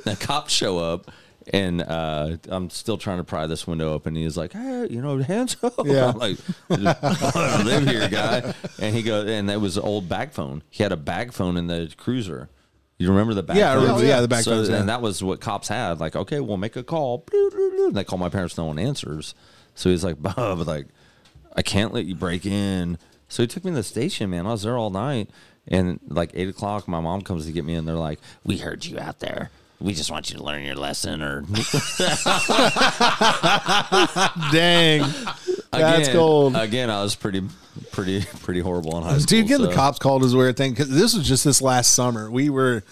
the 0.03 0.17
cops 0.19 0.51
show 0.51 0.77
up. 0.77 1.09
And 1.53 1.81
uh, 1.81 2.35
I'm 2.49 2.69
still 2.69 2.97
trying 2.97 3.19
to 3.19 3.23
pry 3.23 3.47
this 3.47 3.65
window 3.65 3.93
open. 3.93 4.13
He's 4.15 4.35
like, 4.37 4.51
"Hey, 4.51 4.87
you 4.89 5.01
know, 5.01 5.17
hands 5.19 5.55
up!" 5.63 5.73
Yeah. 5.85 6.09
I'm 6.09 6.17
like, 6.17 6.37
I 6.69 7.63
live 7.63 7.87
here, 7.87 8.09
guy. 8.09 8.53
And 8.77 8.93
he 8.93 9.01
goes, 9.01 9.27
and 9.29 9.49
that 9.49 9.61
was 9.61 9.77
an 9.77 9.83
old 9.83 10.09
bag 10.09 10.31
phone. 10.33 10.63
He 10.69 10.83
had 10.83 10.91
a 10.91 10.97
bag 10.97 11.31
phone 11.31 11.55
in 11.55 11.67
the 11.67 11.91
cruiser. 11.97 12.49
You 12.99 13.09
remember 13.09 13.33
the 13.33 13.43
back? 13.43 13.55
Yeah, 13.57 13.71
I 13.71 13.75
codes? 13.75 13.83
remember- 13.87 14.05
yeah, 14.07 14.21
the 14.21 14.27
back 14.27 14.45
yeah. 14.45 14.75
And 14.75 14.89
that 14.89 15.01
was 15.01 15.23
what 15.23 15.39
cops 15.39 15.69
had. 15.69 15.99
Like, 15.99 16.15
okay, 16.15 16.39
we'll 16.41 16.57
make 16.57 16.75
a 16.75 16.83
call. 16.83 17.19
Bloop, 17.19 17.51
bloop, 17.51 17.71
bloop. 17.77 17.87
And 17.87 17.95
they 17.95 18.03
call 18.03 18.19
my 18.19 18.29
parents. 18.29 18.57
No 18.57 18.65
one 18.65 18.77
answers. 18.77 19.33
So 19.73 19.89
he's 19.89 20.03
like, 20.03 20.21
Bub, 20.21 20.59
like, 20.67 20.87
I 21.55 21.61
can't 21.61 21.93
let 21.93 22.05
you 22.05 22.13
break 22.13 22.45
in. 22.45 22.97
So 23.29 23.41
he 23.41 23.47
took 23.47 23.63
me 23.63 23.71
to 23.71 23.75
the 23.75 23.83
station, 23.83 24.29
man. 24.29 24.45
I 24.45 24.51
was 24.51 24.63
there 24.63 24.77
all 24.77 24.89
night. 24.89 25.29
And 25.67 25.99
like 26.07 26.31
eight 26.33 26.49
o'clock, 26.49 26.87
my 26.87 26.99
mom 26.99 27.21
comes 27.21 27.45
to 27.45 27.51
get 27.51 27.63
me, 27.63 27.75
and 27.75 27.87
they're 27.87 27.93
like, 27.95 28.19
"We 28.43 28.57
heard 28.57 28.85
you 28.85 28.97
out 28.99 29.19
there. 29.19 29.51
We 29.81 29.93
just 29.93 30.11
want 30.11 30.29
you 30.29 30.37
to 30.37 30.43
learn 30.43 30.63
your 30.63 30.75
lesson." 30.75 31.21
Or 31.21 31.41
Dang, 34.51 35.01
that's 35.71 36.07
Again- 36.07 36.13
gold. 36.13 36.55
Again, 36.55 36.89
I 36.89 37.01
was 37.01 37.15
pretty, 37.15 37.43
pretty, 37.91 38.25
pretty 38.41 38.59
horrible 38.59 38.97
in 38.97 39.03
high 39.03 39.17
school. 39.19 39.25
Dude, 39.25 39.47
getting 39.47 39.67
the 39.67 39.73
cops 39.73 39.99
called 39.99 40.23
is 40.23 40.33
a 40.33 40.37
weird 40.37 40.57
thing 40.57 40.71
because 40.71 40.89
this 40.89 41.15
was 41.15 41.27
just 41.27 41.43
this 41.43 41.61
last 41.61 41.93
summer. 41.93 42.29
We 42.29 42.49
were 42.49 42.83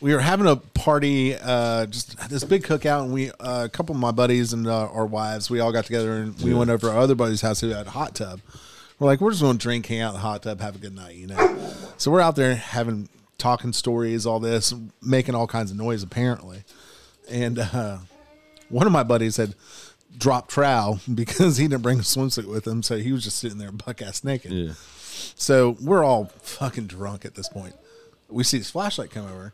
we 0.00 0.12
were 0.12 0.20
having 0.20 0.46
a 0.46 0.56
party, 0.56 1.34
uh, 1.36 1.86
just 1.86 2.28
this 2.28 2.44
big 2.44 2.64
cookout, 2.64 3.04
and 3.04 3.12
we 3.12 3.30
uh, 3.40 3.64
a 3.64 3.68
couple 3.68 3.94
of 3.94 4.00
my 4.00 4.10
buddies 4.10 4.52
and 4.52 4.66
uh, 4.66 4.88
our 4.88 5.06
wives, 5.06 5.48
we 5.48 5.60
all 5.60 5.72
got 5.72 5.84
together 5.86 6.14
and 6.22 6.38
we 6.40 6.52
went 6.52 6.70
over 6.70 6.88
to 6.88 6.92
our 6.92 6.98
other 6.98 7.14
buddy's 7.14 7.40
house 7.40 7.60
who 7.60 7.68
had 7.70 7.86
a 7.86 7.90
hot 7.90 8.14
tub. 8.14 8.40
We're 8.98 9.06
like, 9.06 9.20
we're 9.20 9.30
just 9.30 9.42
going 9.42 9.58
to 9.58 9.62
drink, 9.62 9.86
hang 9.86 10.00
out 10.00 10.08
in 10.08 10.14
the 10.14 10.20
hot 10.20 10.42
tub, 10.42 10.60
have 10.60 10.76
a 10.76 10.78
good 10.78 10.94
night, 10.94 11.16
you 11.16 11.26
know. 11.26 11.72
So 11.96 12.10
we're 12.10 12.20
out 12.20 12.36
there 12.36 12.54
having 12.54 13.08
talking 13.42 13.72
stories, 13.72 14.24
all 14.24 14.40
this, 14.40 14.72
making 15.02 15.34
all 15.34 15.46
kinds 15.46 15.70
of 15.70 15.76
noise 15.76 16.02
apparently, 16.02 16.62
and 17.28 17.58
uh, 17.58 17.98
one 18.68 18.86
of 18.86 18.92
my 18.92 19.02
buddies 19.02 19.36
had 19.36 19.54
dropped 20.16 20.50
trowel 20.50 21.00
because 21.14 21.56
he 21.56 21.66
didn't 21.68 21.82
bring 21.82 21.98
a 21.98 22.02
swimsuit 22.02 22.44
with 22.46 22.66
him, 22.66 22.82
so 22.82 22.96
he 22.98 23.12
was 23.12 23.24
just 23.24 23.38
sitting 23.38 23.58
there 23.58 23.72
buck 23.72 24.00
ass 24.00 24.22
naked. 24.24 24.52
Yeah. 24.52 24.72
So 25.34 25.76
we're 25.80 26.04
all 26.04 26.26
fucking 26.42 26.86
drunk 26.86 27.24
at 27.24 27.34
this 27.34 27.48
point. 27.48 27.74
We 28.28 28.44
see 28.44 28.58
his 28.58 28.70
flashlight 28.70 29.10
come 29.10 29.26
over. 29.26 29.52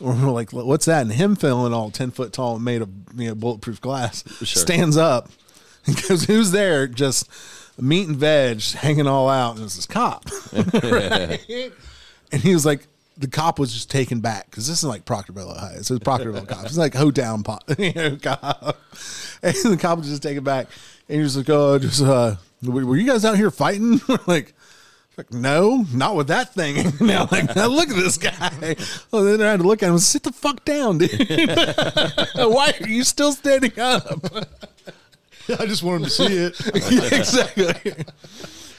We're 0.00 0.14
like, 0.30 0.52
"What's 0.52 0.84
that?" 0.86 1.02
And 1.02 1.12
him 1.12 1.36
feeling 1.36 1.72
all 1.72 1.90
ten 1.90 2.10
foot 2.10 2.32
tall 2.32 2.56
and 2.56 2.64
made 2.64 2.82
of 2.82 2.90
you 3.16 3.28
know 3.28 3.34
bulletproof 3.34 3.80
glass 3.80 4.24
Sure. 4.38 4.46
stands 4.46 4.96
up 4.96 5.30
and 5.86 5.96
goes, 6.08 6.24
"Who's 6.24 6.50
there?" 6.50 6.86
Just 6.86 7.28
meat 7.80 8.06
and 8.08 8.16
veg 8.16 8.62
hanging 8.62 9.06
all 9.06 9.28
out, 9.28 9.56
and 9.56 9.64
it's 9.64 9.76
this 9.76 9.86
cop. 9.86 10.24
Right? 10.52 11.72
And 12.32 12.42
he 12.42 12.52
was 12.52 12.66
like, 12.66 12.86
the 13.16 13.28
cop 13.28 13.58
was 13.58 13.72
just 13.72 13.90
taken 13.90 14.20
back 14.20 14.50
because 14.50 14.68
this 14.68 14.78
is 14.78 14.84
like 14.84 15.04
Proctorville, 15.04 15.56
Ohio. 15.56 15.82
So 15.82 15.94
it's 15.94 16.04
Proctorville 16.04 16.46
cop. 16.46 16.64
It's 16.66 16.76
like 16.76 16.94
ho 16.94 17.10
down 17.10 17.42
pop, 17.42 17.64
you 17.78 17.92
know, 17.92 18.16
cop. 18.16 18.76
And 19.42 19.54
the 19.54 19.78
cop 19.80 19.98
was 19.98 20.08
just 20.08 20.22
taken 20.22 20.44
back, 20.44 20.68
and 21.08 21.16
he 21.16 21.22
was 21.22 21.36
like, 21.36 21.48
"Oh, 21.48 21.78
just 21.78 22.02
uh, 22.02 22.36
were 22.62 22.96
you 22.96 23.06
guys 23.06 23.24
out 23.24 23.36
here 23.36 23.50
fighting?" 23.50 24.00
Like. 24.26 24.54
Like, 25.18 25.32
no, 25.32 25.86
not 25.94 26.14
with 26.14 26.26
that 26.26 26.52
thing. 26.52 26.92
now, 27.00 27.26
like, 27.32 27.56
now 27.56 27.68
look 27.68 27.88
at 27.88 27.96
this 27.96 28.18
guy. 28.18 28.76
Oh, 29.14 29.24
then 29.24 29.40
I 29.40 29.52
had 29.52 29.60
to 29.60 29.66
look 29.66 29.82
at 29.82 29.88
him. 29.88 29.96
Sit 29.96 30.24
the 30.24 30.30
fuck 30.30 30.62
down, 30.66 30.98
dude. 30.98 31.10
Why 32.34 32.74
are 32.78 32.86
you 32.86 33.02
still 33.02 33.32
standing 33.32 33.80
up? 33.80 34.06
I 35.58 35.64
just 35.64 35.82
want 35.82 36.02
him 36.02 36.04
to 36.04 36.10
see 36.10 36.36
it. 36.36 36.60
Yeah, 36.92 37.18
exactly. 37.18 37.94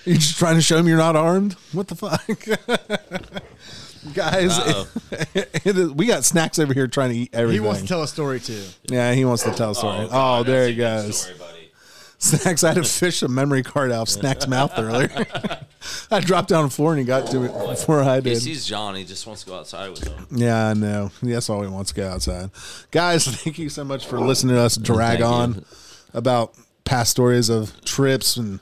You 0.06 0.14
just 0.14 0.38
trying 0.38 0.58
to 0.58 0.62
show 0.62 0.84
me 0.84 0.90
you're 0.90 1.00
not 1.00 1.16
armed? 1.16 1.54
What 1.72 1.88
the 1.88 1.96
fuck, 1.96 2.22
guys? 4.14 4.58
it 5.34 5.66
is- 5.66 5.92
we 5.92 6.06
got 6.06 6.24
snacks 6.24 6.60
over 6.60 6.74
here 6.74 6.88
trying 6.88 7.12
to 7.12 7.18
eat 7.18 7.30
everything. 7.34 7.62
He 7.62 7.68
wants 7.68 7.82
to 7.82 7.88
tell 7.88 8.04
a 8.04 8.08
story 8.08 8.40
too. 8.40 8.64
yeah, 8.86 9.14
he 9.14 9.26
wants 9.26 9.44
to 9.44 9.52
tell 9.52 9.70
a 9.70 9.72
oh, 9.72 9.74
story. 9.74 10.08
Oh, 10.12 10.44
there 10.44 10.68
he 10.68 10.76
goes. 10.76 11.32
Snacks. 12.20 12.64
I 12.64 12.70
had 12.70 12.78
to 12.78 12.84
fish 12.84 13.22
a 13.22 13.28
memory 13.28 13.62
card 13.62 13.92
out 13.92 14.04
of 14.04 14.10
Snacks' 14.10 14.48
mouth 14.48 14.74
earlier. 14.76 15.10
I 16.12 16.20
dropped 16.20 16.50
down 16.50 16.64
on 16.64 16.70
the 16.70 16.74
floor 16.74 16.92
and 16.92 17.00
he 17.00 17.06
got 17.06 17.28
to 17.28 17.44
it 17.44 17.70
before 17.70 18.02
I 18.02 18.16
He 18.16 18.22
did. 18.22 18.42
sees 18.42 18.66
John. 18.66 18.96
He 18.96 19.04
just 19.04 19.28
wants 19.28 19.44
to 19.44 19.50
go 19.50 19.60
outside 19.60 19.92
with 19.92 20.08
him. 20.08 20.26
Yeah, 20.32 20.70
I 20.70 20.74
know. 20.74 21.12
That's 21.22 21.48
all 21.50 21.62
he 21.62 21.68
wants 21.68 21.92
to 21.92 21.96
go 21.96 22.10
outside. 22.10 22.50
Guys, 22.90 23.28
thank 23.44 23.60
you 23.60 23.70
so 23.70 23.84
much 23.84 24.08
for 24.08 24.20
listening 24.20 24.56
to 24.56 24.62
us 24.62 24.78
drag 24.78 25.20
Thank 25.20 25.32
on 25.32 25.66
about 26.14 26.56
past 26.86 27.12
stories 27.12 27.50
of 27.50 27.80
trips 27.86 28.36
and 28.38 28.62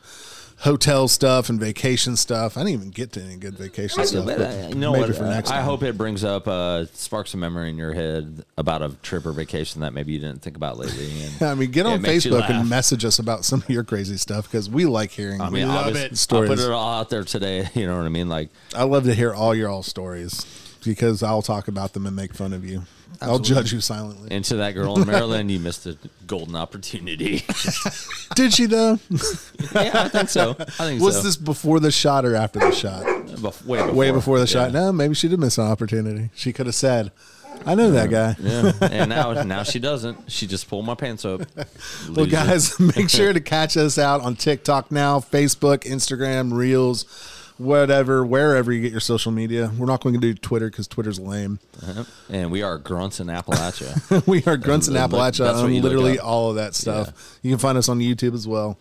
hotel 0.58 1.08
stuff 1.08 1.50
and 1.50 1.60
vacation 1.60 2.16
stuff. 2.16 2.58
I 2.58 2.62
didn't 2.62 2.74
even 2.74 2.90
get 2.90 3.12
to 3.14 3.22
any 3.22 3.36
good 3.36 3.56
vacation 3.58 4.06
stuff. 4.06 4.26
But, 4.26 4.38
but 4.38 4.48
uh, 4.48 4.68
you 4.70 4.76
know 4.76 4.94
maybe 4.94 5.08
what? 5.08 5.16
for 5.18 5.24
next 5.24 5.52
I 5.52 5.58
time. 5.58 5.66
hope 5.66 5.84
it 5.84 5.98
brings 5.98 6.24
up 6.24 6.48
uh, 6.48 6.86
sparks 6.94 7.34
a 7.34 7.38
memory 7.38 7.70
in 7.70 7.78
your 7.78 7.94
head 7.94 8.46
about 8.58 8.82
a 8.82 8.90
trip 9.02 9.26
or 9.26 9.32
vacation 9.32 9.82
that 9.82 9.94
maybe 9.94 10.14
you 10.14 10.20
didn't 10.20 10.42
think 10.42 10.56
about 10.56 10.78
lately. 10.78 11.12
And 11.40 11.50
I 11.50 11.56
mean, 11.56 11.72
get 11.72 11.86
it 11.86 11.90
on 11.90 12.02
Facebook 12.02 12.50
and 12.50 12.70
message 12.70 13.04
us 13.04 13.20
about 13.20 13.46
some 13.46 13.62
of 13.62 13.70
your 13.70 13.84
crazy 13.84 14.18
stuff 14.18 14.46
because 14.50 14.70
we 14.70 14.86
like 14.86 15.12
hearing. 15.12 15.42
I 15.42 15.50
mean, 15.50 15.68
love 15.68 15.88
I'll 15.88 15.92
just- 15.94 16.12
I'll 16.12 16.16
Stories. 16.16 16.50
put 16.50 16.60
it 16.60 16.72
all 16.72 17.00
out 17.00 17.10
there 17.10 17.24
today. 17.24 17.70
You 17.76 17.88
know 17.88 17.98
what 17.98 18.06
I 18.06 18.10
mean? 18.10 18.30
Like, 18.30 18.50
I 18.74 18.84
love 18.84 19.04
to 19.04 19.14
hear 19.14 19.34
all 19.34 19.54
your 19.54 19.70
all 19.70 19.84
stories 19.84 20.46
because 20.86 21.24
I'll 21.24 21.42
talk 21.42 21.68
about 21.68 21.94
them 21.94 22.06
and 22.06 22.16
make 22.16 22.34
fun 22.34 22.54
of 22.54 22.64
you. 22.64 22.84
I'll 23.22 23.40
judge 23.40 23.72
you 23.72 23.82
silently. 23.82 24.32
into 24.34 24.58
that 24.58 24.74
girl 24.74 25.00
in 25.00 25.08
Maryland, 25.08 25.50
you 25.52 25.60
missed 25.60 25.86
a 25.86 25.98
golden 26.28 26.56
opportunity. 26.56 27.44
Did 28.36 28.54
she 28.54 28.66
though? 28.66 29.00
yeah, 29.74 30.04
I 30.04 30.10
think 30.10 30.30
so. 30.30 30.52
I 30.60 30.66
think 30.66 31.00
so. 31.00 31.06
Was 31.06 31.16
so. 31.18 31.22
this 31.22 31.38
before 31.38 31.80
the 31.80 31.92
shot 31.92 32.26
or 32.26 32.36
after 32.36 32.60
the 32.60 32.72
shot? 32.72 33.04
Bef- 33.04 33.66
way 33.66 33.80
before, 33.80 33.94
Way 33.94 34.12
before 34.12 34.40
the 34.40 34.48
shot. 34.48 34.72
No, 34.72 34.92
maybe 34.92 35.14
she 35.14 35.28
did 35.28 35.40
miss 35.40 35.58
an 35.58 35.66
opportunity. 35.66 36.30
She 36.36 36.54
could 36.54 36.66
have 36.66 36.76
said, 36.76 37.12
"I 37.66 37.76
know 37.76 37.92
that 37.92 38.10
guy." 38.10 38.36
Yeah, 38.40 38.72
and 38.82 39.10
now 39.10 39.44
now 39.44 39.64
she 39.64 39.80
doesn't. 39.80 40.32
She 40.32 40.48
just 40.48 40.68
pulled 40.68 40.86
my 40.86 40.96
pants 40.96 41.26
up. 41.26 41.42
Well, 41.56 41.66
Loser. 42.10 42.32
guys, 42.32 42.80
make 42.80 43.10
sure 43.10 43.34
to 43.34 43.40
catch 43.40 43.78
us 43.78 43.98
out 43.98 44.22
on 44.22 44.36
TikTok 44.36 44.92
now, 44.92 45.20
Facebook, 45.20 45.84
Instagram, 45.84 46.54
Reels, 46.54 47.06
whatever, 47.58 48.26
wherever 48.26 48.72
you 48.72 48.82
get 48.82 48.92
your 48.92 49.00
social 49.00 49.32
media. 49.32 49.72
We're 49.78 49.86
not 49.86 50.02
going 50.02 50.14
to 50.14 50.22
do 50.22 50.34
Twitter 50.34 50.70
because 50.70 50.88
Twitter's 50.88 51.20
lame. 51.20 51.60
Uh-huh. 51.82 52.04
and 52.30 52.52
we 52.52 52.62
are 52.62 52.78
grunts 52.78 53.20
in 53.20 53.28
Appalachia. 53.28 54.26
we 54.28 54.44
are 54.46 54.58
Grunts 54.58 54.88
and 54.88 54.96
Look- 54.96 55.12
Appalachia 55.12 55.54
on 55.54 55.82
literally 55.82 56.20
all 56.20 56.50
of 56.50 56.56
that 56.56 56.76
stuff. 56.76 57.40
You 57.42 57.52
can 57.52 57.60
find 57.60 57.78
us 57.78 57.90
on 57.90 58.00
YouTube 58.00 58.34
as 58.34 58.48
well. 58.48 58.78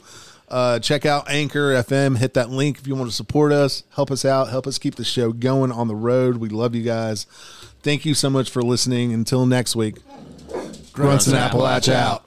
Uh, 0.49 0.79
check 0.79 1.07
out 1.07 1.29
Anchor 1.29 1.75
FM. 1.75 2.19
Hit 2.19 2.35
that 2.35 2.51
link 2.51 2.79
if 2.79 2.87
you 2.87 2.95
want 2.95 3.09
to 3.09 3.17
support 3.17 3.51
us. 3.51 3.83
Help 3.95 4.11
us 4.11 4.25
out. 4.25 4.51
Help 4.51 4.67
us 4.67 4.79
keep 4.79 4.95
the 4.97 5.05
show 5.05 5.33
going 5.33 5.73
on 5.73 5.89
the 5.89 5.95
road. 5.95 6.37
We 6.37 6.49
love 6.49 6.75
you 6.75 6.83
guys. 6.83 7.25
Thank 7.83 8.05
you 8.05 8.15
so 8.15 8.31
much 8.31 8.51
for 8.51 8.63
listening. 8.63 9.13
Until 9.13 9.47
next 9.47 9.75
week, 9.75 9.97
Grunts, 10.93 11.27
and 11.27 11.37
Appalachia 11.37 11.95
out. 11.95 12.25